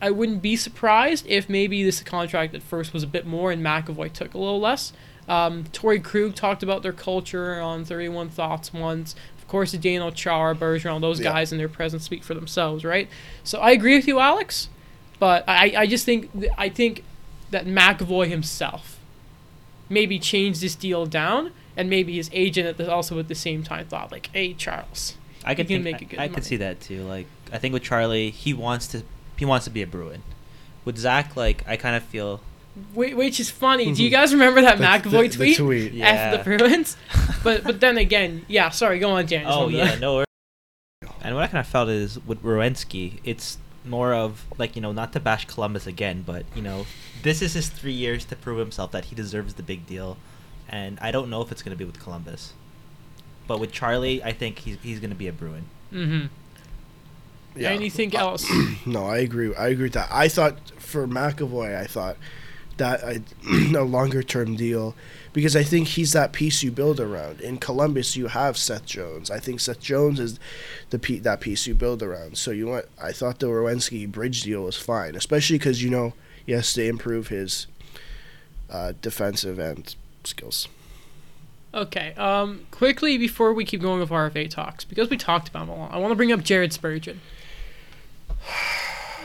I 0.00 0.10
wouldn't 0.10 0.42
be 0.42 0.56
surprised 0.56 1.26
if 1.26 1.48
maybe 1.48 1.82
this 1.82 2.00
contract 2.02 2.54
at 2.54 2.62
first 2.62 2.92
was 2.92 3.02
a 3.02 3.06
bit 3.06 3.26
more 3.26 3.50
and 3.50 3.64
McAvoy 3.64 4.12
took 4.12 4.34
a 4.34 4.38
little 4.38 4.60
less. 4.60 4.92
Um, 5.28 5.64
Torey 5.72 6.02
Krug 6.02 6.34
talked 6.34 6.62
about 6.62 6.82
their 6.82 6.92
culture 6.92 7.60
on 7.60 7.84
31 7.84 8.28
Thoughts 8.30 8.72
once. 8.72 9.14
Of 9.36 9.48
course, 9.48 9.72
Daniel 9.72 10.10
Char, 10.12 10.54
Bergeron, 10.54 10.92
all 10.92 11.00
those 11.00 11.20
Yeah. 11.20 11.32
guys 11.32 11.52
and 11.52 11.60
their 11.60 11.68
presence 11.68 12.04
speak 12.04 12.22
for 12.22 12.34
themselves, 12.34 12.84
right? 12.84 13.08
So 13.44 13.58
I 13.60 13.72
agree 13.72 13.96
with 13.96 14.06
you, 14.06 14.20
Alex, 14.20 14.68
but 15.18 15.44
I, 15.48 15.74
I 15.76 15.86
just 15.86 16.04
think 16.04 16.32
th- 16.38 16.52
I 16.56 16.68
think 16.68 17.02
that 17.50 17.66
McAvoy 17.66 18.28
himself 18.28 18.98
maybe 19.88 20.18
changed 20.18 20.60
this 20.60 20.74
deal 20.74 21.06
down, 21.06 21.50
and 21.76 21.88
maybe 21.88 22.14
his 22.16 22.28
agent 22.32 22.66
at 22.66 22.76
the, 22.76 22.90
also 22.92 23.18
at 23.18 23.28
the 23.28 23.34
same 23.34 23.62
time 23.62 23.86
thought 23.86 24.12
like, 24.12 24.28
"Hey, 24.32 24.52
Charles, 24.54 25.16
I 25.44 25.54
could 25.54 25.66
can 25.66 25.82
think, 25.82 25.84
make 25.84 26.02
a 26.02 26.04
good 26.04 26.18
I, 26.20 26.24
I 26.24 26.28
could 26.28 26.44
see 26.44 26.56
that 26.56 26.80
too. 26.80 27.02
Like 27.04 27.26
I 27.52 27.58
think 27.58 27.72
with 27.72 27.82
Charlie, 27.82 28.30
he 28.30 28.52
wants 28.54 28.86
to 28.88 29.02
he 29.38 29.44
wants 29.44 29.64
to 29.64 29.70
be 29.70 29.82
a 29.82 29.86
Bruin. 29.86 30.22
With 30.84 30.98
Zach, 30.98 31.36
like 31.36 31.64
I 31.68 31.76
kind 31.76 31.96
of 31.96 32.02
feel 32.02 32.40
Wh- 32.94 33.16
which 33.16 33.40
is 33.40 33.50
funny. 33.50 33.92
Do 33.92 34.02
you 34.04 34.10
guys 34.10 34.32
remember 34.32 34.60
that 34.62 34.78
The- 34.78 34.84
McAvoy 34.84 35.10
the- 35.10 35.28
the 35.28 35.36
tweet? 35.36 35.56
tweet. 35.56 35.92
Yeah. 35.92 36.06
F 36.08 36.38
the 36.38 36.44
Bruins. 36.44 36.96
but 37.44 37.64
but 37.64 37.80
then 37.80 37.98
again, 37.98 38.44
yeah. 38.48 38.70
Sorry, 38.70 38.98
go 38.98 39.10
on, 39.10 39.26
Jan. 39.26 39.44
Oh 39.46 39.62
wanted 39.64 39.72
to- 39.72 39.76
yeah, 39.78 39.94
no. 39.98 40.12
wor- 40.14 40.24
And 41.22 41.34
what 41.34 41.44
I 41.44 41.46
kind 41.48 41.60
of 41.60 41.66
felt 41.66 41.88
is 41.88 42.18
with 42.24 42.42
Werenski, 42.42 43.20
it's 43.24 43.58
more 43.84 44.12
of 44.14 44.44
like 44.58 44.76
you 44.76 44.82
know 44.82 44.92
not 44.92 45.12
to 45.14 45.20
bash 45.20 45.44
Columbus 45.46 45.86
again, 45.86 46.22
but 46.26 46.44
you 46.54 46.62
know 46.62 46.86
this 47.22 47.42
is 47.42 47.54
his 47.54 47.68
three 47.68 47.92
years 47.92 48.24
to 48.26 48.36
prove 48.36 48.58
himself 48.58 48.92
that 48.92 49.06
he 49.06 49.14
deserves 49.14 49.54
the 49.54 49.62
big 49.62 49.86
deal, 49.86 50.16
and 50.68 50.98
I 51.00 51.10
don't 51.10 51.28
know 51.30 51.42
if 51.42 51.50
it's 51.52 51.62
gonna 51.62 51.76
be 51.76 51.84
with 51.84 51.98
Columbus, 52.00 52.52
but 53.48 53.58
with 53.60 53.72
Charlie, 53.72 54.22
I 54.22 54.32
think 54.32 54.60
he's 54.60 54.76
he's 54.82 55.00
gonna 55.00 55.14
be 55.16 55.26
a 55.28 55.32
Bruin. 55.32 55.64
Mm-hmm. 55.92 56.26
Anything 57.66 58.14
Uh, 58.16 58.20
else? 58.20 58.46
No, 58.86 59.06
I 59.06 59.18
agree. 59.18 59.54
I 59.54 59.68
agree 59.68 59.84
with 59.84 59.92
that. 59.94 60.08
I 60.10 60.28
thought 60.28 60.58
for 60.80 61.06
McAvoy, 61.06 61.76
I 61.78 61.86
thought 61.86 62.16
that 62.78 63.02
I, 63.04 63.20
a 63.76 63.82
longer 63.82 64.22
term 64.22 64.54
deal 64.56 64.94
because 65.32 65.54
I 65.56 65.62
think 65.62 65.88
he's 65.88 66.12
that 66.12 66.32
piece 66.32 66.62
you 66.62 66.70
build 66.70 67.00
around. 67.00 67.40
In 67.40 67.58
Columbus, 67.58 68.16
you 68.16 68.28
have 68.28 68.56
Seth 68.56 68.86
Jones. 68.86 69.30
I 69.30 69.40
think 69.40 69.60
Seth 69.60 69.80
Jones 69.80 70.18
is 70.20 70.38
the 70.90 70.98
pe- 70.98 71.18
that 71.18 71.40
piece 71.40 71.66
you 71.66 71.74
build 71.74 72.02
around. 72.02 72.38
So 72.38 72.50
you 72.50 72.66
want. 72.66 72.86
I 73.02 73.12
thought 73.12 73.38
the 73.40 73.46
Werenski 73.48 74.10
bridge 74.10 74.42
deal 74.42 74.62
was 74.64 74.76
fine, 74.76 75.14
especially 75.16 75.58
because 75.58 75.82
you 75.82 75.90
know 75.90 76.14
he 76.46 76.52
has 76.52 76.72
to 76.74 76.84
improve 76.84 77.28
his 77.28 77.66
uh, 78.70 78.92
defensive 79.02 79.58
end 79.58 79.96
skills. 80.24 80.68
Okay. 81.74 82.14
Um, 82.14 82.66
quickly 82.70 83.18
before 83.18 83.52
we 83.52 83.64
keep 83.64 83.82
going 83.82 84.00
with 84.00 84.08
RFA 84.08 84.48
talks, 84.48 84.84
because 84.84 85.10
we 85.10 85.16
talked 85.18 85.48
about 85.48 85.64
him 85.64 85.68
a 85.70 85.76
lot, 85.76 85.92
I 85.92 85.98
want 85.98 86.12
to 86.12 86.16
bring 86.16 86.32
up 86.32 86.42
Jared 86.42 86.72
Spurgeon. 86.72 87.20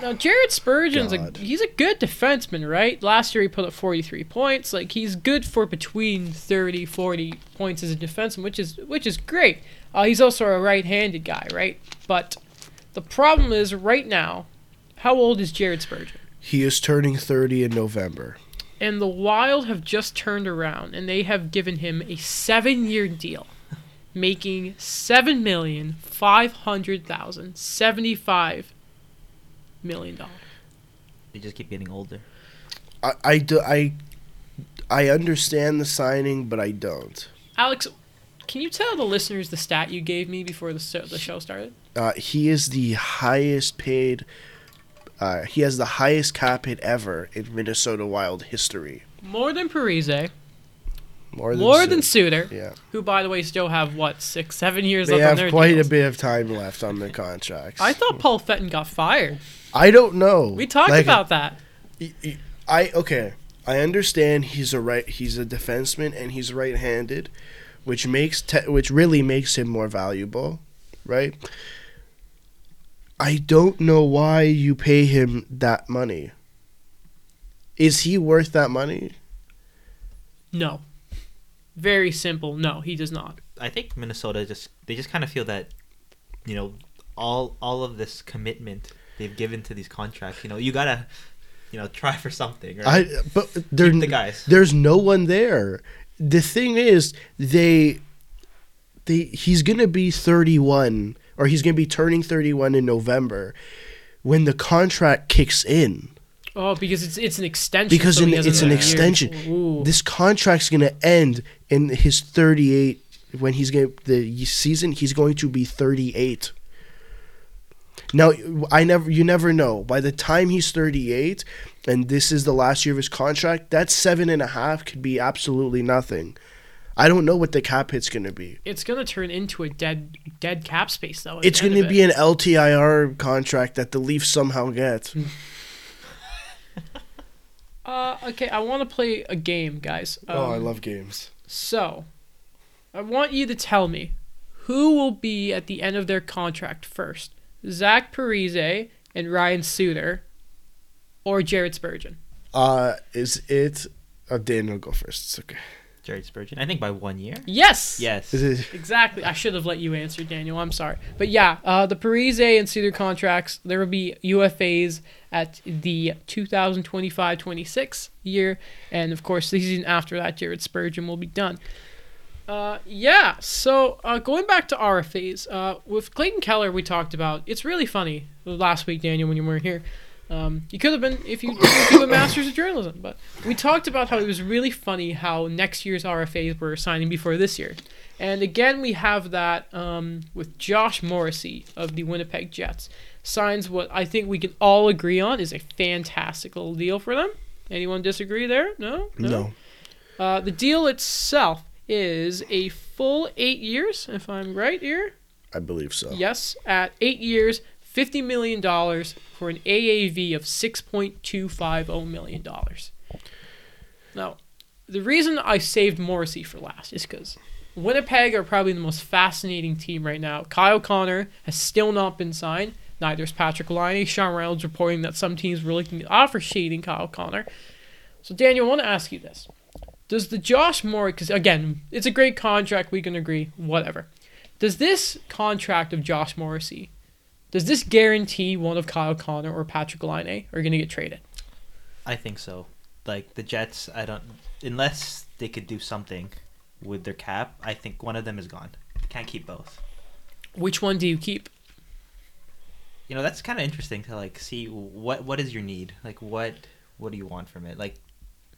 Now, 0.02 0.12
Jared 0.12 0.52
Spurgeon's 0.52 1.14
a 1.14 1.32
he's 1.38 1.62
a 1.62 1.68
good 1.68 2.00
defenseman, 2.00 2.70
right? 2.70 3.02
Last 3.02 3.34
year 3.34 3.42
he 3.42 3.48
put 3.48 3.64
up 3.64 3.72
43 3.72 4.26
points. 4.26 4.74
Like 4.74 4.92
he's 4.92 5.16
good 5.16 5.46
for 5.46 5.66
between 5.66 6.28
30, 6.28 6.86
40 6.86 7.36
points 7.56 7.84
as 7.84 7.92
a 7.92 7.96
defenseman, 7.96 8.44
which 8.44 8.60
is 8.60 8.78
which 8.78 9.08
is 9.08 9.16
great. 9.16 9.60
Uh, 9.94 10.04
he's 10.04 10.20
also 10.20 10.46
a 10.46 10.60
right-handed 10.60 11.24
guy, 11.24 11.48
right? 11.54 11.80
But 12.06 12.36
the 12.94 13.02
problem 13.02 13.54
is 13.54 13.74
right 13.74 14.06
now, 14.06 14.48
how 14.98 15.16
old 15.16 15.40
is 15.40 15.54
Jared 15.54 15.82
Spurgeon? 15.82 16.20
He 16.38 16.64
is 16.64 16.82
turning 16.82 17.16
thirty 17.16 17.64
in 17.64 17.72
November. 17.72 18.36
And 18.82 19.00
the 19.00 19.08
Wild 19.08 19.68
have 19.68 19.86
just 19.86 20.18
turned 20.18 20.50
around 20.50 20.94
and 20.96 21.08
they 21.08 21.24
have 21.24 21.52
given 21.52 21.78
him 21.78 22.04
a 22.08 22.18
seven 22.18 22.90
year 22.90 23.08
deal, 23.08 23.48
making 24.14 24.76
seven 24.78 25.42
million 29.84 30.18
five 30.18 30.28
hundred 30.28 30.38
thousand 30.38 30.40
seventy 30.40 30.54
five 30.54 30.64
million 30.64 31.30
dollars. 31.30 31.34
They 31.34 31.40
just 31.40 31.56
keep 31.56 31.70
getting 31.70 31.90
older. 31.90 32.20
I, 33.02 33.12
I, 33.24 33.38
do, 33.40 33.60
I, 33.60 33.94
I 34.90 35.10
understand 35.10 35.82
the 35.82 35.86
signing, 35.86 36.48
but 36.48 36.60
I 36.60 36.72
don't. 36.72 37.28
Alex, 37.58 37.88
can 38.48 38.62
you 38.62 38.70
tell 38.70 38.96
the 38.96 39.04
listeners 39.04 39.50
the 39.50 39.58
stat 39.58 39.90
you 39.92 40.00
gave 40.02 40.30
me 40.30 40.44
before 40.44 40.74
the 40.74 40.80
show, 40.80 41.02
the 41.02 41.18
show 41.18 41.40
started? 41.40 41.74
Uh, 41.96 42.14
he 42.14 42.50
is 42.50 42.70
the 42.70 42.94
highest 42.94 43.78
paid. 43.78 44.26
Uh, 45.20 45.44
he 45.44 45.62
has 45.62 45.78
the 45.78 45.86
highest 45.86 46.34
cap 46.34 46.66
hit 46.66 46.80
ever 46.80 47.30
in 47.34 47.54
Minnesota 47.54 48.06
Wild 48.06 48.44
history. 48.44 49.04
More 49.22 49.54
than 49.54 49.70
Parise, 49.70 50.30
More 51.32 51.52
than 51.52 51.60
more 51.60 51.86
than 51.88 52.02
Suter, 52.02 52.48
Yeah, 52.52 52.74
who 52.92 53.02
by 53.02 53.24
the 53.24 53.30
way 53.30 53.42
still 53.42 53.70
have 53.70 53.96
what 53.96 54.22
six, 54.22 54.56
seven 54.58 54.86
years 54.86 55.08
they 55.08 55.18
left 55.18 55.32
on 55.32 55.38
have 55.46 55.52
quite 55.52 55.74
deals. 55.76 55.88
a 55.88 55.90
bit 55.90 56.06
of 56.06 56.18
time 56.18 56.50
left 56.50 56.84
on 56.84 57.00
their 57.00 57.10
contracts. 57.10 57.80
I 57.80 57.94
thought 57.94 58.20
Paul 58.20 58.40
Fenton 58.40 58.68
got 58.70 58.88
fired. 58.88 59.40
I 59.74 59.92
don't 59.92 60.16
know. 60.16 60.50
We 60.50 60.68
talked 60.68 60.92
Like, 60.92 61.06
about 61.06 61.30
that. 61.30 61.60
I 62.68 62.92
okay. 62.94 63.34
I 63.66 63.80
understand 63.80 64.46
he's 64.46 64.74
a 64.74 64.80
right. 64.80 65.08
He's 65.08 65.38
a 65.38 65.46
defenseman 65.46 66.14
and 66.16 66.34
he's 66.34 66.54
right-handed, 66.54 67.30
which 67.86 68.06
makes 68.06 68.42
te- 68.42 68.68
which 68.68 68.90
really 68.92 69.22
makes 69.22 69.58
him 69.58 69.68
more 69.70 69.88
valuable, 69.88 70.60
right? 71.06 71.34
I 73.20 73.38
don't 73.38 73.80
know 73.80 74.04
why 74.04 74.42
you 74.44 74.76
pay 74.76 75.06
him 75.06 75.46
that 75.50 75.88
money. 75.90 76.32
Is 77.78 78.02
he 78.02 78.18
worth 78.18 78.52
that 78.52 78.70
money? 78.70 79.14
No. 80.52 80.82
Very 81.76 82.12
simple. 82.12 82.58
No, 82.58 82.82
he 82.82 82.96
does 82.96 83.12
not. 83.12 83.40
I 83.60 83.70
think 83.70 83.96
Minnesota 83.98 84.46
just 84.46 84.70
they 84.86 84.96
just 84.96 85.10
kind 85.10 85.24
of 85.24 85.30
feel 85.30 85.46
that, 85.46 85.70
you 86.46 86.54
know, 86.54 86.74
all 87.18 87.56
all 87.62 87.84
of 87.84 87.98
this 87.98 88.22
commitment 88.22 88.92
they've 89.18 89.36
given 89.36 89.62
to 89.64 89.74
these 89.74 89.88
contracts. 89.88 90.44
You 90.44 90.50
know, 90.50 90.58
you 90.58 90.72
gotta, 90.72 91.06
you 91.72 91.80
know, 91.80 91.88
try 91.88 92.16
for 92.16 92.30
something. 92.30 92.78
Right? 92.78 93.08
I 93.08 93.22
but 93.34 93.50
there, 93.72 93.90
the 93.90 94.08
guys. 94.08 94.46
there's 94.46 94.74
no 94.74 94.98
one 94.98 95.26
there. 95.26 95.82
The 96.20 96.42
thing 96.42 96.78
is, 96.78 97.14
they, 97.38 98.00
they 99.06 99.24
he's 99.24 99.64
gonna 99.64 99.88
be 99.88 100.12
31 100.12 101.18
or 101.38 101.48
he's 101.48 101.62
gonna 101.62 101.74
be 101.74 101.86
turning 101.86 102.24
31 102.24 102.76
in 102.76 102.86
November, 102.86 103.54
when 104.22 104.46
the 104.46 104.54
contract 104.54 105.30
kicks 105.30 105.66
in. 105.66 106.10
Oh, 106.56 106.76
because 106.76 107.04
it's 107.04 107.18
it's 107.18 107.40
an 107.40 107.46
extension. 107.46 107.90
Because 107.90 108.18
so 108.18 108.26
he 108.26 108.32
in- 108.32 108.38
has 108.38 108.46
it's 108.46 108.62
an 108.62 108.72
extension. 108.72 109.34
Ooh. 109.48 109.84
This 109.84 110.02
contract's 110.02 110.70
gonna 110.70 110.92
end 111.02 111.42
in 111.70 111.90
his 111.90 112.22
38 112.22 113.04
when 113.40 113.54
he's 113.54 113.72
gonna 113.72 113.90
the 114.06 114.46
season. 114.46 114.92
He's 114.92 115.14
going 115.14 115.34
to 115.36 115.50
be 115.50 115.66
38. 115.66 116.52
Now, 118.14 118.32
I 118.72 118.84
never, 118.84 119.10
you 119.10 119.24
never 119.24 119.52
know. 119.52 119.84
By 119.84 120.00
the 120.00 120.12
time 120.12 120.50
he's 120.50 120.72
38, 120.72 121.44
and 121.88 122.10
this 122.10 122.32
is 122.32 122.44
the 122.44 122.54
last 122.54 122.86
year 122.86 122.94
of 122.94 122.98
his 122.98 123.10
contract, 123.10 123.72
that 123.72 123.90
seven 123.90 124.30
and 124.30 124.42
a 124.42 124.48
half 124.48 124.86
could 124.86 125.02
be 125.02 125.20
absolutely 125.20 125.82
nothing. 125.82 126.38
I 126.96 127.08
don't 127.08 127.26
know 127.26 127.36
what 127.36 127.54
the 127.54 127.62
cap 127.62 127.90
hit's 127.90 128.10
going 128.10 128.26
to 128.26 128.32
be. 128.32 128.60
It's 128.66 128.84
gonna 128.84 129.04
turn 129.04 129.32
into 129.32 129.64
a 129.64 129.70
dead 129.70 130.16
dead 130.40 130.64
cap 130.64 130.92
space 130.92 131.24
though. 131.24 131.40
It's 131.40 131.60
going 131.60 131.74
to 131.74 131.88
be 131.88 132.02
it. 132.02 132.12
an 132.12 132.16
LTIR 132.16 133.18
contract 133.18 133.74
that 133.76 133.92
the 133.94 133.98
Leafs 134.00 134.30
somehow 134.30 134.70
get. 134.70 135.14
Uh, 137.86 138.16
okay, 138.24 138.48
I 138.48 138.60
want 138.60 138.88
to 138.88 138.96
play 138.96 139.24
a 139.28 139.36
game, 139.36 139.80
guys. 139.80 140.18
oh, 140.30 140.52
I 140.54 140.56
Um, 140.56 140.64
love 140.64 140.80
games. 140.80 141.32
So, 141.48 142.06
I 142.94 143.02
want 143.02 143.34
you 143.34 143.46
to 143.46 143.56
tell 143.56 143.90
me 143.90 144.12
who 144.68 144.96
will 144.96 145.12
be 145.12 145.52
at 145.52 145.68
the 145.68 145.82
end 145.82 145.98
of 145.98 146.08
their 146.08 146.22
contract 146.22 146.86
first: 146.86 147.32
Zach 147.70 148.14
Parise 148.14 148.90
and 149.16 149.32
Ryan 149.32 149.64
Suter, 149.64 150.24
or 151.24 151.42
Jared 151.42 151.76
Spurgeon. 151.76 152.18
Uh, 152.54 152.94
is 153.14 153.42
it? 153.48 153.88
Uh, 154.30 154.38
Daniel, 154.38 154.78
go 154.78 154.92
first. 154.92 155.24
It's 155.26 155.40
okay. 155.40 155.58
Jared 156.04 156.26
Spurgeon. 156.26 156.60
I 156.60 156.66
think 156.66 156.82
by 156.82 156.92
one 156.92 157.18
year. 157.18 157.36
Yes. 157.46 157.98
Yes. 158.00 158.34
Is 158.34 158.60
it? 158.60 158.74
Exactly. 158.74 159.24
I 159.24 159.32
should 159.32 159.54
have 159.54 159.66
let 159.66 159.80
you 159.80 159.94
answer, 159.94 160.24
Daniel. 160.26 160.58
I'm 160.58 160.74
sorry. 160.74 160.98
But 161.18 161.30
yeah, 161.30 161.58
uh, 161.64 161.86
the 161.86 161.96
Parise 161.96 162.60
and 162.60 162.68
Suter 162.68 162.92
contracts, 162.92 163.62
there 163.64 163.80
will 163.80 163.86
be 163.86 164.16
UFAs 164.22 165.00
at 165.32 165.62
the 165.66 166.14
2025-26 166.28 168.10
year. 168.24 168.60
And, 168.92 169.14
of 169.14 169.24
course, 169.24 169.50
the 169.50 169.62
season 169.62 169.86
after 169.86 170.18
that, 170.18 170.36
Jared 170.36 170.62
Spurgeon 170.62 171.08
will 171.08 171.16
be 171.18 171.26
done. 171.28 171.58
Uh, 172.48 172.80
yeah, 172.86 173.38
so 173.40 174.00
uh, 174.04 174.20
going 174.20 174.46
back 174.46 174.68
to 174.68 174.76
RFAs, 174.76 175.48
uh, 175.50 175.80
with 175.86 176.14
Clayton 176.14 176.42
Keller, 176.42 176.72
we 176.72 176.84
talked 176.84 177.14
about, 177.14 177.42
it's 177.46 177.64
really 177.64 177.86
funny 177.86 178.28
last 178.44 178.86
week, 178.86 179.02
Daniel, 179.02 179.28
when 179.30 179.38
you 179.38 179.46
weren't 179.46 179.64
here. 179.64 179.82
Um, 180.30 180.64
you 180.72 180.80
could 180.80 180.92
have 180.94 181.02
been 181.02 181.20
if 181.28 181.44
you 181.44 181.54
didn't 181.54 181.90
do 181.90 182.04
a 182.04 182.08
master's 182.08 182.48
of 182.48 182.54
journalism, 182.54 183.00
but 183.02 183.18
we 183.46 183.54
talked 183.54 183.88
about 183.88 184.10
how 184.10 184.18
it 184.18 184.26
was 184.26 184.42
really 184.42 184.72
funny 184.72 185.12
how 185.12 185.48
next 185.48 185.86
year's 185.86 186.04
RFAs 186.04 186.60
were 186.60 186.76
signing 186.76 187.10
before 187.10 187.38
this 187.38 187.60
year. 187.60 187.76
And 188.20 188.42
again, 188.42 188.82
we 188.82 188.94
have 188.94 189.32
that 189.32 189.72
um, 189.74 190.22
with 190.34 190.58
Josh 190.58 191.04
Morrissey 191.04 191.66
of 191.76 191.96
the 191.96 192.04
Winnipeg 192.04 192.52
Jets. 192.52 192.90
Signs 193.22 193.70
what 193.70 193.90
I 193.92 194.06
think 194.06 194.28
we 194.28 194.40
can 194.40 194.56
all 194.60 194.88
agree 194.88 195.20
on 195.20 195.40
is 195.40 195.54
a 195.54 195.60
fantastic 195.60 196.56
little 196.56 196.76
deal 196.76 197.00
for 197.00 197.16
them. 197.16 197.32
Anyone 197.70 198.02
disagree 198.02 198.48
there? 198.48 198.74
No? 198.78 199.10
No. 199.18 199.54
Uh, 200.20 200.40
the 200.40 200.52
deal 200.52 200.88
itself 200.88 201.64
is 201.88 202.44
a 202.50 202.70
full 202.70 203.30
eight 203.38 203.60
years, 203.60 204.08
if 204.12 204.30
I'm 204.30 204.56
right 204.56 204.82
here. 204.82 205.16
I 205.54 205.60
believe 205.60 205.94
so. 205.94 206.12
Yes, 206.12 206.56
at 206.66 206.94
eight 207.02 207.20
years, 207.20 207.62
$50 207.94 208.24
million 208.24 208.62
for 208.62 209.50
an 209.50 209.60
AAV 209.66 210.36
of 210.36 210.44
$6.250 210.44 212.08
million. 212.08 212.44
Now, 214.16 214.38
the 214.88 215.02
reason 215.02 215.38
I 215.38 215.60
saved 215.60 216.00
Morrissey 216.00 216.44
for 216.44 216.60
last 216.60 216.92
is 216.92 217.06
because 217.06 217.38
Winnipeg 217.76 218.34
are 218.34 218.44
probably 218.44 218.74
the 218.74 218.80
most 218.80 219.04
fascinating 219.04 219.76
team 219.76 220.06
right 220.06 220.22
now. 220.22 220.44
Kyle 220.44 220.80
Connor 220.80 221.30
has 221.44 221.56
still 221.56 221.92
not 221.92 222.18
been 222.18 222.34
signed. 222.34 222.74
Neither 223.00 223.24
is 223.24 223.32
Patrick 223.32 223.70
Laine. 223.70 224.06
Sean 224.06 224.34
Reynolds 224.34 224.64
reporting 224.64 225.02
that 225.02 225.16
some 225.16 225.36
teams 225.36 225.64
were 225.64 225.74
looking 225.74 226.00
to 226.00 226.08
offer 226.08 226.40
shading 226.40 226.82
Kyle 226.82 227.08
Connor. 227.08 227.46
So, 228.22 228.34
Daniel, 228.34 228.66
I 228.66 228.70
want 228.70 228.82
to 228.82 228.88
ask 228.88 229.12
you 229.12 229.20
this. 229.20 229.48
Does 230.14 230.28
the 230.28 230.38
Josh 230.38 230.84
Moore, 230.84 231.08
because 231.08 231.32
again, 231.32 231.82
it's 231.90 232.06
a 232.06 232.12
great 232.12 232.36
contract, 232.36 232.92
we 232.92 233.02
can 233.02 233.16
agree, 233.16 233.50
whatever. 233.58 234.06
Does 234.60 234.78
this 234.78 235.18
contract 235.28 235.92
of 235.92 236.04
Josh 236.04 236.38
Morrissey, 236.38 236.92
does 237.50 237.66
this 237.66 237.82
guarantee 237.82 238.56
one 238.56 238.78
of 238.78 238.86
Kyle 238.86 239.16
Connor 239.16 239.52
or 239.52 239.66
Patrick 239.66 240.04
Laine 240.04 240.46
are 240.54 240.62
going 240.62 240.72
to 240.72 240.78
get 240.78 240.92
traded? 240.92 241.20
I 242.06 242.16
think 242.16 242.38
so. 242.38 242.68
Like 243.08 243.34
the 243.34 243.42
Jets, 243.42 243.90
I 243.96 244.06
don't 244.06 244.22
unless 244.62 245.26
they 245.40 245.48
could 245.48 245.66
do 245.66 245.80
something 245.80 246.30
with 246.84 247.06
their 247.06 247.16
cap. 247.16 247.56
I 247.64 247.74
think 247.74 248.04
one 248.04 248.16
of 248.16 248.24
them 248.24 248.38
is 248.38 248.46
gone. 248.46 248.70
Can't 249.10 249.26
keep 249.26 249.48
both. 249.48 249.82
Which 250.54 250.80
one 250.80 251.00
do 251.00 251.08
you 251.08 251.18
keep? 251.18 251.50
you 253.08 253.16
know 253.16 253.24
that's 253.24 253.42
kind 253.42 253.58
of 253.58 253.66
interesting 253.66 254.04
to 254.04 254.16
like 254.16 254.40
see 254.40 254.68
what 254.68 255.24
what 255.24 255.40
is 255.40 255.54
your 255.54 255.64
need 255.64 255.94
like 256.04 256.22
what 256.22 256.54
what 256.98 257.12
do 257.12 257.18
you 257.18 257.26
want 257.26 257.50
from 257.50 257.66
it 257.66 257.78
like 257.78 257.96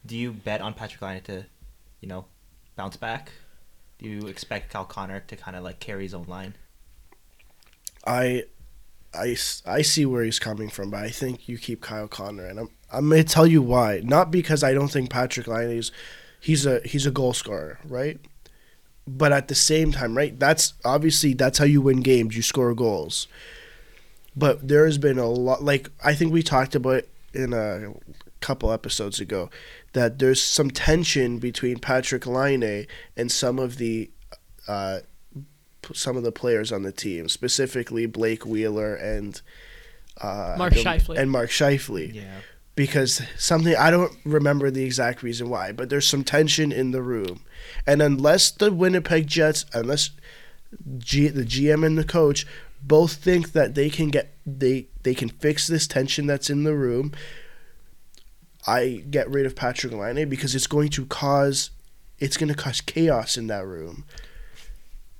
do 0.06 0.16
you 0.16 0.32
bet 0.32 0.60
on 0.60 0.74
Patrick 0.74 1.02
Laine 1.02 1.22
to 1.22 1.44
you 2.00 2.08
know 2.08 2.26
bounce 2.76 2.96
back 2.96 3.32
do 3.98 4.08
you 4.08 4.26
expect 4.26 4.72
Kyle 4.72 4.84
Connor 4.84 5.20
to 5.20 5.36
kind 5.36 5.56
of 5.56 5.64
like 5.64 5.80
carry 5.80 6.04
his 6.04 6.14
own 6.14 6.26
line 6.28 6.54
I, 8.06 8.44
I, 9.12 9.36
I 9.66 9.82
see 9.82 10.06
where 10.06 10.22
he's 10.22 10.38
coming 10.38 10.68
from, 10.68 10.90
but 10.90 11.02
I 11.02 11.10
think 11.10 11.48
you 11.48 11.58
keep 11.58 11.80
Kyle 11.80 12.08
Connor, 12.08 12.46
and 12.46 12.60
I'm 12.60 12.70
I'm 12.92 13.08
gonna 13.08 13.24
tell 13.24 13.46
you 13.46 13.62
why. 13.62 14.00
Not 14.04 14.30
because 14.30 14.62
I 14.62 14.72
don't 14.72 14.88
think 14.88 15.10
Patrick 15.10 15.48
Laine 15.48 15.70
is, 15.70 15.90
he's 16.40 16.64
a 16.64 16.80
he's 16.84 17.06
a 17.06 17.10
goal 17.10 17.32
scorer, 17.32 17.80
right? 17.84 18.20
But 19.08 19.32
at 19.32 19.48
the 19.48 19.54
same 19.54 19.92
time, 19.92 20.16
right? 20.16 20.38
That's 20.38 20.74
obviously 20.84 21.34
that's 21.34 21.58
how 21.58 21.64
you 21.64 21.80
win 21.80 22.00
games. 22.00 22.36
You 22.36 22.42
score 22.42 22.74
goals. 22.74 23.26
But 24.36 24.68
there 24.68 24.84
has 24.84 24.98
been 24.98 25.18
a 25.18 25.26
lot. 25.26 25.64
Like 25.64 25.90
I 26.04 26.14
think 26.14 26.32
we 26.32 26.42
talked 26.42 26.74
about 26.74 27.04
in 27.34 27.52
a 27.52 27.92
couple 28.46 28.70
episodes 28.72 29.18
ago 29.20 29.50
that 29.92 30.18
there's 30.20 30.42
some 30.42 30.70
tension 30.70 31.38
between 31.38 31.78
Patrick 31.78 32.26
Laine 32.26 32.86
and 33.16 33.30
some 33.32 33.58
of 33.58 33.78
the. 33.78 34.10
Uh, 34.68 34.98
p- 35.82 35.94
some 35.94 36.16
of 36.16 36.22
the 36.24 36.32
players 36.32 36.72
on 36.72 36.82
the 36.82 36.90
team, 36.92 37.28
specifically 37.28 38.06
Blake 38.06 38.44
Wheeler 38.44 38.94
and 38.96 39.40
uh, 40.20 40.54
Mark 40.58 40.74
the- 40.74 40.82
Scheifele. 40.82 41.16
and 41.18 41.30
Mark 41.30 41.50
Scheifele, 41.50 42.12
yeah 42.14 42.40
because 42.76 43.22
something 43.38 43.74
I 43.74 43.90
don't 43.90 44.12
remember 44.24 44.70
the 44.70 44.84
exact 44.84 45.22
reason 45.22 45.48
why, 45.48 45.72
but 45.72 45.88
there's 45.88 46.06
some 46.06 46.22
tension 46.24 46.70
in 46.72 46.90
the 46.90 47.00
room, 47.02 47.40
and 47.86 48.02
unless 48.02 48.50
the 48.50 48.70
Winnipeg 48.70 49.26
Jets, 49.26 49.64
unless 49.72 50.10
G, 50.98 51.28
the 51.28 51.44
GM 51.44 51.86
and 51.86 51.96
the 51.96 52.04
coach 52.04 52.46
both 52.82 53.14
think 53.14 53.52
that 53.52 53.74
they 53.74 53.88
can 53.88 54.10
get 54.10 54.34
they 54.44 54.88
they 55.04 55.14
can 55.14 55.30
fix 55.30 55.66
this 55.66 55.86
tension 55.86 56.26
that's 56.26 56.50
in 56.50 56.64
the 56.64 56.74
room, 56.74 57.12
I 58.66 59.04
get 59.10 59.30
rid 59.30 59.46
of 59.46 59.54
Patrick 59.54 59.92
Laine 59.92 60.28
because 60.28 60.54
it's 60.54 60.66
going 60.66 60.88
to 60.90 61.06
cause 61.06 61.70
it's 62.18 62.36
going 62.36 62.48
to 62.48 62.54
cause 62.54 62.80
chaos 62.80 63.36
in 63.36 63.46
that 63.48 63.66
room. 63.66 64.04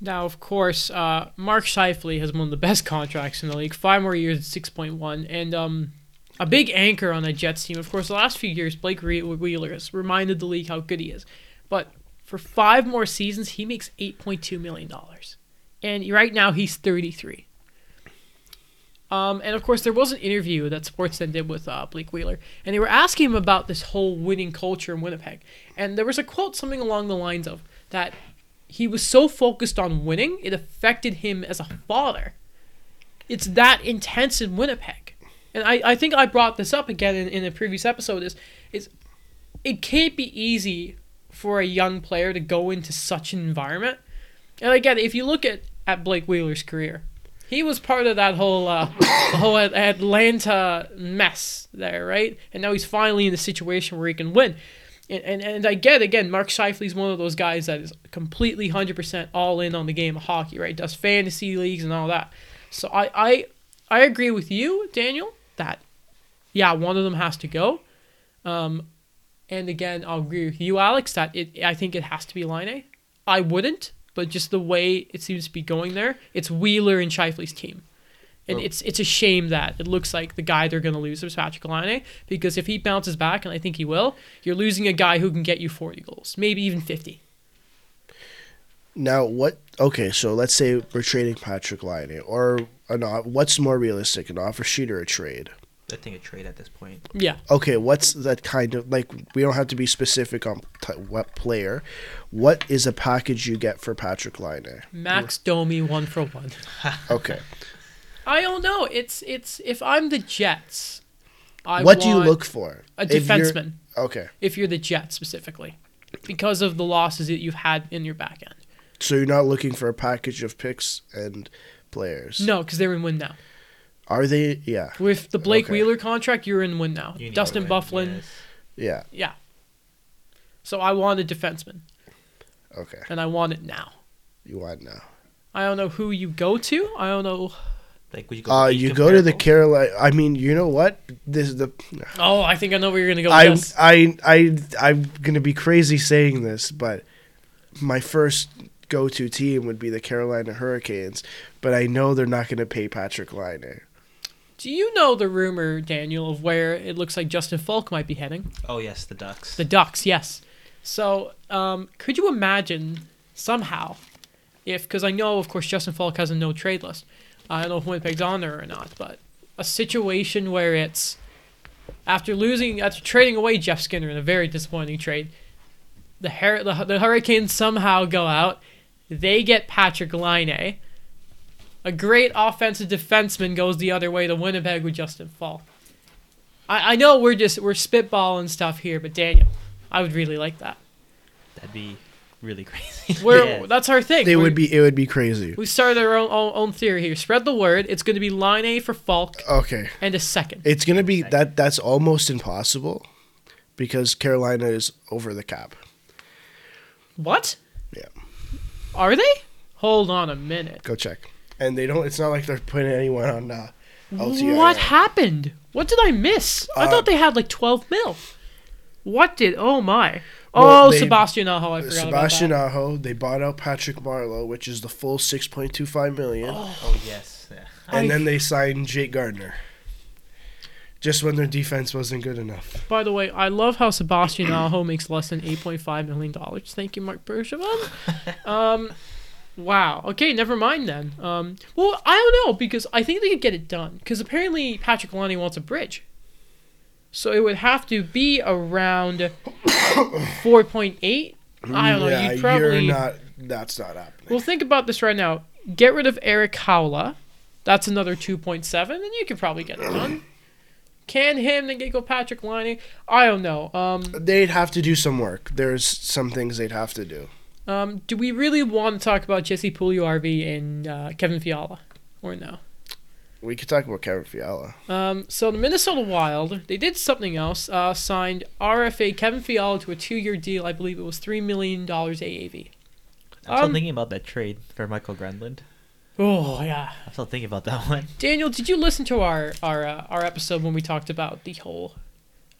Now, 0.01 0.25
of 0.25 0.41
course, 0.41 0.91
uh, 0.91 1.31
Mark 1.37 1.65
Scheifele 1.65 2.21
has 2.21 2.33
one 2.33 2.43
of 2.43 2.51
the 2.51 2.57
best 2.57 2.85
contracts 2.85 3.43
in 3.43 3.49
the 3.49 3.57
league, 3.57 3.75
five 3.75 4.03
more 4.03 4.15
years 4.15 4.39
at 4.39 4.45
six 4.45 4.69
point 4.69 4.95
one, 4.95 5.27
and 5.27 5.55
um, 5.55 5.93
a 6.39 6.47
big 6.47 6.71
anchor 6.75 7.13
on 7.13 7.23
the 7.23 7.33
Jets 7.33 7.65
team. 7.65 7.79
Of 7.79 7.91
course, 7.91 8.09
the 8.09 8.15
last 8.15 8.39
few 8.39 8.51
years, 8.51 8.77
Blake 8.77 9.01
Wheeler 9.01 9.73
has 9.73 9.95
reminded 9.95 10.41
the 10.41 10.47
league 10.47 10.69
how 10.69 10.81
good 10.81 11.01
he 11.01 11.11
is, 11.11 11.25
but 11.69 11.93
for 12.25 12.39
five 12.39 12.87
more 12.87 13.07
seasons, 13.07 13.51
he 13.51 13.65
makes 13.65 13.91
eight 13.99 14.19
point 14.19 14.43
two 14.43 14.59
million 14.59 14.89
dollars, 14.89 15.37
and 15.83 16.09
right 16.11 16.35
now 16.35 16.53
he's 16.53 16.77
thirty 16.77 17.11
three. 17.11 17.47
Um, 19.11 19.40
and 19.45 19.55
of 19.55 19.62
course, 19.62 19.83
there 19.83 19.92
was 19.92 20.12
an 20.12 20.19
interview 20.19 20.69
that 20.69 20.83
Sportsnet 20.83 21.33
did 21.33 21.49
with 21.49 21.69
uh, 21.69 21.87
Blake 21.87 22.12
Wheeler, 22.12 22.38
and 22.64 22.75
they 22.75 22.81
were 22.81 22.88
asking 22.88 23.27
him 23.27 23.35
about 23.37 23.69
this 23.69 23.83
whole 23.83 24.16
winning 24.16 24.51
culture 24.51 24.95
in 24.95 25.01
Winnipeg. 25.01 25.42
And 25.77 25.97
there 25.97 26.05
was 26.05 26.19
a 26.19 26.25
quote, 26.25 26.57
something 26.57 26.81
along 26.81 27.07
the 27.07 27.16
lines 27.16 27.47
of 27.47 27.62
that 27.90 28.14
he 28.69 28.88
was 28.88 29.03
so 29.03 29.29
focused 29.29 29.79
on 29.79 30.05
winning, 30.05 30.38
it 30.42 30.53
affected 30.53 31.14
him 31.14 31.45
as 31.45 31.61
a 31.61 31.69
father. 31.87 32.35
It's 33.29 33.47
that 33.47 33.85
intense 33.85 34.40
in 34.40 34.57
Winnipeg. 34.57 35.14
And 35.55 35.64
I, 35.64 35.81
I 35.85 35.95
think 35.95 36.14
I 36.14 36.27
brought 36.27 36.57
this 36.57 36.75
up 36.75 36.88
again 36.88 37.14
in, 37.14 37.29
in 37.29 37.45
a 37.45 37.51
previous 37.51 37.85
episode 37.85 38.23
is 38.23 38.37
is 38.73 38.90
it 39.64 39.81
can't 39.83 40.16
be 40.16 40.38
easy 40.38 40.97
for 41.31 41.61
a 41.61 41.64
young 41.64 42.01
player 42.01 42.33
to 42.33 42.40
go 42.40 42.71
into 42.71 42.92
such 42.92 43.33
an 43.33 43.40
environment. 43.40 43.99
And 44.61 44.73
again, 44.73 44.99
if 44.99 45.14
you 45.14 45.25
look 45.25 45.45
at, 45.45 45.62
at 45.87 46.05
Blake 46.05 46.27
Wheeler's 46.27 46.62
career, 46.62 47.03
he 47.49 47.63
was 47.63 47.79
part 47.79 48.07
of 48.07 48.17
that 48.17 48.35
whole 48.35 48.69
uh, 48.69 48.87
whole 49.37 49.57
Atlanta 49.59 50.91
mess 50.97 51.69
there, 51.73 52.07
right? 52.07 52.39
And 52.53 52.63
now 52.63 52.73
he's 52.73 52.85
finally 52.85 53.27
in 53.27 53.35
a 53.35 53.39
situation 53.39 53.99
where 53.99 54.09
he 54.09 54.15
can 54.15 54.33
win. 54.33 54.57
And, 55.09 55.23
and, 55.23 55.43
and 55.43 55.67
I 55.67 55.75
get 55.75 56.03
again, 56.03 56.31
Mark 56.31 56.49
Scheifele's 56.49 56.95
one 56.95 57.13
of 57.13 57.19
those 57.19 57.37
guys 57.37 57.67
that 57.67 57.81
is 57.81 57.93
completely 58.11 58.69
hundred 58.69 58.97
percent 58.97 59.31
all 59.33 59.61
in 59.61 59.75
on 59.75 59.87
the 59.87 59.93
game 59.93 60.17
of 60.17 60.25
hockey, 60.25 60.59
right? 60.59 60.75
Does 60.75 60.95
fantasy 60.95 61.57
leagues 61.57 61.85
and 61.85 61.93
all 61.93 62.09
that. 62.09 62.33
So 62.71 62.89
I 62.93 63.11
I 63.15 63.45
I 63.89 64.01
agree 64.01 64.31
with 64.31 64.51
you, 64.51 64.89
Daniel, 64.93 65.33
that 65.57 65.81
yeah, 66.53 66.73
one 66.73 66.97
of 66.97 67.05
them 67.05 67.15
has 67.15 67.37
to 67.39 67.49
go. 67.49 67.81
Um, 68.45 68.89
and 69.49 69.69
again, 69.69 70.05
I'll 70.07 70.21
agree 70.21 70.47
with 70.47 70.61
you, 70.61 70.79
Alex, 70.79 71.13
that 71.13 71.35
it 71.37 71.63
I 71.63 71.75
think 71.75 71.95
it 71.95 72.05
has 72.05 72.25
to 72.25 72.35
be 72.35 72.45
Laine 72.45 72.85
I 73.27 73.41
wouldn't, 73.41 73.93
but 74.17 74.29
just 74.29 74.51
the 74.51 74.59
way 74.59 75.07
it 75.15 75.23
seems 75.23 75.45
to 75.45 75.53
be 75.53 75.63
going 75.63 75.95
there, 75.95 76.19
it's 76.35 76.51
Wheeler 76.51 76.99
and 76.99 77.13
Scheifele's 77.13 77.53
team. 77.53 77.83
And 78.49 78.57
Well- 78.59 78.67
it's 78.67 78.81
it's 78.83 78.99
a 79.01 79.05
shame 79.05 79.49
that 79.51 79.75
it 79.79 79.87
looks 79.87 80.13
like 80.15 80.35
the 80.37 80.43
guy 80.43 80.67
they're 80.69 80.81
going 80.81 80.95
to 80.95 81.01
lose 81.01 81.23
is 81.23 81.35
Patrick 81.37 81.65
Laine 81.65 82.03
because 82.29 82.57
if 82.57 82.67
he 82.67 82.79
bounces 82.79 83.15
back, 83.17 83.45
and 83.45 83.53
I 83.53 83.59
think 83.59 83.77
he 83.77 83.85
will, 83.85 84.17
you're 84.43 84.55
losing 84.55 84.89
a 84.89 84.93
guy 84.93 85.19
who 85.19 85.31
can 85.31 85.43
get 85.43 85.59
you 85.59 85.69
40 85.69 86.01
goals, 86.03 86.35
maybe 86.39 86.63
even 86.63 86.81
50. 86.81 87.21
Now, 88.95 89.25
what? 89.25 89.59
Okay, 89.79 90.11
so 90.11 90.33
let's 90.33 90.55
say 90.55 90.83
we're 90.95 91.03
trading 91.03 91.35
Patrick 91.35 91.83
Laine, 91.83 92.21
or 92.21 92.61
an, 92.89 93.05
o- 93.05 93.23
what's 93.25 93.59
more 93.59 93.79
realistic, 93.79 94.31
an 94.31 94.39
offer 94.39 94.65
sheet 94.65 94.91
or 94.91 95.01
a 95.01 95.07
trade? 95.07 95.51
I 95.92 95.96
think 95.96 96.16
a 96.16 96.18
trade 96.18 96.46
at 96.46 96.57
this 96.57 96.68
point 96.68 97.09
Yeah. 97.12 97.37
Okay, 97.49 97.77
what's 97.77 98.12
that 98.12 98.42
kind 98.42 98.75
of 98.75 98.90
like? 98.90 99.09
We 99.35 99.42
don't 99.42 99.55
have 99.55 99.68
to 99.68 99.77
be 99.77 99.87
specific 99.87 100.44
on 100.46 100.62
t- 100.83 100.94
what 100.94 101.37
player. 101.37 101.83
What 102.31 102.64
is 102.68 102.87
a 102.87 102.92
package 102.92 103.46
you 103.46 103.57
get 103.57 103.81
for 103.81 103.94
Patrick 103.94 104.40
Laine? 104.40 104.83
Max 104.92 105.38
Domi 105.38 105.81
one 105.83 106.07
for 106.07 106.25
one. 106.25 106.51
Okay, 107.11 107.38
I 108.27 108.40
don't 108.40 108.62
know. 108.62 108.87
It's 108.90 109.22
it's 109.27 109.61
if 109.64 109.81
I'm 109.81 110.09
the 110.09 110.18
Jets, 110.18 111.03
I 111.64 111.85
what 111.85 112.01
do 112.01 112.09
you 112.09 112.16
look 112.16 112.44
for? 112.44 112.83
a 112.99 113.03
If 113.05 113.25
defenseman 113.29 113.72
Okay, 113.96 114.29
if 114.40 114.59
you're 114.59 114.66
the 114.66 114.79
Jets 114.79 115.14
specifically, 115.14 115.79
because 116.27 116.62
of 116.62 116.77
the 116.77 116.85
losses 116.85 117.29
that 117.29 117.38
you've 117.38 117.55
had 117.55 117.87
in 117.92 118.05
your 118.05 118.14
back 118.14 118.42
end. 118.44 118.57
so 118.99 119.14
you're 119.14 119.25
not 119.27 119.46
looking 119.46 119.72
for 119.72 119.88
a 119.88 119.94
package 119.94 120.42
of 120.42 120.59
picks 120.59 121.03
and 121.14 121.49
players. 121.92 122.40
No, 122.40 122.62
because 122.64 122.79
they're 122.79 122.92
in 122.92 123.03
win 123.03 123.18
now. 123.18 123.37
Are 124.09 124.27
they? 124.27 124.61
Yeah, 124.64 124.90
With 125.01 125.31
the 125.31 125.38
Blake 125.38 125.64
Okay. 125.64 125.73
Wheeler 125.73 125.97
contract, 125.97 126.47
you're 126.47 126.62
in 126.62 126.79
win 126.79 126.95
now. 126.95 127.16
Dustin 127.33 127.64
to 127.66 127.69
win, 127.69 127.83
Byfuglien, 127.83 128.14
yes. 128.14 128.25
yeah. 128.77 129.03
yeah. 129.11 129.33
So 130.62 130.81
I 130.81 130.92
want 130.92 131.21
a 131.21 131.25
defenseman, 131.25 131.81
Okay, 132.77 133.01
and 133.09 133.21
I 133.21 133.27
want 133.27 133.53
it 133.53 133.62
now. 133.62 133.92
you 134.45 134.59
want 134.59 134.83
now. 134.83 135.03
I 135.55 135.62
don't 135.64 135.77
know 135.77 135.88
who 135.88 136.11
you 136.11 136.29
go 136.29 136.57
to. 136.59 136.95
I 136.99 137.09
don't 137.09 137.25
know. 137.25 137.53
like 138.12 138.29
would 138.29 138.37
you 138.37 138.42
go 138.45 138.53
Uh, 138.53 138.66
for 138.66 138.71
each 138.73 138.81
you 138.81 138.95
go 138.95 139.11
to 139.11 139.23
the? 139.23 139.33
Carolina. 139.33 139.90
I 139.99 140.11
mean, 140.11 140.35
you 140.37 140.55
know 140.55 140.69
what? 140.69 141.01
This 141.27 141.49
is 141.49 141.57
the. 141.57 141.73
Oh, 142.19 142.42
I 142.42 142.55
think 142.57 142.75
I 142.75 142.79
know 142.79 142.90
where 142.90 143.01
you're 143.01 143.09
gonna 143.09 143.23
go 143.23 143.31
with 143.31 143.35
I 143.37 143.49
this. 143.49 143.75
I 143.79 144.16
I 144.25 144.57
I'm 144.81 145.11
gonna 145.23 145.40
be 145.40 145.55
crazy 145.55 145.99
saying 145.99 146.42
this, 146.42 146.71
but 146.71 147.05
my 147.81 148.01
first 148.01 148.49
go-to 148.88 149.29
team 149.29 149.66
would 149.66 149.79
be 149.81 149.90
the 149.90 149.99
Carolina 150.01 150.53
Hurricanes, 150.53 151.23
but 151.61 151.75
I 151.75 151.87
know 151.87 152.14
they're 152.14 152.27
not 152.27 152.49
gonna 152.49 152.66
pay 152.66 152.87
Patrick 152.88 153.33
Laine. 153.33 153.81
Do 154.59 154.71
you 154.71 154.92
know 154.95 155.14
the 155.14 155.29
rumor, 155.29 155.81
Daniel, 155.81 156.31
of 156.31 156.42
where 156.42 156.75
it 156.75 156.97
looks 156.97 157.16
like 157.16 157.29
Justin 157.29 157.59
Faulk 157.59 157.90
might 157.90 158.07
be 158.07 158.14
heading? 158.14 158.53
oh 158.69 158.79
yes 158.79 159.05
the 159.05 159.14
Ducks 159.14 159.57
The 159.57 159.64
Ducks, 159.64 160.07
yes. 160.07 160.42
So, 160.83 161.33
um, 161.51 161.88
could 161.99 162.16
you 162.16 162.29
imagine 162.29 163.01
somehow 163.35 163.97
if, 164.64 164.83
because 164.83 165.05
I 165.05 165.11
know, 165.11 165.38
of 165.38 165.49
course, 165.49 165.66
Justin 165.66 165.92
Faulk 165.95 166.16
has 166.16 166.31
a 166.31 166.35
no 166.35 166.53
trade 166.53 166.83
list. 166.83 167.05
I 167.49 167.61
don't 167.61 167.69
know 167.71 167.77
if 167.79 167.87
Winnipeg's 167.87 168.21
on 168.23 168.40
there 168.40 168.59
or 168.61 168.66
not, 168.66 168.90
but 168.99 169.19
a 169.59 169.64
situation 169.64 170.51
where 170.51 170.75
it's 170.75 171.16
after 172.07 172.35
losing, 172.35 172.81
after 172.81 173.01
trading 173.03 173.37
away 173.37 173.59
Jeff 173.59 173.81
Skinner 173.81 174.09
in 174.09 174.16
a 174.16 174.23
very 174.23 174.49
disappointing 174.49 174.99
trade, 174.99 175.29
the, 176.21 176.31
Hur- 176.31 176.64
the, 176.64 176.85
the 176.85 176.99
Hurricanes 176.99 177.53
somehow 177.53 178.05
go 178.07 178.27
out, 178.27 178.61
they 179.09 179.42
get 179.42 179.69
Patrick 179.69 180.12
Laine. 180.12 180.79
A 181.87 181.92
great 181.92 182.33
offensive 182.35 182.88
defenseman 182.88 183.55
goes 183.57 183.79
the 183.79 183.92
other 183.92 184.11
way 184.11 184.27
to 184.27 184.35
Winnipeg 184.35 184.83
with 184.85 184.94
Justin 184.94 185.29
Faulk. 185.29 185.62
I, 186.68 186.92
I 186.92 186.96
know 186.96 187.18
we're 187.20 187.37
just 187.37 187.61
we're 187.61 187.72
spitballing 187.75 188.49
stuff 188.51 188.81
here, 188.81 188.99
but 189.01 189.14
Daniel, 189.14 189.46
I 189.90 190.03
would 190.03 190.12
really 190.12 190.37
like 190.37 190.59
that. 190.59 190.77
that'd 191.55 191.72
be 191.72 191.96
really 192.42 192.64
crazy 192.72 193.25
We're 193.25 193.44
Yeah. 193.44 193.66
that's 193.66 193.88
our 193.88 194.03
thing. 194.03 194.22
It 194.27 194.31
We're- 194.35 194.42
would 194.42 194.55
be 194.57 194.72
it 194.75 194.81
would 194.81 194.96
be 194.96 195.07
crazy. 195.07 195.55
We 195.57 195.64
started 195.64 196.03
our 196.03 196.16
own, 196.16 196.29
own 196.31 196.53
own 196.57 196.72
theory 196.72 197.03
here. 197.03 197.14
Spread 197.14 197.44
the 197.44 197.55
word. 197.55 197.87
It's 197.88 198.03
going 198.03 198.14
to 198.14 198.20
be 198.20 198.31
Laine 198.31 198.80
for 198.82 198.93
Faulk 198.93 199.37
Okay, 199.49 199.89
and 200.01 200.12
a 200.14 200.18
second. 200.20 200.62
it's 200.64 200.84
gonna 200.84 201.05
be 201.05 201.22
that. 201.22 201.55
That's 201.57 201.78
almost 201.78 202.28
impossible 202.30 203.07
because 203.76 204.14
Carolina 204.16 204.66
is 204.66 204.91
over 205.12 205.32
the 205.32 205.45
cap. 205.45 205.76
What? 207.16 207.57
Yeah. 207.97 208.09
Are 208.95 209.14
they? 209.14 209.22
Hold 209.76 210.11
on 210.11 210.28
a 210.30 210.37
minute. 210.37 210.82
Go 210.82 210.97
check. 210.97 211.30
And 211.59 211.77
they 211.77 211.87
don't. 211.87 212.07
It's 212.07 212.19
not 212.19 212.29
like 212.29 212.47
they're 212.47 212.59
putting 212.59 212.91
anyone 212.93 213.29
on 213.29 213.51
uh, 213.51 213.71
LTIR. 214.13 214.57
What 214.57 214.77
happened? 214.77 215.53
What 215.73 215.89
did 215.89 215.99
I 216.03 216.11
miss? 216.11 216.69
I 216.77 216.85
Uh, 216.85 216.91
thought 216.91 217.07
they 217.07 217.17
had 217.17 217.35
like 217.37 217.49
12 217.49 217.91
mil. 217.91 218.17
What 219.05 219.37
did? 219.37 219.55
Oh 219.57 219.81
my. 219.81 220.21
Oh, 220.53 220.91
they- 220.91 220.99
Sebastian 220.99 221.49
Aho, 221.49 221.73
I 221.75 221.81
forgot 221.83 221.95
Sebastian 221.97 222.51
about 222.53 222.69
Aho, 222.73 222.97
they 222.97 223.13
bought 223.13 223.43
out 223.43 223.57
Patrick 223.59 223.97
Marleau, 223.99 224.47
which 224.47 224.67
is 224.67 224.81
the 224.81 224.89
full 224.89 225.19
six 225.19 225.47
point 225.47 225.73
two 225.75 225.85
five 225.87 226.17
million, 226.17 226.51
Oh 226.53 226.97
yes. 227.07 227.49
Yeah. 227.51 227.59
I- 227.89 228.01
and 228.01 228.11
then 228.11 228.25
they 228.25 228.39
signed 228.39 228.87
Jake 228.87 229.13
Gardiner. 229.13 229.55
Just 231.01 231.23
when 231.23 231.37
their 231.37 231.47
defense 231.47 231.95
wasn't 231.95 232.25
good 232.25 232.39
enough. 232.39 232.89
By 232.89 233.03
the 233.05 233.13
way, 233.13 233.31
I 233.31 233.49
love 233.49 233.77
how 233.77 233.91
Sebastian 233.91 234.51
Aho 234.51 234.83
makes 234.83 235.11
less 235.11 235.29
than 235.29 235.45
eight 235.45 235.61
point 235.61 235.81
five 235.83 236.09
million 236.09 236.33
dollars. 236.33 236.73
Thank 236.75 236.97
you, 236.97 237.03
Marc 237.03 237.25
Bergevin. 237.27 237.91
um, 238.47 238.91
wow. 239.57 240.03
Okay, 240.05 240.33
never 240.33 240.57
mind 240.57 240.89
then. 240.89 241.13
Um, 241.21 241.57
well, 241.75 242.01
I 242.05 242.15
don't 242.15 242.47
know 242.47 242.53
because 242.57 242.87
I 242.93 243.03
think 243.03 243.23
they 243.23 243.31
could 243.31 243.41
get 243.41 243.55
it 243.55 243.69
done 243.69 243.97
because 243.99 244.21
apparently 244.21 244.79
Patrick 244.79 245.13
Laine 245.13 245.39
wants 245.39 245.57
a 245.57 245.61
bridge. 245.61 246.03
So 247.13 247.33
it 247.33 247.43
would 247.43 247.57
have 247.57 247.87
to 247.87 248.03
be 248.03 248.43
around 248.45 249.31
four 250.43 250.65
point 250.65 250.99
eight. 251.03 251.37
I 251.65 251.91
don't 251.91 252.01
know. 252.01 252.09
Yeah, 252.09 252.33
you'd 252.33 252.41
probably 252.41 252.85
you're 252.87 252.95
not. 252.95 253.15
That's 253.39 253.79
not 253.79 253.97
happening. 253.97 254.29
Well, 254.31 254.41
think 254.41 254.63
about 254.63 254.87
this 254.87 255.03
right 255.03 255.17
now. 255.17 255.45
Get 255.75 255.95
rid 255.95 256.07
of 256.07 256.19
Erik 256.23 256.53
Haula. 256.53 257.17
That's 257.65 257.89
another 257.89 258.15
2.7, 258.15 258.91
and 258.91 259.03
you 259.03 259.25
could 259.27 259.39
probably 259.39 259.65
get 259.65 259.81
it 259.81 259.83
done. 259.83 260.23
Can 261.09 261.37
him, 261.37 261.67
then 261.67 261.79
get 261.79 261.93
go 261.93 262.01
Patrick 262.01 262.43
Laine. 262.43 262.79
I 263.09 263.27
don't 263.27 263.43
know. 263.43 263.73
Um, 263.75 264.03
they'd 264.03 264.51
have 264.51 264.71
to 264.73 264.83
do 264.83 264.95
some 264.95 265.19
work. 265.19 265.51
There's 265.55 265.85
some 265.85 266.31
things 266.31 266.59
they'd 266.59 266.73
have 266.73 266.95
to 266.95 267.05
do. 267.05 267.29
Um, 267.67 268.03
do 268.07 268.17
we 268.17 268.31
really 268.31 268.62
want 268.62 269.01
to 269.01 269.05
talk 269.05 269.25
about 269.25 269.45
Jesse 269.45 269.71
Puljujarvi 269.71 270.57
and 270.57 270.87
uh, 270.87 271.11
Kevin 271.19 271.41
Fiala, 271.41 271.81
or 272.23 272.37
no? 272.37 272.59
We 273.43 273.55
could 273.55 273.69
talk 273.69 273.87
about 273.87 274.03
Kevin 274.03 274.25
Fiala. 274.25 274.75
Um, 274.89 275.25
so 275.29 275.51
the 275.51 275.59
Minnesota 275.59 276.01
Wild, 276.01 276.62
they 276.69 276.77
did 276.77 276.97
something 276.97 277.37
else. 277.37 277.69
Uh, 277.69 277.93
signed 277.95 278.45
RFA 278.61 279.17
Kevin 279.17 279.41
Fiala 279.41 279.79
to 279.81 279.91
a 279.91 279.97
two-year 279.97 280.37
deal. 280.37 280.64
I 280.67 280.73
believe 280.73 280.99
it 280.99 281.03
was 281.03 281.19
three 281.19 281.41
million 281.41 281.87
dollars 281.87 282.21
AAV. 282.21 282.69
I'm 283.49 283.57
still 283.57 283.64
Um, 283.67 283.73
thinking 283.73 283.91
about 283.91 284.11
that 284.11 284.25
trade 284.25 284.59
for 284.75 284.87
Mikael 284.89 285.14
Granlund. 285.14 285.59
Oh 286.19 286.62
yeah. 286.62 286.93
I'm 287.07 287.12
still 287.12 287.27
thinking 287.27 287.45
about 287.47 287.64
that 287.64 287.89
one. 287.89 288.07
Daniel, 288.19 288.49
did 288.49 288.69
you 288.69 288.77
listen 288.77 289.05
to 289.07 289.21
our 289.21 289.53
our 289.62 289.85
uh, 289.87 290.07
our 290.09 290.25
episode 290.25 290.62
when 290.62 290.73
we 290.73 290.81
talked 290.81 291.11
about 291.11 291.45
the 291.45 291.53
whole 291.55 291.95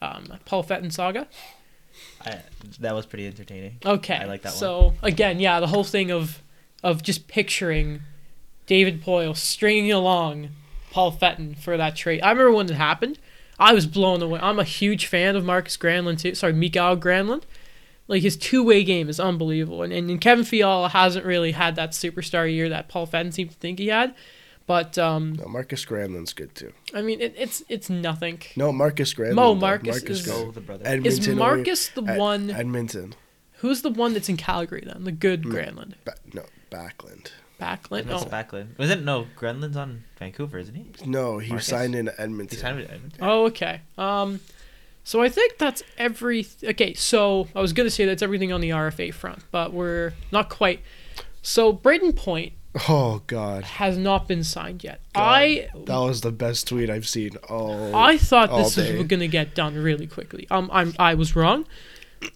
um, 0.03 0.35
Paul 0.45 0.63
Fenton 0.63 0.91
saga? 0.91 1.27
I, 2.27 2.41
that 2.81 2.95
was 2.95 3.07
pretty 3.07 3.27
entertaining. 3.27 3.79
Okay, 3.85 4.17
I 4.17 4.25
like 4.25 4.43
that 4.43 4.51
one. 4.51 4.59
So 4.59 4.95
again, 5.03 5.41
yeah, 5.41 5.61
the 5.61 5.69
whole 5.69 5.85
thing 5.85 6.11
of 6.11 6.43
of 6.83 7.03
just 7.03 7.29
picturing 7.29 8.03
David 8.67 9.03
Poile 9.03 9.37
stringing 9.37 9.93
along 9.93 10.51
Paul 10.91 11.13
Fenton 11.13 11.55
for 11.55 11.77
that 11.77 11.97
trade. 11.97 12.21
I 12.23 12.31
remember 12.31 12.53
when 12.53 12.69
it 12.69 12.75
happened. 12.75 13.19
I 13.59 13.73
was 13.73 13.87
blown 13.87 14.21
away. 14.23 14.41
I'm 14.43 14.59
a 14.59 14.65
huge 14.65 15.07
fan 15.07 15.37
of 15.37 15.45
Markus 15.45 15.77
Granlund 15.77 16.19
too. 16.21 16.35
Sorry, 16.35 16.53
Mikael 16.53 16.97
Granlund. 16.97 17.45
Like 18.09 18.23
his 18.23 18.37
two 18.37 18.63
way 18.63 18.85
game 18.85 19.09
is 19.09 19.19
unbelievable, 19.19 19.83
and, 19.83 19.93
and 19.93 20.21
Kevin 20.21 20.45
Fiala 20.45 20.91
hasn't 20.91 21.25
really 21.27 21.53
had 21.53 21.75
that 21.77 21.91
superstar 21.91 22.53
year 22.53 22.69
that 22.69 22.89
Paul 22.89 23.07
Fenton 23.07 23.33
seemed 23.33 23.51
to 23.51 23.57
think 23.57 23.79
he 23.79 23.89
had. 23.89 24.15
But 24.67 24.99
um, 24.99 25.35
No, 25.35 25.47
Markus 25.47 25.85
Granlund's 25.85 26.33
good 26.33 26.55
too. 26.55 26.73
I 26.93 27.01
mean, 27.03 27.21
it, 27.21 27.35
it's 27.39 27.63
it's 27.69 27.89
nothing. 27.89 28.41
No, 28.57 28.73
Marcus 28.73 29.15
Granlund. 29.15 29.35
Mo, 29.35 29.55
though. 29.55 29.61
Marcus 29.61 30.03
is- 30.03 30.27
Granlund. 30.27 30.49
Oh, 30.49 30.51
the 30.51 30.61
brother. 30.61 30.83
Edmonton 30.87 31.21
Is 31.33 31.37
Marcus 31.37 31.89
the 31.91 32.03
Ed- 32.03 32.19
one? 32.19 32.51
Edmonton. 32.51 33.15
Who's 33.61 33.83
the 33.83 33.91
one 33.91 34.13
that's 34.13 34.29
in 34.29 34.37
Calgary 34.37 34.83
then? 34.85 35.05
The 35.05 35.13
good 35.13 35.43
Granlund, 35.45 35.95
Ba- 36.05 36.15
no, 36.35 36.45
Backlund. 36.71 37.31
Backlund. 37.61 38.05
That's 38.07 38.25
Oh. 38.25 38.27
Backlund. 38.27 38.77
Was 38.77 38.91
it 38.91 39.03
no? 39.03 39.27
Granlund's 39.39 39.77
on 39.79 40.05
Vancouver, 40.19 40.59
isn't 40.59 40.75
he? 40.75 40.91
No, 41.07 41.39
he 41.39 41.51
Marcus? 41.51 41.67
signed 41.69 41.95
in 41.95 42.07
He 42.07 42.13
Edmonton. 42.19 42.59
signed 42.59 42.77
with 42.79 42.91
Edmonton. 42.91 43.19
Oh, 43.23 43.45
okay. 43.47 43.81
Um, 43.97 44.41
so 45.05 45.23
I 45.23 45.29
think 45.31 45.57
that's 45.59 45.83
every. 45.97 46.45
Okay, 46.63 46.93
so 46.95 47.49
I 47.55 47.61
was 47.61 47.73
gonna 47.73 47.89
say 47.89 48.05
that's 48.05 48.21
everything 48.23 48.53
on 48.53 48.61
the 48.61 48.71
RFA 48.71 49.15
front, 49.15 49.45
but 49.53 49.73
we're 49.73 50.13
not 50.33 50.51
quite. 50.51 50.81
So 51.41 51.73
Brayden 51.73 52.15
Point 52.17 52.53
Oh 52.89 53.23
God, 53.27 53.65
has 53.65 53.97
not 53.97 54.29
been 54.29 54.45
signed 54.45 54.85
yet. 54.85 55.01
God. 55.15 55.23
I 55.23 55.69
that 55.87 55.99
was 55.99 56.21
the 56.21 56.33
best 56.33 56.69
tweet 56.69 56.91
I've 56.91 57.09
seen. 57.09 57.31
Oh, 57.49 57.95
I 57.95 58.19
thought 58.19 58.51
this 58.57 58.75
day. 58.75 58.97
was 58.99 59.07
gonna 59.07 59.29
get 59.29 59.55
done 59.55 59.75
really 59.77 60.07
quickly. 60.07 60.47
Um, 60.51 60.69
I'm 60.73 60.95
I 60.99 61.15
was 61.15 61.35
wrong. 61.35 61.67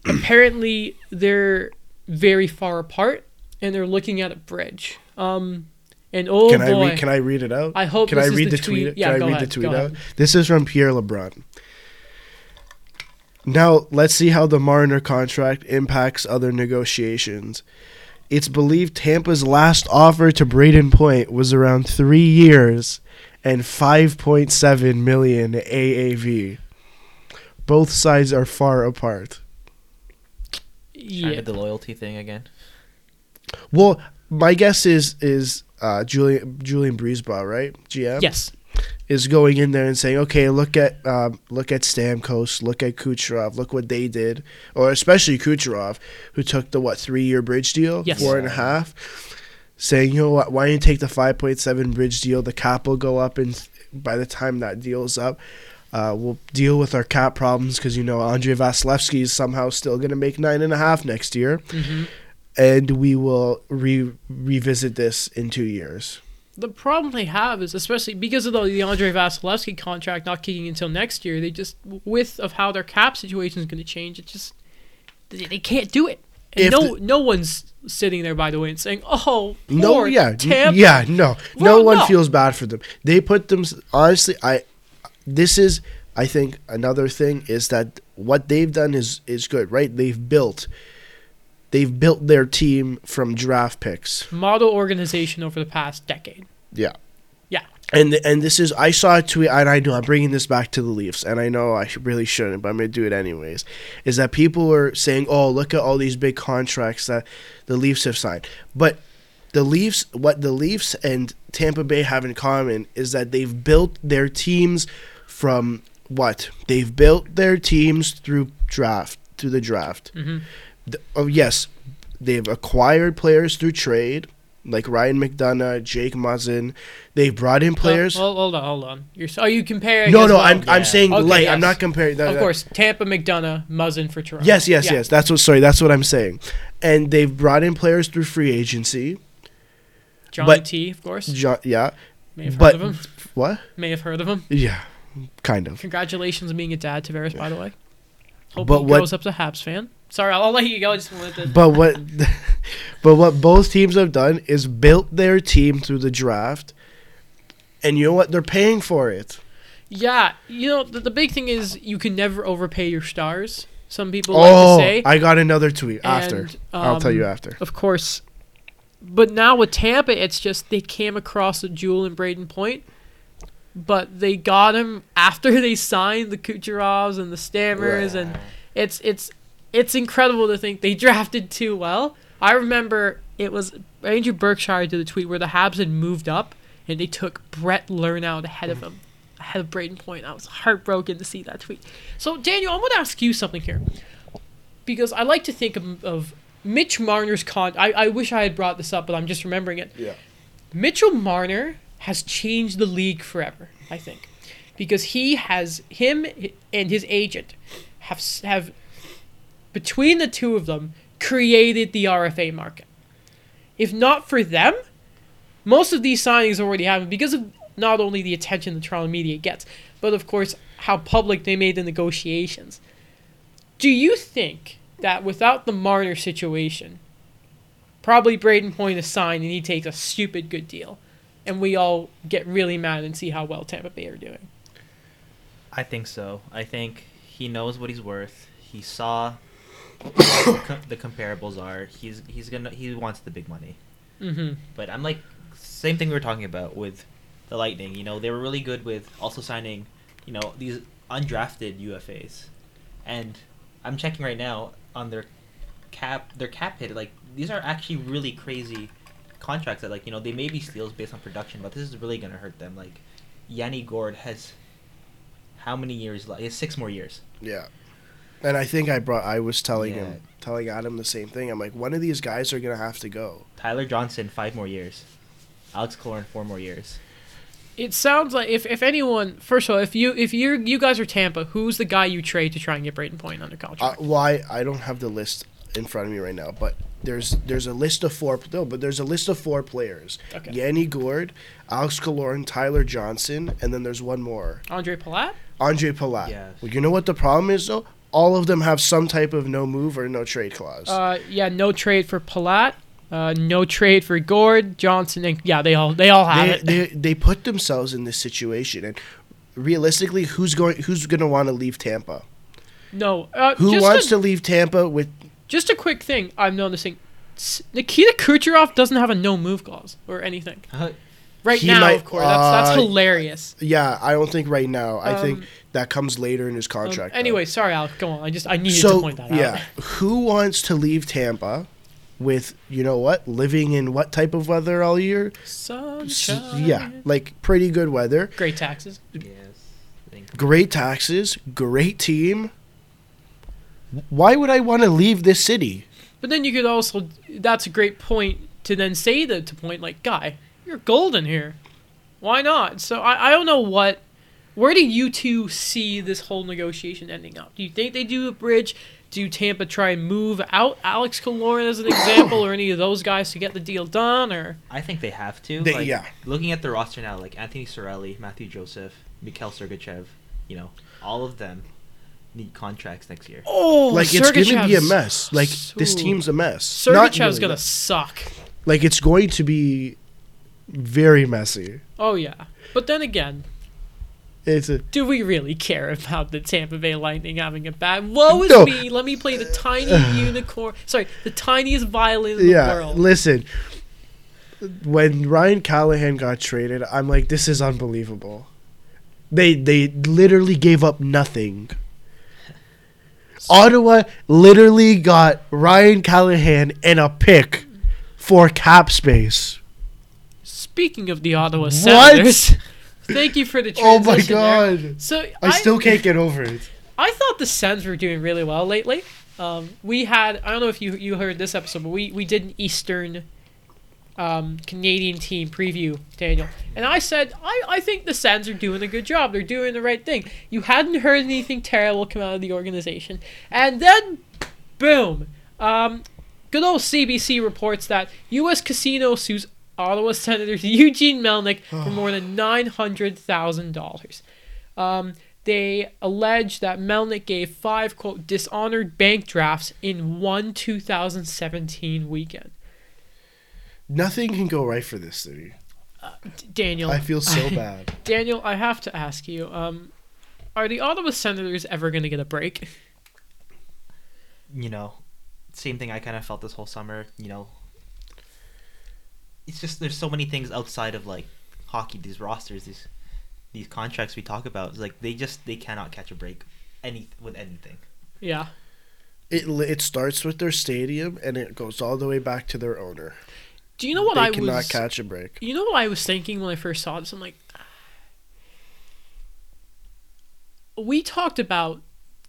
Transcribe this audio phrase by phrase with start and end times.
[0.07, 1.71] Apparently, they're
[2.09, 3.27] very far apart,
[3.61, 4.99] and they're looking at a bridge.
[5.19, 5.67] Um,
[6.13, 6.99] and oh can I boy, read?
[6.99, 7.73] Can I read it out?
[7.75, 8.85] I hope Can I read the tweet?
[8.85, 9.75] tweet- yeah, can I read ahead, the tweet out?
[9.75, 9.97] ahead.
[10.17, 11.43] This is from Pierre LeBrun.
[13.47, 17.63] Now let's see how the Marner contract impacts other negotiations.
[18.31, 23.01] It's believed Tampa's last offer to Brayden Point was around three years
[23.43, 26.59] and 5.7 million AAV.
[27.67, 29.41] Both sides are far apart.
[30.95, 31.35] Trying yeah.
[31.37, 32.45] to the loyalty thing again.
[33.73, 37.75] Well, my guess is is uh, Julian Julian BriseBois, right?
[37.89, 38.23] GM.
[38.23, 38.53] Yes.
[39.09, 42.95] Is going in there and saying, okay, look at um, look at Stamkos, look at
[42.95, 44.45] Kucherov, look what they did,
[44.77, 45.99] or especially Kucherov,
[46.35, 48.21] who took the what three year bridge deal, Yes.
[48.21, 48.95] four and a half,
[49.77, 52.41] saying, you know what, why don't you take the five point seven bridge deal?
[52.41, 53.61] The cap will go up, and
[53.93, 55.41] by the time that deal's up.
[55.93, 59.97] Uh, we'll deal with our cap problems because you know Andrei Vasilevskiy is somehow still
[59.99, 62.05] going to make nine and a half next year, hmm
[62.57, 66.21] and we will re- revisit this in two years.
[66.61, 70.69] The problem they have is, especially because of the, the Andrei Vasilevskiy contract not kicking
[70.69, 74.19] until next year, they just with of how their cap situation is going to change.
[74.19, 74.55] It just
[75.31, 76.21] they, they can't do it.
[76.53, 80.77] And no, no one's sitting there by the way and saying, "Oh, No, yeah, Tampa."
[80.77, 82.07] yeah, no, no one no.
[82.07, 82.81] feels bad for them.
[83.05, 83.65] They put them.
[83.93, 84.65] Honestly, I.
[85.27, 85.81] This is,
[86.17, 89.95] I think, another thing is that what they've done is is good, right?
[89.95, 90.67] They've built,
[91.71, 94.31] they've built their team from draft picks.
[94.33, 96.47] model organization over the past decade.
[96.73, 96.93] Yeah.
[97.49, 97.65] Yeah.
[97.93, 100.71] And and this is I saw a tweet and I know I'm bringing this back
[100.73, 103.65] to the Leafs and I know I really shouldn't but I'm gonna do it anyways.
[104.05, 107.27] Is that people were saying, "Oh, look at all these big contracts that
[107.67, 108.99] the Leafs have signed," but
[109.53, 113.99] the Leafs, what the Leafs and Tampa Bay have in common is that they've built
[114.05, 114.87] their teams
[115.27, 120.13] from what they've built their teams through draft through the draft.
[120.15, 120.39] hmm
[120.93, 121.67] Th- oh yes,
[122.21, 124.27] they've acquired players through trade,
[124.65, 126.75] like Ryan McDonagh, Jake Muzzin.
[127.15, 128.17] They've brought in players.
[128.17, 129.05] Oh, hold on, hold on.
[129.15, 130.13] You're are you comparing?
[130.13, 130.43] no, no, well?
[130.43, 130.83] I'm I'm Yeah.
[130.85, 131.53] saying Okay, like yes.
[131.53, 132.17] I'm not comparing.
[132.19, 134.47] That, of that- course, Tampa, McDonagh, Muzzin for Toronto.
[134.47, 134.93] Yes, yes, Yeah.
[134.95, 135.09] yes.
[135.09, 135.41] That's what.
[135.41, 136.41] Sorry, that's what I'm saying.
[136.83, 139.19] And they've brought in players through free agency.
[140.31, 141.27] Johnny But- T, of course.
[141.27, 141.91] Jo- yeah.
[142.37, 143.11] May have but- heard of him.
[143.35, 143.61] What?
[143.77, 144.45] May have heard of him.
[144.49, 144.81] Yeah.
[145.43, 145.81] Kind of.
[145.81, 147.73] Congratulations on being a dad, Tavares, by the way.
[148.55, 149.89] Hope But he what- grows up a Habs fan.
[150.11, 150.93] Sorry, I'll, I'll let you go.
[150.93, 151.49] I just wanted to.
[151.49, 151.97] But what?
[153.03, 156.75] but what both teams have done is built their team through the draft.
[157.83, 158.31] And you know what?
[158.31, 159.39] They're paying for it.
[159.89, 163.67] Yeah, you know, the, the big thing is you can never overpay your stars.
[163.89, 165.03] Some people like Oh, to say.
[165.05, 166.43] I got another tweet after.
[166.43, 167.57] And, I'll tell um, you after.
[167.61, 168.23] Of course.
[169.03, 172.85] But now with Tampa, it's just they came across a jewel in Brayden Point,
[173.75, 178.39] but they got him after they signed the Kucherovs and the Stammers, and
[178.77, 179.33] it's it's
[179.73, 182.17] it's incredible to think they drafted too well.
[182.41, 186.55] I remember it was Andrew Berkshire did a tweet where the Habs had moved up
[186.89, 189.01] and they took Brett Lernout ahead of him,
[189.39, 190.25] ahead of Brayden Point.
[190.25, 191.83] I was heartbroken to see that tweet.
[192.19, 193.81] So Daniel, I'm going to ask you something here
[194.85, 197.75] because I like to think of, of Mitch Marner's con.
[197.77, 199.93] I, I wish I had brought this up, but I'm just remembering it.
[199.97, 200.15] Yeah.
[200.73, 203.69] Mitchell Marner has changed the league forever.
[203.91, 204.29] I think
[204.77, 206.25] because he has him
[206.73, 207.55] and his agent
[207.99, 208.73] have have
[209.73, 212.87] between the two of them created the RFA market.
[213.79, 214.75] If not for them,
[215.65, 219.39] most of these signings already happened because of not only the attention the Toronto media
[219.39, 219.65] gets,
[220.01, 222.81] but of course how public they made the negotiations.
[223.79, 226.99] Do you think that without the Marner situation,
[228.03, 230.99] probably Brayden Point is signed and he takes a stupid good deal,
[231.47, 234.49] and we all get really mad and see how well Tampa Bay are doing?
[235.73, 236.41] I think so.
[236.53, 238.49] I think he knows what he's worth.
[238.61, 239.35] He saw
[240.89, 241.85] the comparables are.
[241.85, 243.77] He's he's gonna he wants the big money.
[244.21, 244.55] Mm-hmm.
[244.75, 245.19] But I'm like
[245.55, 247.05] same thing we were talking about with
[247.49, 247.95] the Lightning.
[247.95, 249.87] You know, they were really good with also signing,
[250.25, 250.81] you know, these
[251.11, 252.47] undrafted UFAs,
[253.05, 253.39] and
[253.85, 255.25] I'm checking right now on their
[255.91, 256.93] cap their cap hit.
[256.93, 258.89] Like these are actually really crazy
[259.39, 261.97] contracts that like you know they may be steals based on production, but this is
[261.99, 262.75] really gonna hurt them.
[262.75, 263.01] Like
[263.49, 264.53] Yanni Gourde has
[265.59, 266.41] how many years left?
[266.41, 267.21] He has six more years.
[267.41, 267.67] Yeah.
[268.43, 270.05] And I think I brought I was telling Yeah.
[270.05, 271.51] him telling Adam the same thing.
[271.51, 273.45] I'm like, one of these guys are gonna have to go.
[273.57, 275.05] Tyler Johnson five more years.
[275.75, 276.99] Alex Killorn four more years.
[277.77, 280.99] It sounds like if, if anyone first of all, if you if you you guys
[280.99, 283.59] are Tampa, who's the guy you trade to try and get Brayden Point under Uh,
[283.59, 284.01] contract?
[284.01, 287.67] why I don't have the list in front of me right now, but there's there's
[287.67, 290.19] a list of four no, but there's a list of four players.
[290.35, 290.51] Okay.
[290.53, 291.33] Yanni Gourde,
[291.71, 294.63] Alex Killorn, Tyler Johnson, and then there's one more.
[294.69, 295.33] Ondrej Palat?
[295.61, 296.29] Ondrej Palat.
[296.31, 296.55] Yes.
[296.61, 297.87] Well, you know what the problem is though?
[298.13, 300.89] All of them have some type of no move or no trade clause.
[300.89, 302.75] Uh, yeah, no trade for Palat.
[303.11, 306.91] Uh, no trade for Gourde, Johnson, and yeah, they all they all have they, it.
[306.91, 308.99] they they put themselves in this situation and
[309.57, 312.23] realistically who's going who's going to want to leave Tampa?
[312.93, 315.09] no, uh, Who just wants a, to leave Tampa with
[315.49, 316.99] Just a quick thing I'm noticing.
[317.73, 320.63] Nikita Kucherov doesn't have a no move clause or anything
[321.43, 321.81] right He now.
[321.81, 323.57] might- of course, that's that's uh, hilarious.
[323.61, 324.99] Yeah, I don't think right now.
[325.01, 327.15] I think Um, that comes later in his Um, contract.
[327.15, 327.21] though.
[327.21, 327.95] anyway, sorry, Alex.
[327.99, 328.25] Go on.
[328.25, 329.55] I just I needed so to point that yeah, out.
[329.59, 329.65] Yeah.
[329.85, 331.67] Who wants to leave Tampa
[332.19, 335.33] with you know what living in what type of weather all year?
[335.43, 336.65] S- Sunshine.
[336.65, 339.01] yeah, like pretty good weather, Great taxes.
[339.13, 339.25] Yes.
[340.37, 342.51] Great taxes, great team.
[344.09, 345.87] Why would I want to leave this city?
[346.21, 349.81] But then you could also that's a great point to then say that to point
[349.81, 351.55] like, guy, you're golden here.
[352.21, 352.81] Why not?
[352.81, 354.01] So I, I don't know what
[354.61, 357.55] where do you two see this whole negotiation ending up?
[357.55, 358.77] Do you think they do a bridge?
[359.11, 363.03] Do Tampa try and move out Alex Killorn as an example or any of those
[363.03, 365.63] guys to get the deal done or I think they have to.
[365.63, 366.05] They- like, yeah.
[366.27, 368.93] Looking at the roster now, like Anthony Cirelli, Matthew Joseph,
[369.23, 370.05] Mikhail Sergachev,
[370.47, 370.71] you know,
[371.03, 371.63] all of them
[372.35, 373.43] need contracts next year.
[373.47, 375.33] Oh like it's going to be a mess.
[375.33, 376.87] Like this team's a mess.
[376.87, 378.21] Not Sergachev's really, gonna but- suck.
[378.67, 379.97] like it's going to be
[380.69, 381.81] very messy.
[381.99, 382.45] Oh yeah.
[382.75, 383.45] But then again,
[384.47, 388.09] It's a do we really care about the Tampa Bay Lightning having a bad?
[388.09, 388.65] Woe is No.
[388.65, 388.89] me.
[388.89, 390.75] Let me play the tiny unicorn.
[390.87, 392.67] Sorry, the tiniest violin in yeah.
[392.67, 392.99] the world.
[392.99, 393.45] Listen,
[394.85, 398.47] when Ryan Callahan got traded, I'm like, this is unbelievable.
[399.31, 401.71] They they literally gave up nothing.
[403.49, 407.65] Ottawa literally got Ryan Callahan and a pick
[408.17, 409.59] for cap space.
[410.43, 412.55] Speaking of the Ottawa Senators,
[413.13, 414.35] thank you for the Oh my transition.
[414.37, 414.77] there.
[414.93, 415.01] god.
[415.03, 416.71] So I still can't get over it.
[416.99, 419.03] I thought the Sens were doing really well lately.
[419.39, 422.25] Um, we had I don't know if you you heard this episode, but we we
[422.25, 423.25] did an Eastern
[424.19, 426.47] um, Canadian team preview, Daniel,
[426.77, 429.33] and I said I, I think the Sens are doing a good job.
[429.33, 430.25] They're doing the right thing.
[430.51, 434.19] You hadn't heard anything terrible come out of the organization, and then
[434.79, 436.03] boom, um,
[436.51, 438.61] good old CBC reports that U.S.
[438.61, 439.47] Casino sues
[439.81, 444.23] Ottawa Senators Eugene Melnyk for more than nine hundred thousand dollars.
[444.77, 445.15] Um,
[445.45, 452.51] they allege that Melnick gave five quote dishonored bank drafts in one 2017 weekend.
[453.89, 455.55] Nothing can go right for this city.
[456.37, 457.93] D- Daniel, I feel so bad.
[458.05, 459.93] Daniel, I have to ask you: um,
[460.55, 462.69] Are the Ottawa Senators ever going to get a break?
[464.55, 464.95] you know,
[465.53, 467.07] same thing I kind of felt this whole summer.
[467.17, 467.49] You know,
[469.51, 471.27] it's just there's so many things outside of like
[471.67, 471.99] hockey.
[471.99, 472.87] These rosters, these
[473.53, 476.45] these contracts we talk about, it's like they just they cannot catch a break,
[476.85, 477.79] any with anything.
[478.21, 478.47] Yeah.
[479.29, 482.79] It it starts with their stadium and it goes all the way back to their
[482.79, 483.15] owner.
[483.77, 484.69] Do you know what they I cannot was?
[484.69, 485.39] catch a break.
[485.41, 487.13] You know what I was thinking when I first saw this?
[487.13, 487.65] I'm like, ah.
[490.79, 491.81] we talked about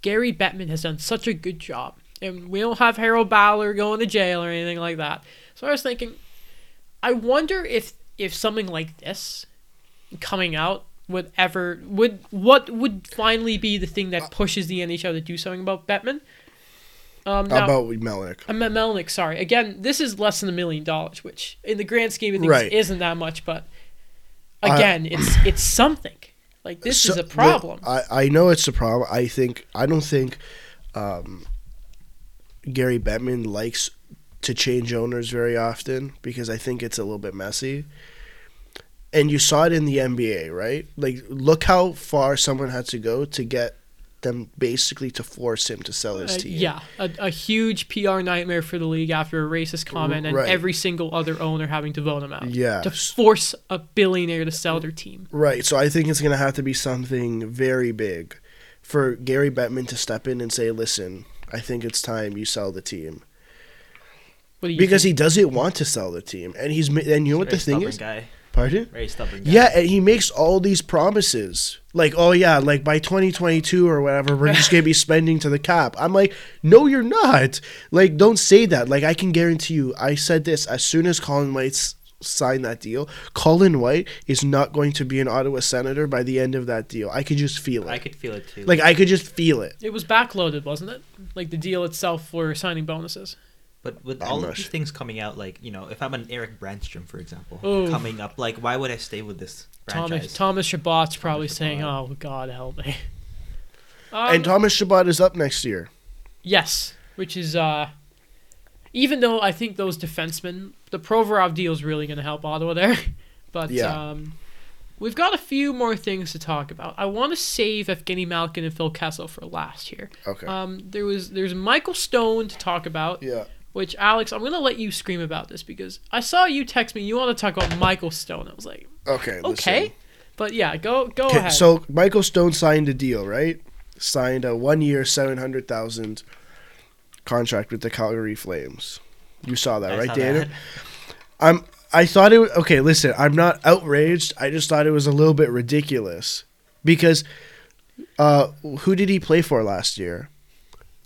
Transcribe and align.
Gary 0.02 0.34
Bettman 0.34 0.70
has 0.70 0.82
done 0.82 0.98
such 0.98 1.28
a 1.28 1.34
good 1.34 1.60
job, 1.60 1.98
and 2.20 2.50
we 2.50 2.62
don't 2.62 2.80
have 2.80 2.98
Harold 2.98 3.30
Ballard 3.30 3.76
going 3.76 4.00
to 4.00 4.08
jail 4.08 4.44
or 4.44 4.50
anything 4.50 4.80
like 4.80 4.98
that. 4.98 5.24
So 5.54 5.68
I 5.68 5.72
was 5.72 5.84
thinking, 5.84 6.16
I 7.04 7.14
wonder 7.14 7.64
if 7.66 7.94
if 8.18 8.34
something 8.34 8.68
like 8.68 8.98
this 8.98 9.46
coming 10.20 10.56
out 10.56 10.86
would 11.08 11.32
ever 11.38 11.82
would 11.86 12.20
what 12.30 12.70
would 12.70 13.08
finally 13.14 13.58
be 13.58 13.78
the 13.78 13.88
thing 13.88 14.12
that 14.12 14.32
pushes 14.32 14.68
the 14.68 14.80
NHL 14.80 15.12
to 15.14 15.22
do 15.22 15.38
something 15.38 15.62
about 15.62 15.88
Batman. 15.88 16.22
Um, 17.26 17.48
now, 17.48 17.66
about 17.66 17.86
Melnyk? 17.86 18.42
uh, 18.50 18.54
Melnyk, 18.54 19.08
sorry. 19.10 19.40
Again, 19.40 19.78
this 19.82 20.02
is 20.02 20.18
less 20.18 20.40
than 20.40 20.50
a 20.50 20.52
million 20.52 20.84
dollars, 20.84 21.24
which 21.24 21.60
in 21.64 21.78
the 21.78 21.84
grand 21.84 22.14
scheme 22.14 22.34
of 22.34 22.42
things 22.42 22.50
Right. 22.50 22.72
isn't 22.72 22.98
that 22.98 23.16
much, 23.16 23.46
but 23.46 23.68
again, 24.64 25.06
it's 25.06 25.36
it's 25.46 25.62
something. 25.62 26.18
Like 26.64 26.82
this 26.82 27.06
is 27.06 27.18
a 27.18 27.24
problem. 27.24 27.80
I, 27.86 28.02
I 28.12 28.30
know 28.30 28.50
it's 28.50 28.68
a 28.68 28.72
problem. 28.72 29.08
I 29.12 29.28
think 29.28 29.68
I 29.76 29.86
don't 29.86 30.04
think 30.04 30.38
um, 30.96 31.46
Gary 32.72 33.00
Bettman 33.00 33.46
likes 33.46 33.90
to 34.42 34.54
change 34.54 34.94
owners 34.94 35.30
very 35.30 35.56
often 35.56 36.14
because 36.22 36.50
I 36.50 36.58
think 36.58 36.82
it's 36.84 36.98
a 36.98 37.04
little 37.04 37.20
bit 37.20 37.34
messy. 37.34 37.86
And 39.14 39.30
you 39.30 39.40
saw 39.40 39.66
it 39.66 39.74
in 39.74 39.86
the 39.86 39.98
NBA, 39.98 40.56
right? 40.56 40.88
Like, 40.96 41.24
look 41.28 41.66
how 41.66 41.92
far 41.92 42.38
someone 42.38 42.70
had 42.70 42.86
to 42.88 42.98
go 42.98 43.26
to 43.26 43.44
get 43.44 43.76
them 44.22 44.50
basically 44.58 45.10
to 45.12 45.24
force 45.24 45.70
him 45.70 45.82
to 45.82 45.92
sell 45.92 46.18
his 46.20 46.36
Uh, 46.36 46.38
team. 46.40 46.54
yeah, 46.54 46.80
a, 47.00 47.10
a 47.18 47.30
huge 47.32 47.90
PR 47.90 48.22
nightmare 48.22 48.62
for 48.62 48.78
the 48.78 48.86
league 48.86 49.10
after 49.10 49.44
a 49.46 49.50
racist 49.50 49.88
comment 49.88 50.28
and 50.28 50.36
Right. 50.38 50.48
every 50.48 50.74
single 50.74 51.14
other 51.14 51.42
owner 51.42 51.66
having 51.68 51.92
to 51.94 52.02
vote 52.02 52.22
him 52.24 52.32
out. 52.32 52.50
Yeah. 52.52 52.82
To 52.82 52.92
force 52.92 53.56
a 53.70 53.80
billionaire 53.80 54.46
to 54.46 54.52
sell 54.52 54.80
their 54.80 54.92
team. 54.92 55.28
Right. 55.32 55.66
So 55.66 55.76
I 55.76 55.90
think 55.90 56.08
it's 56.08 56.22
going 56.22 56.32
to 56.32 56.38
have 56.38 56.54
to 56.54 56.64
be 56.64 56.74
something 56.74 57.50
very 57.50 57.92
big 57.92 58.38
for 58.84 59.16
Gary 59.16 59.50
Bettman 59.52 59.88
to 59.88 59.98
step 59.98 60.28
in 60.28 60.40
and 60.40 60.54
say, 60.54 60.70
listen, 60.72 61.26
I 61.52 61.60
think 61.60 61.84
it's 61.84 62.02
time 62.02 62.38
you 62.38 62.46
sell 62.46 62.72
the 62.72 62.82
team. 62.82 63.24
What 64.62 64.68
do 64.70 64.74
you 64.74 64.80
Because 64.80 65.04
think? 65.04 65.18
he 65.20 65.24
doesn't 65.24 65.50
want 65.52 65.76
to 65.76 65.86
sell 65.86 66.12
the 66.12 66.22
team. 66.22 66.54
And 66.58 66.72
he's 66.72 66.88
and 66.88 67.28
you 67.28 67.34
know 67.34 67.40
what 67.40 67.50
the 67.50 67.58
thing 67.58 67.82
is? 67.82 67.98
guy. 67.98 68.26
Pardon? 68.54 68.86
Very 68.86 69.08
stubborn. 69.08 69.44
Guy. 69.44 69.52
Yeah, 69.52 69.72
and 69.74 69.88
he 69.88 70.00
makes 70.00 70.30
all 70.30 70.60
these 70.60 70.82
promises. 70.82 71.80
Like, 71.94 72.14
oh 72.18 72.32
yeah, 72.32 72.58
like 72.60 72.84
by 72.84 73.00
2022 73.00 73.88
or 73.88 74.02
whatever, 74.02 74.36
we're 74.36 74.54
just 74.54 74.70
going 74.70 74.82
to 74.82 74.86
be 74.86 74.94
spending 75.08 75.40
to 75.40 75.50
the 75.50 75.58
cap. 75.60 75.96
I'm 75.98 76.14
like, 76.14 76.34
no, 76.62 76.86
you're 76.86 77.02
not. 77.02 77.60
Like, 77.92 78.18
don't 78.18 78.38
say 78.38 78.66
that. 78.68 78.88
Like, 78.90 79.04
I 79.04 79.14
can 79.14 79.32
guarantee 79.32 79.76
you, 79.76 79.94
I 80.00 80.16
said 80.16 80.44
this 80.44 80.68
as 80.68 80.84
soon 80.84 81.06
as 81.06 81.20
Colin 81.20 81.54
White's 81.54 81.96
signed 82.22 82.64
that 82.66 82.80
deal. 82.82 83.10
Colin 83.34 83.80
White 83.80 84.08
is 84.28 84.44
not 84.44 84.74
going 84.74 84.92
to 84.94 85.06
be 85.06 85.20
an 85.20 85.28
Ottawa 85.28 85.60
Senator 85.62 86.06
by 86.06 86.22
the 86.22 86.40
end 86.40 86.54
of 86.54 86.66
that 86.68 86.88
deal. 86.88 87.10
I 87.12 87.24
could 87.24 87.38
just 87.38 87.58
feel 87.60 87.84
it. 87.84 87.90
I 87.90 87.98
could 88.00 88.16
feel 88.16 88.34
it 88.34 88.48
too. 88.50 88.66
Like, 88.66 88.80
I 88.82 88.94
could 88.94 89.08
just 89.08 89.26
feel 89.26 89.62
it. 89.62 89.76
It 89.82 89.92
was 89.94 90.04
backloaded, 90.04 90.66
wasn't 90.66 90.92
it? 90.92 91.02
Like 91.36 91.50
the 91.50 91.58
deal 91.58 91.84
itself 91.86 92.28
for 92.30 92.54
signing 92.54 92.86
bonuses. 92.86 93.38
But 93.84 94.06
with 94.06 94.22
I'm 94.22 94.28
all 94.28 94.44
of 94.44 94.56
these 94.56 94.66
sure. 94.66 94.72
things 94.72 94.92
coming 94.92 95.20
out, 95.20 95.38
like 95.38 95.58
you 95.62 95.72
know, 95.72 95.88
if 95.88 96.02
I'm 96.04 96.14
an 96.14 96.28
Erik 96.30 96.60
Brännström, 96.60 97.08
for 97.08 97.18
example, 97.18 97.60
Ooh. 97.66 97.90
coming 97.90 98.22
up, 98.22 98.38
like 98.38 98.58
why 98.58 98.78
would 98.78 98.92
I 98.92 98.98
stay 98.98 99.22
with 99.24 99.40
this 99.40 99.68
Thomas 99.88 100.10
franchise? 100.10 100.34
Thomas 100.34 100.68
Chabot's 100.68 101.16
probably 101.18 101.48
Thomas 101.48 101.58
saying, 101.58 101.80
Chabot. 101.80 102.10
"Oh 102.12 102.16
God, 102.20 102.50
help 102.50 102.78
me." 102.78 102.96
Um, 104.14 104.36
and 104.36 104.44
Thomas 104.44 104.76
Shabbat 104.78 105.08
is 105.08 105.22
up 105.22 105.38
next 105.38 105.64
year. 105.64 105.90
Yes, 106.44 106.96
which 107.16 107.38
is 107.38 107.56
uh 107.56 107.90
even 108.94 109.22
though 109.22 109.40
I 109.42 109.54
think 109.54 109.78
those 109.78 109.98
defensemen, 109.98 110.74
the 110.90 111.00
Provorov 111.00 111.54
deal 111.54 111.72
is 111.72 111.82
really 111.82 112.08
going 112.08 112.18
to 112.18 112.24
help 112.24 112.44
Ottawa 112.44 112.74
there, 112.74 112.98
but 113.54 113.72
Yeah. 113.72 114.10
um 114.10 114.34
we've 115.00 115.16
got 115.16 115.34
a 115.34 115.38
few 115.38 115.72
more 115.72 115.96
things 115.96 116.34
to 116.34 116.40
talk 116.40 116.72
about. 116.72 116.94
I 116.98 117.06
want 117.06 117.32
to 117.32 117.38
save 117.38 117.88
Evgeny 117.88 118.28
Malkin 118.28 118.66
and 118.66 118.74
Phil 118.74 118.90
Kessel 118.92 119.30
for 119.30 119.46
last 119.46 119.88
here. 119.88 120.10
Okay. 120.28 120.46
Um 120.46 120.82
there 120.90 121.06
was 121.06 121.30
there's 121.32 121.56
Michael 121.56 121.94
Stone 121.94 122.50
to 122.50 122.58
talk 122.58 122.86
about, 122.86 123.24
yeah. 123.24 123.46
Which 123.74 123.96
Alex, 123.98 124.32
I'm 124.34 124.40
going 124.40 124.52
to 124.54 124.60
let 124.60 124.78
you 124.78 124.92
scream 124.92 125.22
about 125.22 125.48
this 125.50 125.64
because 125.64 126.00
I 126.12 126.20
saw 126.20 126.46
you 126.46 126.66
text 126.66 126.96
me 126.96 127.02
you 127.02 127.18
want 127.18 127.36
to 127.38 127.40
talk 127.42 127.56
about 127.58 127.78
Michael 127.78 128.12
Stone. 128.12 128.48
I 128.48 128.54
was 128.54 128.66
like, 128.66 128.88
Okay. 129.08 129.40
"Okay." 129.44 129.80
listen. 129.82 129.92
But 130.38 130.54
yeah, 130.54 130.76
go 130.78 131.08
go 131.08 131.28
Okay, 131.28 131.38
ahead. 131.38 131.52
so 131.52 131.84
Michael 131.90 132.24
Stone 132.24 132.54
signed 132.54 132.90
a 132.90 132.94
deal, 132.94 133.26
right? 133.28 133.62
Signed 133.98 134.44
a 134.46 134.56
one 134.56 134.82
year, 134.82 135.06
seven 135.06 135.38
hundred 135.38 135.68
thousand 135.68 136.24
contract 137.26 137.72
with 137.72 137.82
the 137.82 137.90
Calgary 137.90 138.34
Flames. 138.36 139.00
You 139.46 139.56
saw 139.56 139.80
that, 139.80 139.92
I 139.94 139.98
right, 139.98 140.08
saw 140.08 140.16
Daniel? 140.16 140.46
that. 140.46 140.52
I'm. 141.40 141.66
I 141.94 142.06
thought 142.06 142.32
it. 142.34 142.40
Was, 142.40 142.50
Okay, 142.52 142.80
listen. 142.82 143.14
I'm 143.18 143.34
not 143.36 143.60
outraged. 143.66 144.34
I 144.40 144.50
just 144.50 144.70
thought 144.70 144.88
it 144.88 144.92
was 144.92 145.06
a 145.08 145.12
little 145.12 145.34
bit 145.34 145.50
ridiculous 145.50 146.46
because, 146.86 147.24
uh, 148.18 148.48
who 148.80 148.96
did 148.96 149.10
he 149.10 149.20
play 149.20 149.42
for 149.44 149.62
last 149.64 149.98
year? 150.00 150.30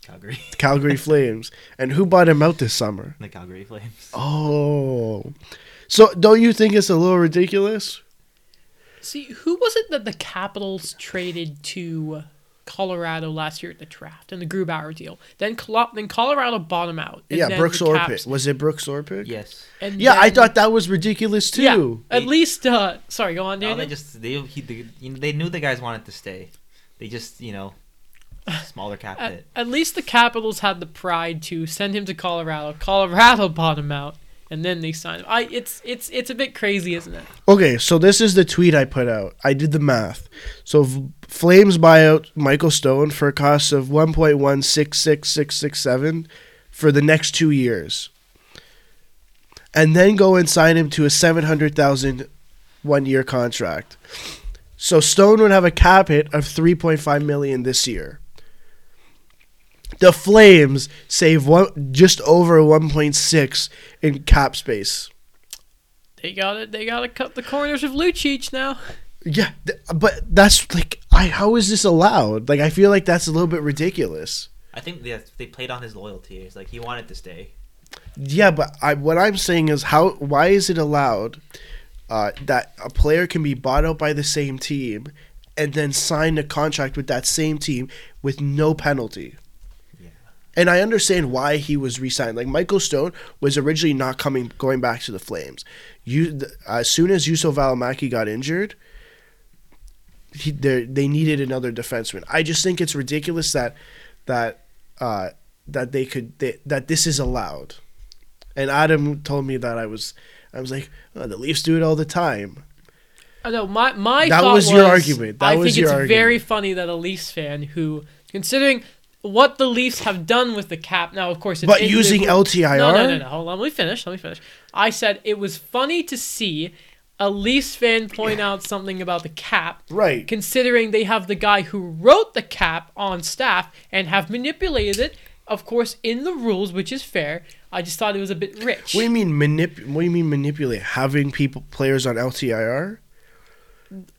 Calgary, 0.05 0.39
The 0.51 0.55
Calgary 0.57 0.95
Flames, 0.97 1.51
and 1.77 1.93
who 1.93 2.05
bought 2.05 2.29
him 2.29 2.41
out 2.43 2.57
this 2.59 2.73
summer? 2.73 3.15
the 3.19 3.29
Calgary 3.29 3.63
Flames. 3.63 4.09
Oh, 4.13 5.33
so 5.87 6.13
don't 6.13 6.41
you 6.41 6.53
think 6.53 6.73
it's 6.73 6.89
a 6.89 6.95
little 6.95 7.17
ridiculous? 7.17 8.01
See, 9.01 9.25
who 9.25 9.55
was 9.55 9.75
it 9.75 9.89
that 9.91 10.05
the 10.05 10.13
Capitals 10.13 10.93
traded 10.97 11.61
to 11.63 12.23
Colorado 12.65 13.29
last 13.29 13.61
year 13.61 13.71
at 13.71 13.77
the 13.77 13.85
draft 13.85 14.31
and 14.31 14.41
the 14.41 14.47
Grubauer 14.47 14.95
deal? 14.95 15.19
Then 15.37 15.55
Colo- 15.55 15.89
then 15.93 16.07
Colorado 16.07 16.57
bought 16.57 16.89
him 16.89 16.97
out. 16.97 17.23
and 17.29 17.37
yeah, 17.37 17.49
then 17.49 17.59
Brooks 17.59 17.79
the 17.79 17.85
Orpik. 17.85 18.07
Caps- 18.07 18.25
Was 18.25 18.47
it 18.47 18.57
Brooks 18.57 18.85
Orpik? 18.85 19.27
Yes. 19.27 19.63
and 19.79 20.01
Yeah, 20.01 20.13
I 20.13 20.29
then- 20.29 20.35
thought 20.35 20.55
that 20.55 20.71
was 20.71 20.89
ridiculous 20.89 21.51
too. 21.51 21.61
Yeah, 21.61 22.15
at 22.15 22.21
They- 22.21 22.25
least. 22.25 22.65
Uh, 22.65 22.97
sorry, 23.07 23.35
go 23.35 23.45
on, 23.45 23.59
No, 23.59 23.67
Daniel. 23.67 23.77
they 23.85 23.89
just 23.89 24.19
they 24.21 24.41
he, 24.41 24.61
they, 24.61 24.85
you 24.99 25.11
know, 25.11 25.19
they 25.19 25.33
knew 25.33 25.49
the 25.49 25.59
guys 25.59 25.79
wanted 25.79 26.05
to 26.05 26.11
stay. 26.11 26.49
They 26.97 27.07
just 27.07 27.39
you 27.41 27.53
know, 27.53 27.73
smaller 28.65 28.97
cap 28.97 29.19
at, 29.19 29.31
hit. 29.31 29.47
at 29.55 29.67
least 29.67 29.95
the 29.95 30.01
Capitals 30.01 30.59
had 30.59 30.79
the 30.79 30.85
pride 30.85 31.41
to 31.43 31.65
send 31.65 31.95
him 31.95 32.05
to 32.05 32.13
Colorado. 32.13 32.75
Colorado 32.79 33.49
bought 33.49 33.79
him 33.79 33.91
out, 33.91 34.15
and 34.51 34.63
then 34.63 34.81
they 34.81 34.91
signed 34.91 35.21
him. 35.21 35.27
I 35.29 35.47
it's 35.51 35.81
it's 35.83 36.09
it's 36.09 36.29
a 36.29 36.35
bit 36.35 36.53
crazy, 36.53 36.95
isn't 36.95 37.13
it? 37.13 37.23
Okay, 37.47 37.77
so 37.77 37.97
this 37.97 38.21
is 38.21 38.35
the 38.35 38.45
tweet 38.45 38.75
I 38.75 38.85
put 38.85 39.07
out. 39.07 39.35
I 39.43 39.53
did 39.53 39.71
the 39.71 39.79
math. 39.79 40.29
So 40.63 40.83
v- 40.83 41.09
Flames 41.27 41.77
buy 41.77 42.05
out 42.05 42.31
Michael 42.35 42.71
Stone 42.71 43.11
for 43.11 43.27
a 43.27 43.33
cost 43.33 43.71
of 43.71 43.89
one 43.89 44.13
point 44.13 44.37
one 44.37 44.61
six 44.61 44.99
six 44.99 45.29
six 45.29 45.55
six 45.55 45.81
seven 45.81 46.27
for 46.69 46.91
the 46.91 47.01
next 47.01 47.31
two 47.31 47.51
years, 47.51 48.09
and 49.73 49.95
then 49.95 50.15
go 50.15 50.35
and 50.35 50.49
sign 50.49 50.77
him 50.77 50.89
to 50.91 51.05
a 51.05 51.09
seven 51.09 51.45
hundred 51.45 51.75
thousand 51.75 52.27
one 52.83 53.05
year 53.07 53.23
contract. 53.23 53.97
So 54.77 54.99
Stone 54.99 55.39
would 55.41 55.51
have 55.51 55.65
a 55.65 55.71
cap 55.71 56.09
hit 56.09 56.31
of 56.33 56.45
three 56.45 56.75
point 56.75 56.99
five 56.99 57.23
million 57.23 57.63
this 57.63 57.87
year. 57.87 58.19
The 59.99 60.11
Flames 60.11 60.89
save 61.07 61.47
one 61.47 61.91
just 61.91 62.21
over 62.21 62.63
one 62.63 62.89
point 62.89 63.15
six 63.15 63.69
in 64.01 64.23
cap 64.23 64.55
space. 64.55 65.09
They 66.21 66.33
got 66.33 66.57
it. 66.57 66.71
They 66.71 66.85
got 66.85 67.01
to 67.01 67.09
cut 67.09 67.35
the 67.35 67.43
corners 67.43 67.83
of 67.83 67.91
Lucic 67.91 68.51
now. 68.51 68.79
Yeah, 69.23 69.51
th- 69.65 69.79
but 69.93 70.21
that's 70.35 70.73
like, 70.73 71.01
I 71.11 71.27
how 71.27 71.55
is 71.55 71.69
this 71.69 71.83
allowed? 71.83 72.47
Like, 72.49 72.59
I 72.59 72.69
feel 72.69 72.89
like 72.89 73.05
that's 73.05 73.27
a 73.27 73.31
little 73.31 73.47
bit 73.47 73.61
ridiculous. 73.61 74.49
I 74.73 74.81
think 74.81 75.03
they 75.03 75.19
they 75.37 75.47
played 75.47 75.71
on 75.71 75.81
his 75.81 75.95
loyalty. 75.95 76.39
It's 76.39 76.55
like 76.55 76.69
he 76.69 76.79
wanted 76.79 77.07
to 77.07 77.15
stay. 77.15 77.51
Yeah, 78.17 78.51
but 78.51 78.75
I 78.81 78.93
what 78.93 79.17
I'm 79.17 79.37
saying 79.37 79.69
is 79.69 79.83
how 79.83 80.11
why 80.11 80.47
is 80.47 80.69
it 80.69 80.77
allowed 80.77 81.41
uh, 82.09 82.31
that 82.45 82.73
a 82.83 82.89
player 82.89 83.25
can 83.27 83.41
be 83.41 83.53
bought 83.53 83.85
out 83.85 83.97
by 83.97 84.13
the 84.13 84.23
same 84.23 84.59
team 84.59 85.07
and 85.57 85.73
then 85.73 85.93
sign 85.93 86.37
a 86.37 86.43
contract 86.43 86.97
with 86.97 87.07
that 87.07 87.25
same 87.25 87.57
team 87.57 87.87
with 88.21 88.41
no 88.41 88.73
penalty? 88.73 89.35
And 90.55 90.69
I 90.69 90.81
understand 90.81 91.31
why 91.31 91.57
he 91.57 91.75
was 91.75 91.99
re-signed. 91.99 92.37
Like 92.37 92.47
Michael 92.47 92.79
Stone 92.79 93.11
was 93.41 93.57
originally 93.57 93.93
not 93.93 94.17
coming 94.17 94.51
going 94.57 94.79
back 94.79 95.01
to 95.01 95.11
the 95.11 95.19
Flames. 95.19 95.65
You 96.03 96.39
as 96.67 96.89
soon 96.89 97.11
as 97.11 97.25
Juuso 97.25 97.53
Valimaki 97.53 98.09
got 98.09 98.27
injured, 98.27 98.75
he, 100.33 100.51
they 100.51 100.85
they 100.85 101.07
needed 101.07 101.41
another 101.41 101.71
defenseman. 101.71 102.23
I 102.29 102.43
just 102.43 102.63
think 102.63 102.79
it's 102.79 102.95
ridiculous 102.95 103.51
that 103.51 103.75
that 104.25 104.65
uh, 104.99 105.29
that 105.67 105.91
they 105.91 106.05
could 106.05 106.37
they, 106.39 106.59
that 106.65 106.87
this 106.87 107.05
is 107.05 107.19
allowed. 107.19 107.75
And 108.55 108.69
Adam 108.69 109.21
told 109.21 109.45
me 109.45 109.57
that 109.57 109.77
I 109.77 109.85
was 109.85 110.13
I 110.53 110.61
was 110.61 110.71
like 110.71 110.89
oh, 111.15 111.27
the 111.27 111.37
Leafs 111.37 111.63
do 111.63 111.75
it 111.75 111.83
all 111.83 111.95
the 111.95 112.05
time. 112.05 112.63
I 113.43 113.51
know 113.51 113.67
my 113.67 113.93
my 113.93 114.27
That 114.29 114.43
was 114.43 114.71
your 114.71 114.85
argument. 114.85 115.39
That 115.39 115.45
I 115.45 115.55
was 115.55 115.75
think 115.75 115.85
your 115.85 116.01
it's 116.01 116.07
very 116.07 116.39
funny 116.39 116.73
that 116.73 116.89
a 116.89 116.95
Leafs 116.95 117.29
fan 117.29 117.61
who, 117.61 118.03
considering 118.29 118.83
what 119.31 119.57
the 119.57 119.65
Leafs 119.67 119.99
have 119.99 120.25
done 120.25 120.55
with 120.55 120.69
the 120.69 120.77
cap. 120.77 121.13
Now, 121.13 121.31
of 121.31 121.39
course, 121.39 121.63
it's 121.63 121.71
But 121.71 121.89
using 121.89 122.21
LTIR? 122.23 122.77
No, 122.77 122.91
no, 122.93 123.07
no, 123.07 123.17
no. 123.17 123.25
Hold 123.25 123.47
on. 123.49 123.59
Let 123.59 123.65
me 123.65 123.69
finish. 123.69 124.05
Let 124.05 124.13
me 124.13 124.17
finish. 124.17 124.41
I 124.73 124.89
said 124.89 125.19
it 125.23 125.37
was 125.39 125.57
funny 125.57 126.03
to 126.03 126.17
see 126.17 126.73
a 127.19 127.29
Leafs 127.29 127.75
fan 127.75 128.09
point 128.09 128.41
out 128.41 128.61
something 128.63 129.01
about 129.01 129.23
the 129.23 129.29
cap, 129.29 129.83
Right. 129.89 130.27
considering 130.27 130.91
they 130.91 131.05
have 131.05 131.27
the 131.27 131.35
guy 131.35 131.61
who 131.61 131.79
wrote 131.79 132.33
the 132.33 132.41
cap 132.41 132.91
on 132.97 133.23
staff 133.23 133.73
and 133.91 134.07
have 134.09 134.29
manipulated 134.29 134.99
it, 134.99 135.17
of 135.47 135.65
course, 135.65 135.95
in 136.03 136.25
the 136.25 136.33
rules, 136.33 136.73
which 136.73 136.91
is 136.91 137.03
fair. 137.03 137.43
I 137.71 137.81
just 137.81 137.97
thought 137.97 138.15
it 138.17 138.19
was 138.19 138.31
a 138.31 138.35
bit 138.35 138.61
rich. 138.63 138.93
What 138.93 139.01
do 139.01 139.03
you 139.03 139.09
mean 139.09 139.29
manip? 139.31 139.85
What 139.87 140.01
do 140.01 140.05
you 140.05 140.11
mean 140.11 140.29
manipulate? 140.29 140.81
Having 140.81 141.31
people 141.31 141.63
players 141.71 142.05
on 142.05 142.15
LTIR? 142.15 142.97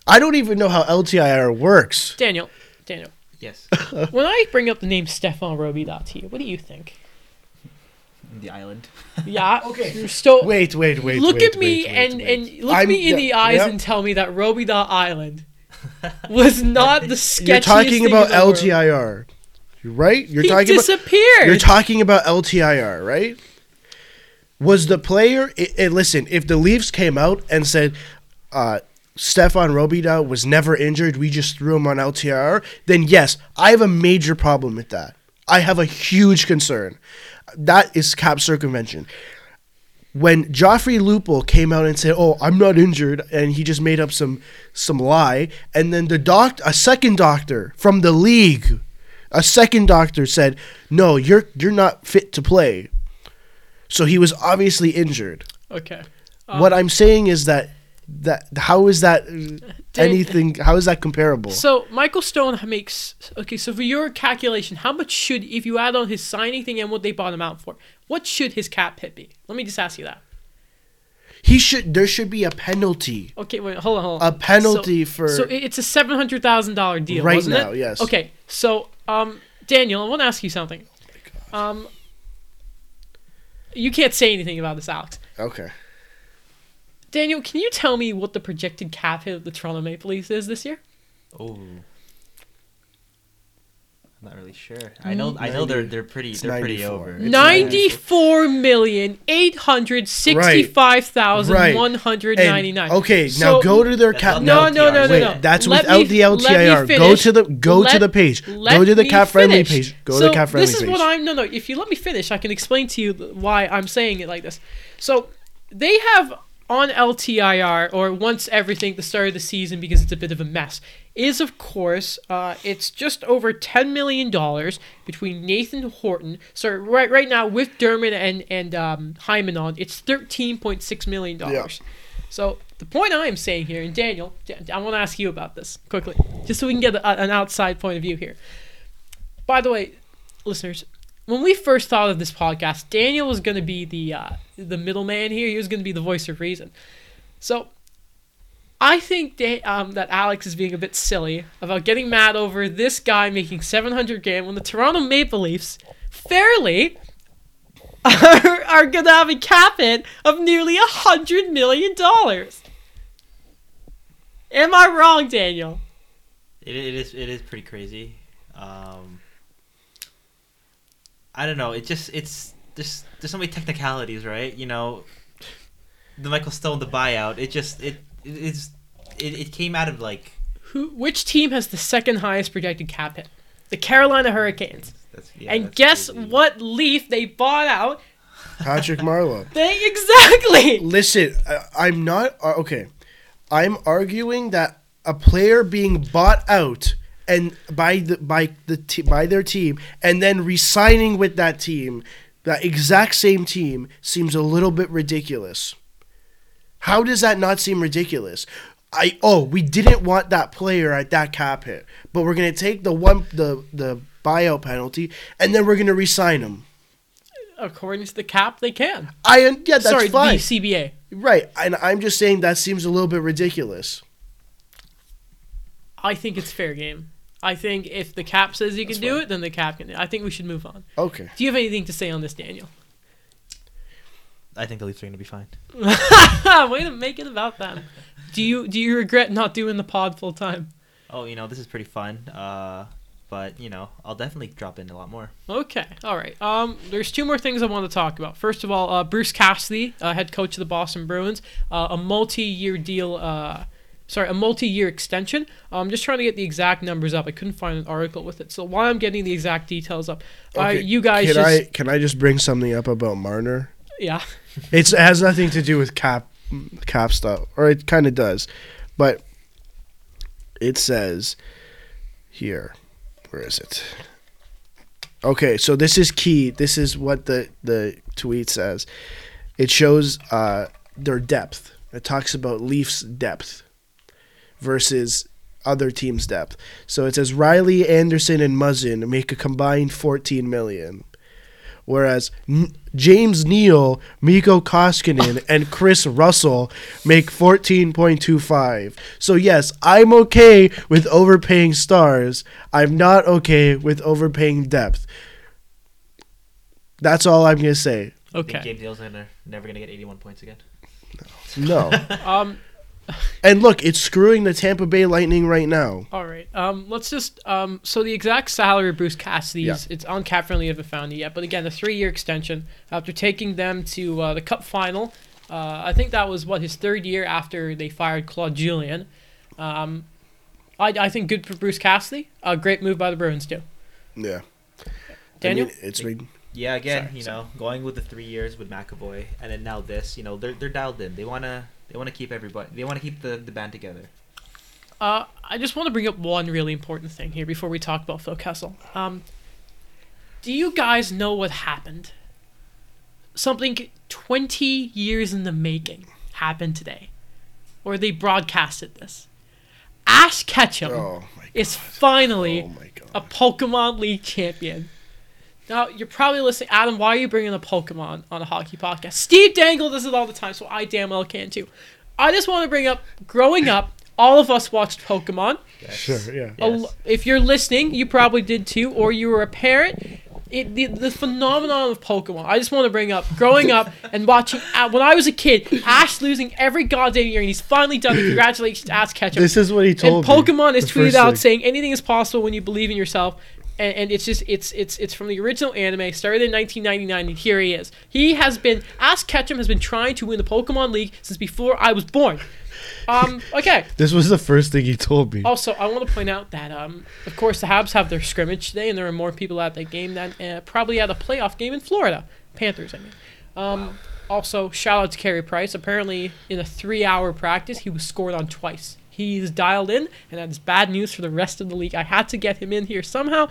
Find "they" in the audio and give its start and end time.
67.02-67.12, 115.70-115.98, 187.08-187.24, 189.52-189.86, 218.60-218.70, 327.74-327.88, 341.14-341.24, 341.88-341.98, 342.74-342.84, 357.98-358.10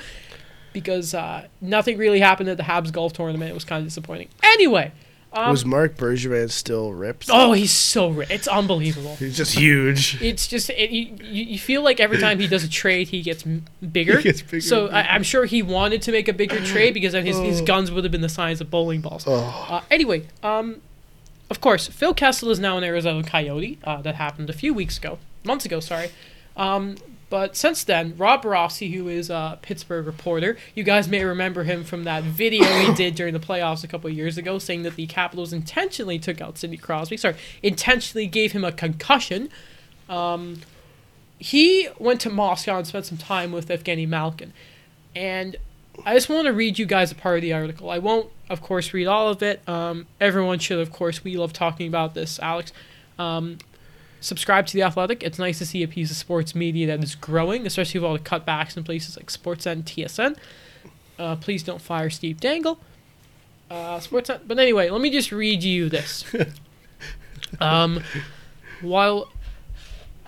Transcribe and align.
because 0.74 1.14
uh, 1.14 1.48
nothing 1.62 1.98
really 1.98 2.20
happened 2.20 2.50
at 2.50 2.58
the 2.58 2.64
Habs 2.64 2.92
golf 2.92 3.14
tournament. 3.14 3.50
It 3.50 3.54
was 3.54 3.64
kind 3.66 3.80
of 3.82 3.86
disappointing. 3.88 4.28
Anyway, 4.44 4.92
um, 5.34 5.52
was 5.52 5.66
Marc 5.66 5.96
Bergevin 5.98 6.52
still 6.52 6.94
ripped? 6.94 7.30
oh, 7.32 7.54
he's 7.54 7.72
so 7.72 8.10
ripped. 8.10 8.32
It's 8.32 8.48
unbelievable. 8.48 9.16
He's 9.16 9.36
just 9.38 9.58
huge. 9.58 10.22
It's 10.22 10.48
just 10.48 10.70
it, 10.70 10.92
you, 10.92 11.16
you 11.24 11.44
you 11.46 11.60
feel 11.60 11.82
like 11.82 12.00
every 12.00 12.20
time 12.20 12.40
he 12.40 12.48
does 12.48 12.64
a 12.64 12.70
trade, 12.70 13.08
he 13.10 13.22
gets 13.22 13.46
m- 13.46 13.66
bigger. 13.92 14.18
He 14.20 14.24
gets 14.24 14.42
bigger 14.42 14.62
so 14.62 14.88
and 14.88 14.98
I, 14.98 15.02
I'm 15.16 15.24
sure 15.24 15.46
he 15.46 15.62
wanted 15.64 16.02
to 16.04 16.12
make 16.12 16.28
a 16.28 16.34
bigger 16.34 16.60
trade 16.64 16.94
because 16.94 17.14
then 17.14 17.26
his, 17.26 17.38
his 17.40 17.62
Oh. 17.62 17.66
guns 17.66 17.90
would 17.92 18.04
have 18.06 18.12
been 18.12 18.22
the 18.22 18.30
size 18.30 18.62
of 18.62 18.70
bowling 18.70 19.02
balls. 19.02 19.24
Oh, 19.28 19.68
Uh, 19.70 19.82
anyway, 19.90 20.28
um, 20.44 20.82
of 21.50 21.60
course, 21.62 21.88
Phil 21.88 22.14
Kessel 22.14 22.50
is 22.50 22.60
now 22.60 22.78
an 22.78 22.84
Arizona 22.84 23.22
Coyote. 23.24 23.78
Uh, 23.84 24.02
that 24.02 24.16
happened 24.16 24.50
a 24.50 24.54
few 24.54 24.74
weeks 24.74 24.98
ago, 24.98 25.20
months 25.46 25.66
ago, 25.66 25.80
sorry. 25.80 26.10
Um, 26.58 26.96
but 27.30 27.56
since 27.56 27.84
then, 27.84 28.16
Rob 28.18 28.46
Rossi, 28.46 28.92
who 28.92 29.08
is 29.08 29.30
a 29.30 29.58
Pittsburgh 29.62 30.06
reporter, 30.06 30.58
you 30.76 30.84
guys 30.84 31.08
may 31.08 31.24
remember 31.24 31.64
him 31.64 31.84
from 31.84 32.04
that 32.04 32.24
video 32.24 32.64
he 32.64 32.94
did 32.94 33.16
during 33.16 33.34
the 33.34 33.40
playoffs 33.40 33.84
a 33.84 33.88
couple 33.88 34.10
years 34.10 34.38
ago, 34.38 34.60
saying 34.60 34.84
that 34.84 34.96
the 34.96 35.08
Capitals 35.08 35.52
intentionally 35.52 36.20
took 36.20 36.40
out 36.40 36.58
Sidney 36.58 36.78
Crosby. 36.78 37.18
Sorry, 37.18 37.36
intentionally 37.64 38.28
gave 38.28 38.52
him 38.52 38.64
a 38.64 38.72
concussion. 38.72 39.50
Um, 40.08 40.62
he 41.40 41.90
went 42.00 42.22
to 42.22 42.30
Moscow 42.30 42.78
and 42.78 42.88
spent 42.88 43.06
some 43.06 43.18
time 43.18 43.52
with 43.52 43.70
Evgeny 43.70 44.08
Malkin, 44.08 44.54
and 45.16 45.58
I 46.06 46.14
just 46.14 46.30
want 46.30 46.46
to 46.46 46.54
read 46.54 46.78
you 46.78 46.86
guys 46.86 47.12
a 47.12 47.16
part 47.16 47.38
of 47.38 47.42
the 47.42 47.54
article. 47.54 47.90
I 47.90 48.00
won't, 48.00 48.30
of 48.50 48.62
course, 48.62 48.94
read 48.94 49.08
all 49.08 49.30
of 49.30 49.42
it. 49.42 49.68
Um, 49.68 50.08
everyone 50.22 50.60
should, 50.60 50.80
of 50.80 50.92
course. 50.92 51.24
We 51.24 51.38
love 51.38 51.54
talking 51.54 51.88
about 51.88 52.14
this, 52.14 52.40
Alex. 52.40 52.72
Um, 53.18 53.58
subscribe 54.20 54.68
to 54.68 54.74
the 54.74 54.84
Athletic. 54.84 55.24
It's 55.24 55.40
nice 55.40 55.60
to 55.60 55.66
see 55.66 55.84
a 55.84 55.88
piece 55.88 56.12
of 56.12 56.18
sports 56.18 56.56
media 56.56 56.88
that 56.88 57.04
is 57.04 57.16
growing, 57.16 57.66
especially 57.66 58.00
with 58.00 58.08
all 58.08 58.14
the 58.14 58.20
cutbacks 58.20 58.76
in 58.76 58.84
places 58.84 59.18
like 59.18 59.28
Sportsnet, 59.28 59.84
TSN. 59.84 60.38
Uh, 61.18 61.36
please 61.36 61.64
don't 61.64 61.82
fire 61.82 62.10
Steve 62.10 62.40
Dangle. 62.40 62.80
Uh, 63.70 64.00
Sportsnet. 64.00 64.42
But 64.48 64.60
anyway, 64.60 64.90
let 64.90 65.02
me 65.02 65.10
just 65.10 65.32
read 65.32 65.64
you 65.64 65.90
this. 65.90 66.26
um, 67.60 68.04
while 68.82 69.32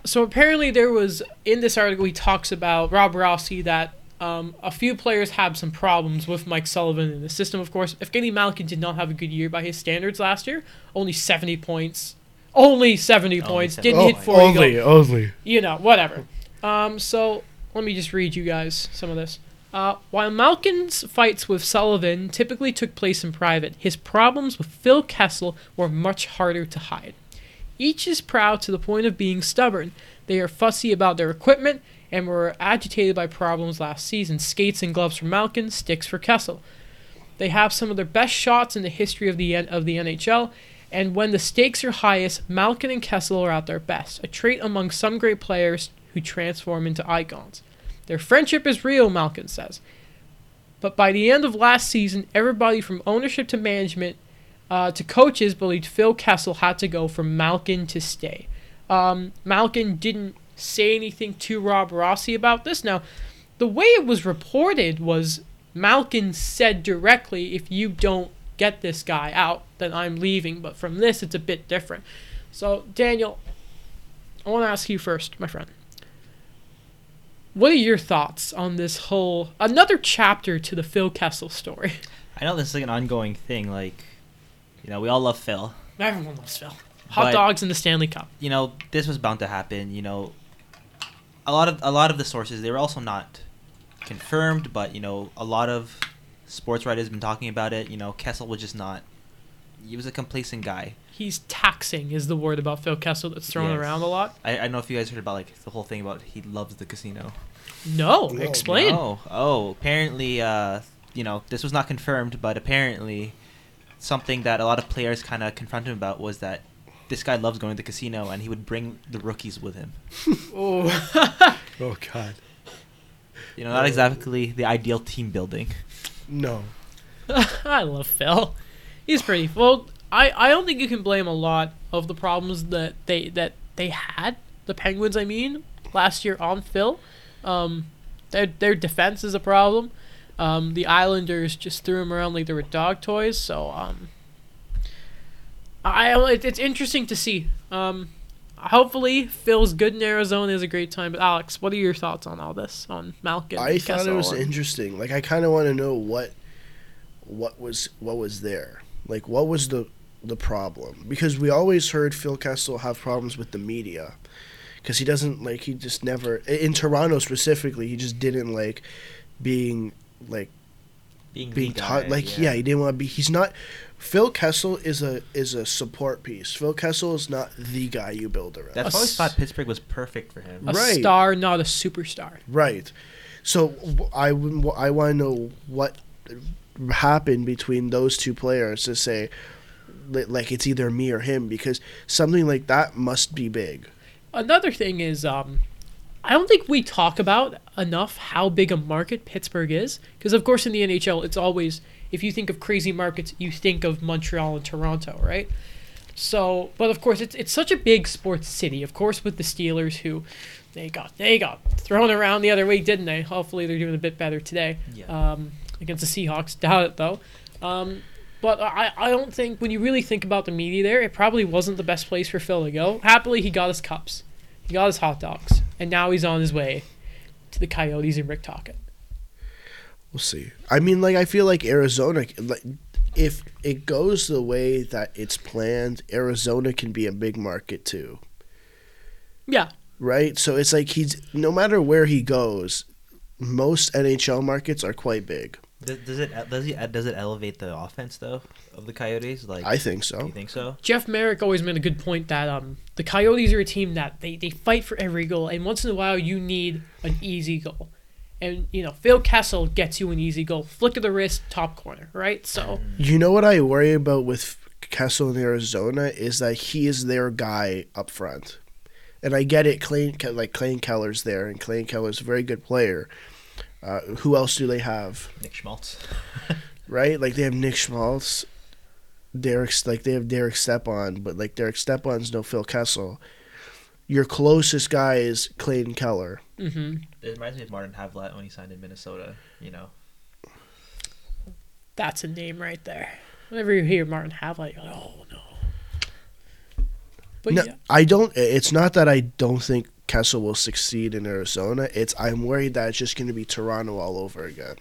so 0.06 0.24
apparently 0.24 0.72
there 0.72 0.90
was 0.90 1.22
in 1.44 1.60
this 1.60 1.78
article 1.78 2.06
he 2.06 2.12
talks 2.12 2.52
about 2.52 2.92
Rob 2.92 3.14
Rossi 3.14 3.62
that 3.64 3.94
um, 4.20 4.56
a 4.64 4.72
few 4.72 4.96
players 4.96 5.32
have 5.32 5.58
some 5.58 5.70
problems 5.70 6.28
with 6.28 6.48
Mike 6.48 6.66
Sullivan 6.66 7.12
in 7.12 7.22
the 7.22 7.30
system. 7.30 7.60
Of 7.60 7.72
course, 7.72 7.96
Evgeny 7.96 8.34
Malkin 8.34 8.66
did 8.66 8.80
not 8.80 8.96
have 8.96 9.12
a 9.12 9.14
good 9.14 9.32
year 9.32 9.50
by 9.50 9.62
his 9.62 9.78
standards 9.78 10.20
last 10.20 10.48
year. 10.48 10.64
Only 10.96 11.12
seventy 11.12 11.58
points. 11.58 12.16
Only 12.58 12.98
seventy 12.98 13.40
Only 13.42 13.54
points. 13.54 13.76
70 13.76 13.90
Didn't 13.90 14.06
hit 14.06 14.14
points. 14.16 14.26
four. 14.26 14.42
only, 14.42 14.80
only. 14.80 15.32
You 15.44 15.62
know, 15.62 15.78
whatever. 15.78 16.26
Um, 16.64 16.98
so 17.00 17.44
let 17.74 17.84
me 17.84 17.94
just 17.94 18.12
read 18.14 18.36
you 18.36 18.44
guys 18.44 18.90
some 18.92 19.10
of 19.10 19.16
this. 19.16 19.40
Uh, 19.74 19.96
while 20.12 20.32
Malkin's 20.32 21.04
fights 21.04 21.48
with 21.48 21.64
Sullivan 21.64 22.30
typically 22.30 22.72
took 22.72 22.96
place 22.96 23.24
in 23.24 23.32
private, 23.32 23.76
his 23.78 23.96
problems 23.96 24.58
with 24.58 24.68
Phil 24.68 25.04
Kessel 25.04 25.56
were 25.76 25.90
much 25.90 26.26
harder 26.26 26.66
to 26.66 26.80
hide. 26.80 27.14
Each 27.78 28.08
is 28.08 28.22
proud 28.22 28.62
to 28.62 28.72
the 28.72 28.80
point 28.80 29.06
of 29.06 29.18
being 29.18 29.42
stubborn. 29.44 29.92
They 30.26 30.40
are 30.40 30.48
fussy 30.48 30.92
about 30.92 31.18
their 31.18 31.30
equipment 31.30 31.84
and 32.12 32.26
were 32.26 32.56
agitated 32.60 33.16
by 33.16 33.28
problems 33.28 33.80
last 33.80 34.08
season. 34.08 34.40
Skates 34.40 34.82
and 34.82 34.96
gloves 34.96 35.18
for 35.18 35.26
Malkin, 35.26 35.70
sticks 35.70 36.08
for 36.08 36.18
Kessel. 36.18 36.62
They 37.38 37.50
have 37.50 37.72
some 37.72 37.92
of 37.92 37.98
their 37.98 38.06
best 38.06 38.34
shots 38.34 38.76
in 38.76 38.82
the 38.82 38.90
history 38.90 39.28
of 39.30 39.38
the 39.38 39.54
of 39.56 39.86
the 39.86 39.98
NHL, 39.98 40.50
and 40.92 41.16
when 41.16 41.32
the 41.32 41.40
stakes 41.40 41.84
are 41.84 41.92
highest, 41.92 42.50
Malkin 42.50 42.92
and 42.92 43.02
Kessel 43.02 43.40
are 43.40 43.52
at 43.52 43.66
their 43.66 43.80
best, 43.80 44.24
a 44.24 44.28
trait 44.28 44.60
among 44.62 44.92
some 44.92 45.18
great 45.18 45.40
players 45.40 45.90
who 46.14 46.22
transform 46.22 46.88
into 46.88 47.10
icons. 47.10 47.62
Their 48.06 48.20
friendship 48.20 48.66
is 48.66 48.86
real, 48.86 49.10
Malkin 49.10 49.48
says. 49.48 49.82
But 50.80 50.96
by 50.96 51.12
the 51.12 51.30
end 51.30 51.44
of 51.44 51.56
last 51.56 51.90
season, 51.90 52.28
everybody 52.34 52.82
from 52.82 53.02
ownership 53.06 53.48
to 53.50 53.58
management 53.58 54.16
uh, 54.70 54.92
to 54.92 55.04
coaches 55.04 55.54
believed 55.56 55.86
Phil 55.86 56.14
Kessel 56.14 56.56
had 56.56 56.78
to 56.80 56.88
go 56.88 57.08
for 57.08 57.24
Malkin 57.24 57.88
to 57.88 58.02
stay. 58.02 58.48
Um, 58.90 59.34
Malkin 59.44 59.96
didn't 59.96 60.36
say 60.56 60.96
anything 60.96 61.34
to 61.36 61.60
Rob 61.60 61.92
Rossi 61.92 62.34
about 62.34 62.64
this. 62.64 62.84
Now, 62.84 63.02
the 63.58 63.68
way 63.68 63.86
it 63.86 64.06
was 64.06 64.26
reported 64.26 65.00
was 65.00 65.42
Malkin 65.74 66.34
said 66.34 66.84
directly, 66.84 67.56
if 67.56 67.72
you 67.72 67.90
don't 67.90 68.32
get 68.58 68.82
this 68.82 69.04
guy 69.04 69.32
out, 69.34 69.64
then 69.78 69.94
I'm 69.94 70.16
leaving. 70.18 70.60
But 70.60 70.76
from 70.76 70.98
this, 70.98 71.24
it's 71.24 71.36
a 71.36 71.40
bit 71.40 71.68
different. 71.68 72.04
So, 72.52 72.84
Daniel, 72.94 73.40
I 74.46 74.50
want 74.50 74.66
to 74.66 74.70
ask 74.70 74.90
you 74.90 74.98
first, 75.00 75.40
my 75.40 75.48
friend. 75.48 75.68
what 77.54 77.72
are 77.72 77.76
your 77.76 77.98
thoughts 77.98 78.54
on 78.54 78.76
this 78.76 78.98
whole 79.08 79.50
another 79.60 79.98
chapter 79.98 80.60
to 80.60 80.76
the 80.76 80.84
Phil 80.84 81.10
Kessel 81.10 81.50
story? 81.50 81.94
I 82.40 82.46
know 82.46 82.56
this 82.56 82.70
is 82.70 82.74
like 82.76 82.84
an 82.84 82.90
ongoing 82.90 83.34
thing. 83.34 83.72
Like, 83.72 84.04
you 84.84 84.90
know, 84.92 85.02
we 85.02 85.10
all 85.10 85.20
love 85.22 85.38
Phil. 85.40 85.74
Everyone 86.00 86.36
loves 86.36 86.56
Phil. 86.58 86.70
Hot 87.10 87.24
But- 87.24 87.32
dogs 87.32 87.64
in 87.64 87.70
the 87.70 87.76
Stanley 87.76 88.08
Cup. 88.08 88.28
You 88.40 88.50
know, 88.50 88.74
this 88.92 89.08
was 89.08 89.18
bound 89.18 89.40
to 89.40 89.48
happen. 89.48 89.92
You 89.94 90.02
know, 90.04 90.34
a 91.48 91.52
lot 91.52 91.68
of 91.68 91.80
a 91.82 91.92
lot 91.92 92.12
of 92.12 92.18
the 92.18 92.26
sources 92.26 92.62
they 92.62 92.70
were 92.72 92.78
also 92.78 93.00
not 93.00 93.42
confirmed, 94.02 94.72
but 94.72 94.94
you 94.94 95.02
know, 95.02 95.32
a 95.36 95.44
lot 95.44 95.70
of 95.70 96.00
sports 96.48 96.86
writers 96.86 97.04
have 97.06 97.12
been 97.12 97.20
talking 97.20 97.48
about 97.50 97.72
it. 97.74 97.90
You 97.90 97.98
know, 97.98 98.14
Kessel 98.14 98.48
was 98.48 98.60
just 98.60 98.76
not. 98.76 99.04
He 99.86 99.96
was 99.96 100.06
a 100.08 100.12
complacent 100.12 100.66
guy. 100.66 100.96
He's 101.12 101.40
taxing 101.48 102.12
is 102.12 102.28
the 102.28 102.36
word 102.36 102.58
about 102.60 102.84
Phil 102.84 102.96
Kessel 102.96 103.30
that's 103.30 103.48
thrown 103.50 103.70
Yes. 103.70 103.80
around 103.80 104.02
a 104.02 104.08
lot. 104.08 104.38
I, 104.44 104.54
I 104.54 104.62
don't 104.64 104.72
know 104.72 104.80
if 104.80 104.90
you 104.90 104.98
guys 104.98 105.10
heard 105.12 105.20
about 105.20 105.34
like 105.34 105.54
the 105.64 105.70
whole 105.70 105.84
thing 105.84 106.02
about 106.02 106.22
he 106.24 106.42
loves 106.42 106.76
the 106.76 106.86
casino. 106.86 107.32
No, 107.86 108.28
No, 108.30 108.42
explain. 108.42 108.94
Oh, 108.94 109.20
oh, 109.30 109.72
apparently, 109.72 110.42
uh, 110.42 110.82
you 111.14 111.24
know, 111.24 111.44
this 111.50 111.64
was 111.64 111.72
not 111.74 111.88
confirmed, 111.88 112.42
but 112.42 112.58
apparently, 112.58 113.34
something 114.00 114.44
that 114.44 114.60
a 114.60 114.66
lot 114.66 114.78
of 114.80 114.90
players 114.90 115.22
kind 115.24 115.44
of 115.44 115.56
confronted 115.56 115.92
him 115.92 115.98
about 115.98 116.20
was 116.20 116.40
that 116.40 116.62
this 117.10 117.24
guy 117.24 117.36
loves 117.36 117.58
going 117.60 117.74
to 117.74 117.78
the 117.78 117.84
casino 117.86 118.30
and 118.30 118.42
he 118.42 118.50
would 118.50 118.66
bring 118.66 119.00
the 119.10 119.20
rookies 119.20 119.62
with 119.62 119.76
him. 119.76 119.94
Oh. 120.54 120.90
Oh 121.80 121.96
God. 122.14 122.34
You 123.56 123.64
know, 123.64 123.72
not 123.72 123.86
exactly 123.86 124.48
the 124.52 124.66
ideal 124.66 125.00
team 125.00 125.30
building. 125.32 125.68
No. 126.28 126.64
I 127.66 127.84
love 127.84 128.08
Phil. 128.08 128.56
He's 129.06 129.22
pretty 129.22 129.50
well. 129.54 129.88
I, 130.12 130.32
I 130.36 130.50
don't 130.50 130.66
think 130.66 130.80
you 130.80 130.88
can 130.88 131.02
blame 131.04 131.28
a 131.28 131.34
lot 131.34 131.74
of 131.92 132.08
the 132.08 132.16
problems 132.16 132.66
that 132.66 132.94
they 133.06 133.30
that 133.30 133.54
they 133.76 133.90
had 133.90 134.38
the 134.66 134.74
Penguins. 134.74 135.18
I 135.18 135.26
mean, 135.26 135.64
last 135.94 136.24
year 136.24 136.38
on 136.40 136.62
Phil, 136.62 137.00
um, 137.44 137.88
their 138.32 138.46
their 138.48 138.76
defense 138.76 139.24
is 139.24 139.34
a 139.34 139.40
problem. 139.40 139.92
Um, 140.40 140.74
the 140.76 140.86
Islanders 140.86 141.56
just 141.56 141.84
threw 141.84 142.02
him 142.02 142.14
around 142.14 142.34
like 142.34 142.46
they 142.46 142.54
were 142.54 142.62
dog 142.62 143.02
toys. 143.02 143.38
So 143.38 143.72
um, 143.72 144.10
I 145.84 146.14
it, 146.32 146.46
it's 146.46 146.60
interesting 146.60 147.06
to 147.08 147.16
see. 147.16 147.48
Um, 147.72 148.10
hopefully 148.58 149.28
feels 149.28 149.74
good 149.74 149.96
in 149.96 150.02
Arizona 150.02 150.52
is 150.54 150.62
a 150.62 150.68
great 150.68 150.92
time. 150.92 151.12
But 151.12 151.22
Alex, 151.22 151.62
what 151.62 151.74
are 151.74 151.78
your 151.78 151.94
thoughts 151.94 152.28
on 152.28 152.40
all 152.40 152.54
this 152.54 152.88
on 152.90 153.14
Malkin? 153.22 153.60
I 153.60 153.78
thought 153.78 154.08
it 154.08 154.12
was 154.12 154.32
and- 154.32 154.42
interesting. 154.42 154.98
Like 154.98 155.12
I 155.12 155.22
kind 155.22 155.46
of 155.46 155.52
want 155.52 155.68
to 155.68 155.74
know 155.74 155.94
what 155.94 156.34
what 157.26 157.60
was 157.60 157.90
what 158.00 158.18
was 158.18 158.42
there. 158.42 158.82
Like 159.08 159.28
what 159.28 159.48
was 159.48 159.70
the 159.70 159.88
the 160.24 160.36
problem? 160.36 161.06
Because 161.08 161.38
we 161.38 161.50
always 161.50 161.92
heard 161.92 162.14
Phil 162.16 162.38
Kessel 162.38 162.80
have 162.80 163.00
problems 163.00 163.38
with 163.38 163.52
the 163.52 163.58
media. 163.60 164.16
Cuz 164.84 164.98
he 165.00 165.06
doesn't 165.06 165.44
like 165.44 165.62
he 165.62 165.74
just 165.74 166.04
never 166.04 166.38
in 166.48 166.74
Toronto 166.74 167.20
specifically, 167.20 167.88
he 167.88 167.96
just 167.96 168.20
didn't 168.20 168.54
like 168.54 168.82
being 169.42 169.92
like 170.28 170.50
Being, 171.34 171.52
being 171.52 171.74
taught 171.74 172.04
guy, 172.04 172.10
like 172.10 172.38
yeah. 172.38 172.54
he 172.54 172.64
didn't 172.64 172.80
want 172.80 172.94
to 172.94 172.98
be 172.98 173.06
he's 173.06 173.30
not 173.30 173.52
Phil 173.98 174.30
Kessel 174.30 174.78
is 174.78 175.02
a 175.02 175.22
is 175.34 175.54
a 175.54 175.66
support 175.66 176.24
piece. 176.24 176.54
Phil 176.54 176.74
Kessel 176.74 177.16
is 177.16 177.30
not 177.30 177.52
the 177.58 177.88
guy 177.88 178.12
you 178.12 178.30
build 178.30 178.58
around. 178.58 178.74
That's 178.76 178.94
why 178.94 179.02
I 179.02 179.06
thought 179.06 179.36
Pittsburgh 179.38 179.68
was 179.68 179.80
perfect 179.80 180.34
for 180.34 180.42
him. 180.42 180.68
a 180.68 180.72
Right. 180.74 181.00
star, 181.00 181.36
not 181.36 181.60
a 181.60 181.64
superstar. 181.64 182.38
Right. 182.48 182.92
So 183.44 183.70
w- 183.70 184.10
I 184.14 184.32
would- 184.34 184.74
I 184.78 184.92
want 184.92 185.12
to 185.12 185.14
know 185.16 185.52
what 185.68 185.98
happened 186.92 187.46
between 187.46 187.90
those 187.90 188.18
two 188.18 188.34
players 188.34 188.84
to 188.84 188.96
say 188.96 189.30
li- 190.10 190.26
like 190.26 190.52
it's 190.52 190.68
either 190.68 190.92
me 190.92 191.12
or 191.12 191.20
him 191.20 191.48
because 191.48 191.82
something 192.06 192.46
like 192.46 192.68
that 192.68 192.96
must 192.96 193.34
be 193.36 193.50
big. 193.50 193.88
another 194.34 194.72
thing 194.72 195.00
is 195.00 195.26
um 195.26 195.60
I 196.24 196.32
don't 196.32 196.48
think 196.48 196.68
we 196.68 196.84
talk 196.84 197.18
about 197.20 197.56
enough 197.78 198.18
how 198.18 198.50
big 198.50 198.72
a 198.72 198.78
market 198.78 199.26
Pittsburgh 199.26 199.72
is 199.72 200.00
because 200.20 200.34
of 200.34 200.44
course 200.44 200.66
in 200.68 200.72
the 200.74 200.82
NHL 200.84 201.24
it's 201.24 201.38
always 201.38 201.82
if 202.12 202.24
you 202.24 202.32
think 202.32 202.50
of 202.50 202.60
crazy 202.60 202.92
markets 202.92 203.34
you 203.38 203.52
think 203.52 203.84
of 203.84 204.02
Montreal 204.02 204.56
and 204.56 204.66
Toronto, 204.66 205.20
right? 205.24 205.50
So, 206.16 206.72
but 206.78 206.90
of 206.90 207.00
course 207.02 207.22
it's 207.22 207.36
it's 207.36 207.52
such 207.52 207.72
a 207.72 207.78
big 207.78 208.08
sports 208.08 208.48
city. 208.48 208.82
Of 208.84 208.94
course 208.94 209.24
with 209.24 209.38
the 209.38 209.44
Steelers 209.44 209.98
who 209.98 210.24
they 210.74 210.90
got 210.90 211.18
they 211.18 211.38
got 211.38 211.60
thrown 211.74 212.10
around 212.10 212.42
the 212.42 212.52
other 212.52 212.66
week, 212.66 212.86
didn't 212.86 213.06
they? 213.06 213.22
Hopefully 213.22 213.68
they're 213.68 213.80
doing 213.80 213.96
a 213.96 214.00
bit 214.00 214.18
better 214.18 214.40
today. 214.40 214.78
Yeah. 214.94 215.34
Um 215.34 215.52
against 215.80 216.02
the 216.02 216.28
Seahawks. 216.28 216.60
Doubt 216.60 216.84
it 216.86 216.98
though. 216.98 217.20
Um 217.62 218.02
but 218.42 218.62
I, 218.62 218.92
I 218.96 219.10
don't 219.10 219.34
think 219.34 219.60
when 219.60 219.72
you 219.72 219.80
really 219.80 220.02
think 220.02 220.24
about 220.24 220.46
the 220.46 220.52
media 220.52 220.84
there, 220.84 221.02
it 221.02 221.14
probably 221.14 221.44
wasn't 221.44 221.78
the 221.78 221.84
best 221.84 222.08
place 222.08 222.30
for 222.30 222.40
Phil 222.40 222.64
to 222.66 222.72
go. 222.72 223.00
Happily, 223.02 223.42
he 223.42 223.50
got 223.50 223.68
his 223.68 223.82
cups, 223.82 224.24
he 224.62 224.74
got 224.74 224.86
his 224.86 224.98
hot 224.98 225.20
dogs, 225.20 225.64
and 225.80 225.90
now 225.90 226.12
he's 226.12 226.24
on 226.24 226.40
his 226.40 226.54
way 226.54 226.84
to 227.52 227.60
the 227.60 227.68
Coyotes 227.68 228.18
and 228.18 228.30
Rick 228.30 228.44
Tocchet. 228.44 228.76
We'll 230.18 230.24
see. 230.24 230.52
I 230.72 230.80
mean 230.80 231.00
like 231.00 231.16
I 231.16 231.26
feel 231.26 231.46
like 231.46 231.64
Arizona 231.64 232.26
like 232.40 232.64
if 233.16 233.44
it 233.62 233.86
goes 233.86 234.26
the 234.26 234.42
way 234.42 234.82
that 234.82 235.12
it's 235.14 235.38
planned, 235.38 236.02
Arizona 236.12 236.74
can 236.74 236.92
be 236.92 237.06
a 237.06 237.12
big 237.12 237.38
market 237.38 237.86
too. 237.86 238.18
Yeah, 239.46 239.70
Right? 240.00 240.36
So 240.40 240.56
it's 240.56 240.74
like 240.74 240.90
he's 240.90 241.22
no 241.36 241.52
matter 241.52 241.80
where 241.80 242.08
he 242.08 242.24
goes, 242.24 242.86
most 243.38 243.94
NHL 243.94 244.42
markets 244.42 244.84
are 244.84 244.92
quite 244.92 245.28
big. 245.28 245.60
Does, 245.84 246.00
does 246.00 246.18
it 246.18 246.50
does 246.50 246.66
it 246.66 246.92
does 246.92 247.06
it 247.06 247.14
elevate 247.16 247.60
the 247.60 247.78
offense 247.78 248.18
though 248.18 248.42
of 248.76 248.88
the 248.88 248.94
Coyotes? 248.94 249.48
Like, 249.48 249.66
I 249.66 249.78
think 249.78 250.04
so. 250.04 250.26
you 250.26 250.32
think 250.32 250.50
so? 250.50 250.78
Jeff 250.82 251.08
Marek 251.08 251.44
always 251.44 251.62
made 251.62 251.76
a 251.76 251.80
good 251.80 252.00
point 252.00 252.28
that 252.30 252.50
um 252.50 252.78
the 252.96 253.04
Coyotes 253.04 253.54
are 253.54 253.60
a 253.60 253.66
team 253.66 253.94
that 253.94 254.22
they, 254.22 254.36
they 254.36 254.50
fight 254.50 254.84
for 254.84 255.00
every 255.00 255.26
goal, 255.26 255.48
and 255.48 255.64
once 255.64 255.86
in 255.86 255.92
a 255.92 255.94
while 255.94 256.18
you 256.18 256.40
need 256.40 256.82
an 257.04 257.18
easy 257.22 257.60
goal. 257.60 257.90
And 258.40 258.68
you 258.72 258.84
know 258.84 258.92
Phil 258.92 259.20
Kessel 259.20 259.68
gets 259.68 260.00
you 260.00 260.12
an 260.12 260.20
easy 260.20 260.44
goal, 260.44 260.64
flick 260.64 260.96
of 260.98 261.04
the 261.04 261.12
wrist, 261.12 261.42
top 261.50 261.76
corner, 261.76 262.10
right? 262.14 262.46
So 262.46 262.80
You 262.98 263.18
know 263.18 263.32
what 263.32 263.44
I 263.46 263.62
worry 263.62 263.94
about 263.94 264.26
with 264.26 264.58
Kessel 264.82 265.32
in 265.32 265.38
Arizona 265.42 266.12
is 266.16 266.40
that 266.40 266.54
he 266.54 266.88
is 266.88 267.06
their 267.08 267.32
guy 267.32 267.86
up 267.96 268.10
front, 268.12 268.60
and 269.24 269.34
I 269.36 269.44
get 269.44 269.66
it. 269.66 269.82
Clayton, 269.82 270.18
Ke- 270.20 270.36
like 270.36 270.54
Clayton 270.54 270.80
Keller's 270.80 271.24
there, 271.24 271.48
and 271.48 271.60
Clayton 271.60 271.88
Keller's 271.88 272.22
a 272.22 272.24
very 272.24 272.44
good 272.44 272.64
player. 272.64 273.10
Uh, 273.82 274.02
who 274.20 274.36
else 274.36 274.56
do 274.56 274.68
they 274.68 274.80
have? 274.80 275.30
Nick 275.42 275.54
Schmaltz. 275.54 275.98
Right, 276.90 277.20
like 277.20 277.34
they 277.36 277.42
have 277.42 277.54
Nick 277.54 277.76
Schmaltz, 277.76 278.46
Derek, 279.38 279.72
like 279.86 280.04
they 280.04 280.14
have 280.14 280.30
Derek 280.30 280.56
Stepan, 280.56 281.16
but 281.16 281.36
like 281.36 281.54
Derek 281.54 281.76
Stepan's 281.76 282.32
no 282.32 282.44
Phil 282.44 282.64
Kessel. 282.64 283.20
Your 284.08 284.24
closest 284.26 284.90
guy 284.90 285.16
is 285.16 285.50
Clayton 285.58 285.94
Keller. 285.94 286.42
hmm 286.58 286.96
It 287.22 287.32
reminds 287.32 287.58
me 287.58 287.64
of 287.64 287.72
Martin 287.72 287.94
Havlat 287.94 288.34
when 288.36 288.44
he 288.44 288.50
signed 288.50 288.72
in 288.72 288.80
Minnesota. 288.80 289.36
You 289.60 289.72
know, 289.72 289.90
that's 291.96 292.24
a 292.24 292.28
name 292.28 292.60
right 292.60 292.84
there. 292.86 293.12
Whenever 293.50 293.74
you 293.74 293.84
hear 293.84 294.06
Martin 294.06 294.32
Havlat, 294.32 294.76
you're 294.76 294.84
like, 294.84 294.94
oh 294.96 295.26
no. 295.32 296.86
But 297.44 297.54
no, 297.54 297.64
yeah, 297.64 297.76
I 297.90 298.04
don't. 298.04 298.32
It's 298.36 298.72
not 298.72 298.94
that 298.94 299.08
I 299.08 299.22
don't 299.22 299.62
think 299.62 299.88
Kessel 300.08 300.42
will 300.42 300.56
succeed 300.56 301.14
in 301.14 301.26
Arizona. 301.26 301.90
It's 301.94 302.14
I'm 302.20 302.44
worried 302.44 302.74
that 302.76 302.90
it's 302.90 302.98
just 302.98 303.18
going 303.18 303.28
to 303.28 303.34
be 303.34 303.46
Toronto 303.46 303.98
all 304.00 304.18
over 304.18 304.46
again, 304.46 304.76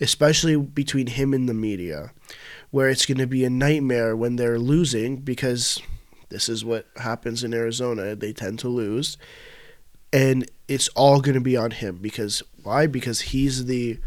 especially 0.00 0.56
between 0.56 1.06
him 1.08 1.32
and 1.32 1.48
the 1.48 1.54
media, 1.54 2.12
where 2.70 2.88
it's 2.88 3.06
going 3.06 3.18
to 3.18 3.26
be 3.26 3.44
a 3.44 3.50
nightmare 3.50 4.16
when 4.16 4.36
they're 4.36 4.58
losing 4.58 5.16
because 5.16 5.80
this 6.32 6.48
is 6.48 6.64
what 6.64 6.86
happens 6.96 7.44
in 7.44 7.52
Arizona. 7.54 8.16
They 8.16 8.32
tend 8.32 8.58
to 8.60 8.68
lose, 8.68 9.16
and 10.12 10.50
it's 10.66 10.88
all 10.88 11.20
going 11.20 11.34
to 11.34 11.40
be 11.40 11.56
on 11.56 11.70
him 11.70 11.98
because 12.00 12.42
why? 12.62 12.86
Because 12.86 13.20
he's 13.20 13.66
the 13.66 13.98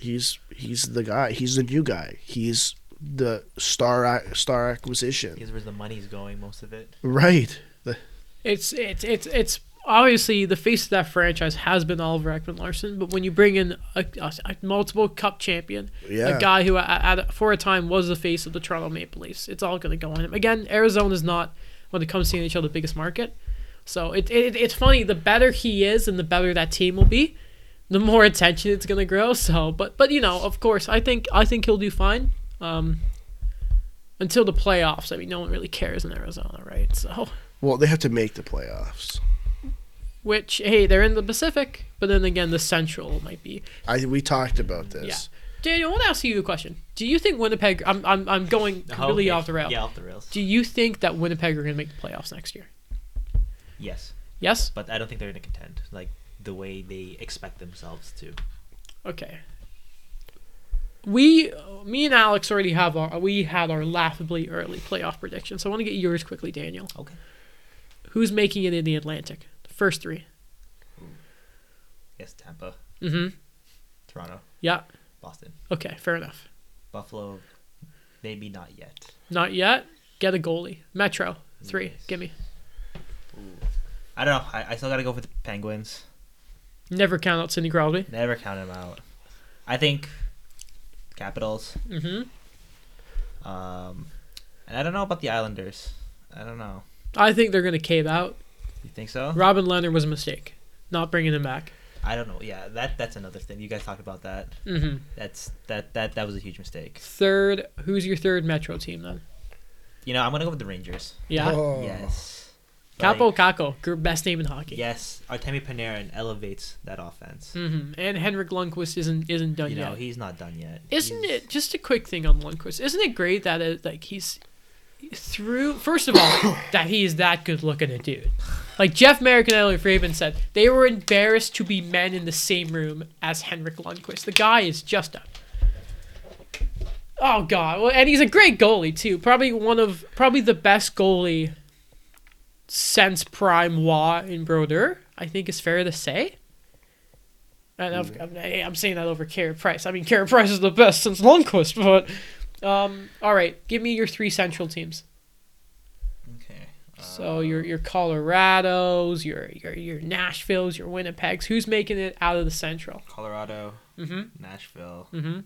he's 0.00 0.38
he's 0.54 0.82
the 0.82 1.02
guy. 1.02 1.32
He's 1.32 1.56
the 1.56 1.62
new 1.62 1.82
guy. 1.82 2.16
He's 2.20 2.74
the 3.00 3.44
star 3.58 4.22
star 4.34 4.70
acquisition. 4.70 5.34
because 5.34 5.52
where 5.52 5.60
the 5.60 5.72
money's 5.72 6.06
going, 6.06 6.40
most 6.40 6.62
of 6.62 6.72
it. 6.72 6.96
Right. 7.02 7.60
The- 7.84 7.96
it's 8.44 8.72
it's 8.72 9.04
it's 9.04 9.26
it's 9.26 9.60
obviously 9.86 10.44
the 10.44 10.56
face 10.56 10.84
of 10.84 10.90
that 10.90 11.08
franchise 11.08 11.54
has 11.56 11.84
been 11.84 12.00
Oliver 12.00 12.30
Ekman-Larsson, 12.38 12.98
but 12.98 13.10
when 13.12 13.24
you 13.24 13.30
bring 13.30 13.56
in 13.56 13.76
a, 13.94 14.04
a, 14.20 14.32
a 14.44 14.56
multiple 14.62 15.08
Cup 15.08 15.38
champion, 15.38 15.90
Yeah. 16.08 16.36
a 16.36 16.40
guy 16.40 16.64
who 16.64 16.76
at, 16.76 17.18
at, 17.18 17.32
for 17.32 17.52
a 17.52 17.56
time 17.56 17.88
was 17.88 18.08
the 18.08 18.16
face 18.16 18.46
of 18.46 18.52
the 18.52 18.60
Toronto 18.60 18.88
Maple 18.90 19.22
Leafs, 19.22 19.48
it's 19.48 19.62
all 19.62 19.78
going 19.78 19.90
to 19.92 19.96
go 19.96 20.10
on 20.12 20.20
him. 20.20 20.34
Again, 20.34 20.66
Arizona 20.70 21.14
is 21.14 21.22
not 21.22 21.54
when 21.90 22.02
it 22.02 22.08
comes 22.08 22.30
to 22.32 22.36
NHL 22.38 22.62
the 22.62 22.68
biggest 22.68 22.96
market, 22.96 23.36
so 23.84 24.12
it, 24.12 24.28
it 24.30 24.56
it's 24.56 24.74
funny. 24.74 25.04
The 25.04 25.14
better 25.14 25.52
he 25.52 25.84
is, 25.84 26.08
and 26.08 26.18
the 26.18 26.24
better 26.24 26.52
that 26.52 26.72
team 26.72 26.96
will 26.96 27.04
be, 27.04 27.36
the 27.88 28.00
more 28.00 28.24
attention 28.24 28.72
it's 28.72 28.84
going 28.86 28.98
to 28.98 29.04
grow. 29.04 29.32
So, 29.32 29.70
but 29.70 29.96
but 29.96 30.10
you 30.10 30.20
know, 30.20 30.42
of 30.42 30.58
course, 30.58 30.88
I 30.88 31.00
think 31.00 31.26
I 31.32 31.44
think 31.44 31.64
he'll 31.66 31.76
do 31.78 31.90
fine. 31.92 32.32
Um, 32.60 32.98
until 34.18 34.44
the 34.44 34.52
playoffs, 34.52 35.12
I 35.12 35.16
mean, 35.18 35.28
no 35.28 35.40
one 35.40 35.50
really 35.50 35.68
cares 35.68 36.04
in 36.04 36.12
Arizona, 36.12 36.62
right? 36.64 36.94
So. 36.96 37.28
Well, 37.60 37.76
they 37.76 37.86
have 37.86 37.98
to 38.00 38.08
make 38.08 38.34
the 38.34 38.42
playoffs. 38.42 39.20
Which 40.26 40.56
hey, 40.56 40.88
they're 40.88 41.04
in 41.04 41.14
the 41.14 41.22
Pacific, 41.22 41.84
but 42.00 42.08
then 42.08 42.24
again, 42.24 42.50
the 42.50 42.58
Central 42.58 43.22
might 43.22 43.44
be. 43.44 43.62
I 43.86 44.04
we 44.06 44.20
talked 44.20 44.58
about 44.58 44.90
this. 44.90 45.06
Yeah. 45.06 45.38
Daniel, 45.62 45.90
I 45.90 45.92
want 45.92 46.02
to 46.02 46.08
ask 46.08 46.24
you 46.24 46.40
a 46.40 46.42
question. 46.42 46.78
Do 46.96 47.06
you 47.06 47.20
think 47.20 47.38
Winnipeg? 47.38 47.80
I'm 47.86 48.04
I'm 48.04 48.28
I'm 48.28 48.46
going 48.46 48.82
oh, 48.90 48.94
completely 48.94 49.30
Okay. 49.30 49.38
off 49.38 49.46
the 49.46 49.52
rail. 49.52 49.70
Yeah, 49.70 49.84
off 49.84 49.94
the 49.94 50.02
rails. 50.02 50.26
Do 50.26 50.40
you 50.40 50.64
think 50.64 50.98
that 50.98 51.16
Winnipeg 51.16 51.56
are 51.56 51.62
going 51.62 51.74
to 51.74 51.78
make 51.78 51.94
the 51.94 52.08
playoffs 52.08 52.32
next 52.32 52.56
year? 52.56 52.66
Yes. 53.78 54.14
Yes. 54.40 54.68
but 54.68 54.90
I 54.90 54.98
don't 54.98 55.06
think 55.06 55.20
they're 55.20 55.30
going 55.30 55.40
to 55.40 55.48
contend 55.48 55.82
like 55.92 56.08
the 56.42 56.54
way 56.54 56.82
they 56.82 57.16
expect 57.20 57.60
themselves 57.60 58.12
to. 58.18 58.32
Okay. 59.04 59.38
We, 61.04 61.52
me 61.84 62.04
and 62.04 62.12
Alex 62.12 62.50
already 62.50 62.72
have 62.72 62.96
our. 62.96 63.16
We 63.20 63.44
had 63.44 63.70
our 63.70 63.84
laughably 63.84 64.48
early 64.48 64.78
playoff 64.78 65.20
prediction. 65.20 65.60
So 65.60 65.68
I 65.68 65.70
want 65.70 65.80
to 65.80 65.84
get 65.84 65.94
yours 65.94 66.24
quickly, 66.24 66.50
Daniel. 66.50 66.88
Okay. 66.98 67.14
Who's 68.10 68.32
making 68.32 68.64
it 68.64 68.74
in 68.74 68.84
the 68.84 68.96
Atlantic? 68.96 69.46
First 69.76 70.00
three. 70.02 70.24
Yes, 72.18 72.32
Tampa, 72.32 72.74
Mm-hmm. 73.02 73.36
Toronto, 74.08 74.40
Yeah. 74.62 74.80
Boston, 75.20 75.52
Okay. 75.70 75.94
Fair 75.98 76.16
enough. 76.16 76.48
Buffalo, 76.92 77.40
maybe 78.22 78.48
not 78.48 78.70
yet. 78.76 79.10
Not 79.28 79.52
yet. 79.52 79.84
Get 80.18 80.34
a 80.34 80.38
goalie. 80.38 80.78
Metro. 80.94 81.36
Three. 81.62 81.88
Yes. 81.88 82.06
Give 82.06 82.20
me. 82.20 82.32
I 84.16 84.24
don't 84.24 84.34
know. 84.42 84.48
I, 84.52 84.64
I 84.72 84.76
still 84.76 84.88
got 84.88 84.96
to 84.96 85.02
go 85.02 85.12
for 85.12 85.20
the 85.20 85.28
Penguins. 85.42 86.04
Never 86.90 87.18
count 87.18 87.42
out 87.42 87.52
Sidney 87.52 87.68
Crosby. 87.68 88.06
Never 88.10 88.34
count 88.36 88.58
him 88.60 88.70
out. 88.70 89.00
I 89.66 89.76
think 89.76 90.08
Capitals. 91.16 91.76
Mm-hmm. 91.88 93.46
Um, 93.46 94.06
and 94.66 94.78
I 94.78 94.82
don't 94.82 94.92
know 94.94 95.02
about 95.02 95.20
the 95.20 95.28
Islanders. 95.30 95.92
I 96.34 96.44
don't 96.44 96.58
know. 96.58 96.82
I 97.16 97.32
think 97.34 97.52
they're 97.52 97.62
gonna 97.62 97.78
cave 97.78 98.06
out. 98.06 98.36
You 98.86 98.92
think 98.94 99.10
so? 99.10 99.32
Robin 99.34 99.64
Lehner 99.66 99.92
was 99.92 100.04
a 100.04 100.06
mistake. 100.06 100.54
Not 100.90 101.10
bringing 101.10 101.34
him 101.34 101.42
back. 101.42 101.72
I 102.04 102.14
don't 102.14 102.28
know. 102.28 102.38
Yeah, 102.40 102.68
that 102.68 102.96
that's 102.96 103.16
another 103.16 103.40
thing. 103.40 103.58
You 103.60 103.66
guys 103.68 103.82
talked 103.82 103.98
about 104.00 104.22
that. 104.22 104.48
Mm-hmm. 104.64 104.98
That's 105.16 105.50
that 105.66 105.92
that 105.94 106.14
that 106.14 106.24
was 106.26 106.36
a 106.36 106.38
huge 106.38 106.58
mistake. 106.58 106.98
Third. 106.98 107.66
Who's 107.84 108.06
your 108.06 108.16
third 108.16 108.44
Metro 108.44 108.76
team 108.76 109.02
then? 109.02 109.22
You 110.04 110.14
know, 110.14 110.22
I'm 110.22 110.30
gonna 110.30 110.44
go 110.44 110.50
with 110.50 110.60
the 110.60 110.66
Rangers. 110.66 111.14
Yeah. 111.26 111.50
Oh. 111.50 111.82
Yes. 111.82 112.44
Kaapo 113.00 113.26
Like, 113.36 113.56
Kakko, 113.58 113.74
gr- 113.82 113.94
best 113.96 114.24
name 114.24 114.40
in 114.40 114.46
hockey. 114.46 114.76
yes, 114.76 115.20
Artemi 115.28 115.60
Panarin 115.62 116.08
elevates 116.14 116.78
that 116.84 116.98
offense. 116.98 117.52
hmm 117.52 117.92
And 117.98 118.16
Henrik 118.16 118.48
Lundqvist 118.50 118.96
isn't 118.96 119.28
isn't 119.28 119.54
done 119.56 119.68
you 119.70 119.76
know, 119.76 119.90
yet. 119.90 119.98
he's 119.98 120.16
not 120.16 120.38
done 120.38 120.54
yet. 120.58 120.80
Isn't 120.90 121.22
He's- 121.24 121.42
it 121.42 121.48
just 121.50 121.74
a 121.74 121.78
quick 121.78 122.08
thing 122.08 122.24
on 122.24 122.40
Lundqvist? 122.40 122.80
Isn't 122.80 123.00
it 123.02 123.14
great 123.14 123.42
that 123.42 123.60
it, 123.60 123.84
like 123.84 124.04
he's 124.04 124.38
through? 125.14 125.74
First 125.74 126.08
of 126.08 126.16
all, 126.16 126.56
that 126.72 126.86
he 126.88 127.04
is 127.04 127.16
that 127.16 127.44
good 127.44 127.62
looking 127.62 127.90
a 127.90 127.98
dude. 127.98 128.30
Like 128.78 128.94
Jeff 128.94 129.20
Marek 129.20 129.48
and 129.48 129.56
Elliotte 129.56 129.80
Friedman 129.80 130.14
said, 130.14 130.36
they 130.52 130.68
were 130.68 130.86
embarrassed 130.86 131.54
to 131.56 131.64
be 131.64 131.80
men 131.80 132.12
in 132.12 132.24
the 132.26 132.32
same 132.32 132.68
room 132.68 133.04
as 133.22 133.42
Henrik 133.42 133.76
Lundqvist. 133.76 134.24
The 134.24 134.32
guy 134.32 134.60
is 134.60 134.82
just 134.82 135.14
a. 135.14 135.22
Oh 137.18 137.44
God! 137.44 137.80
Well, 137.80 137.92
and 137.94 138.10
he's 138.10 138.20
a 138.20 138.26
great 138.26 138.58
goalie 138.58 138.94
too. 138.94 139.16
Probably 139.16 139.50
one 139.50 139.78
of 139.78 140.04
probably 140.14 140.42
the 140.42 140.52
best 140.52 140.94
goalie 140.94 141.54
since 142.68 143.24
Prime 143.24 143.84
Wa 143.84 144.20
in 144.20 144.44
Brodeur. 144.44 144.98
I 145.16 145.26
think 145.26 145.48
is 145.48 145.58
fair 145.58 145.82
to 145.82 145.92
say. 145.92 146.36
And 147.78 147.94
I've, 147.94 148.08
hmm. 148.10 148.22
I'm, 148.22 148.66
I'm 148.66 148.74
saying 148.74 148.96
that 148.96 149.06
over 149.06 149.24
Carey 149.24 149.54
Price. 149.54 149.86
I 149.86 149.90
mean, 149.90 150.04
Carey 150.04 150.26
Price 150.26 150.50
is 150.50 150.60
the 150.60 150.70
best 150.70 151.02
since 151.02 151.20
Lundqvist, 151.20 151.82
but 151.82 152.08
um, 152.66 153.08
all 153.22 153.34
right. 153.34 153.66
Give 153.68 153.80
me 153.82 153.94
your 153.94 154.06
three 154.06 154.30
central 154.30 154.68
teams. 154.68 155.04
Okay. 156.36 156.66
So 156.98 157.36
uh, 157.38 157.40
your 157.40 157.64
your 157.64 157.78
Colorados, 157.78 159.24
your 159.24 159.50
your 159.50 159.74
your 159.74 160.00
Nashville's, 160.00 160.76
your 160.78 160.88
Winnipegs. 160.88 161.44
Who's 161.44 161.66
making 161.66 161.98
it 161.98 162.16
out 162.20 162.36
of 162.36 162.44
the 162.44 162.50
Central? 162.50 163.02
Colorado, 163.08 163.74
Mm-hmm. 163.98 164.42
Nashville. 164.42 165.08
Mm-hmm. 165.12 165.40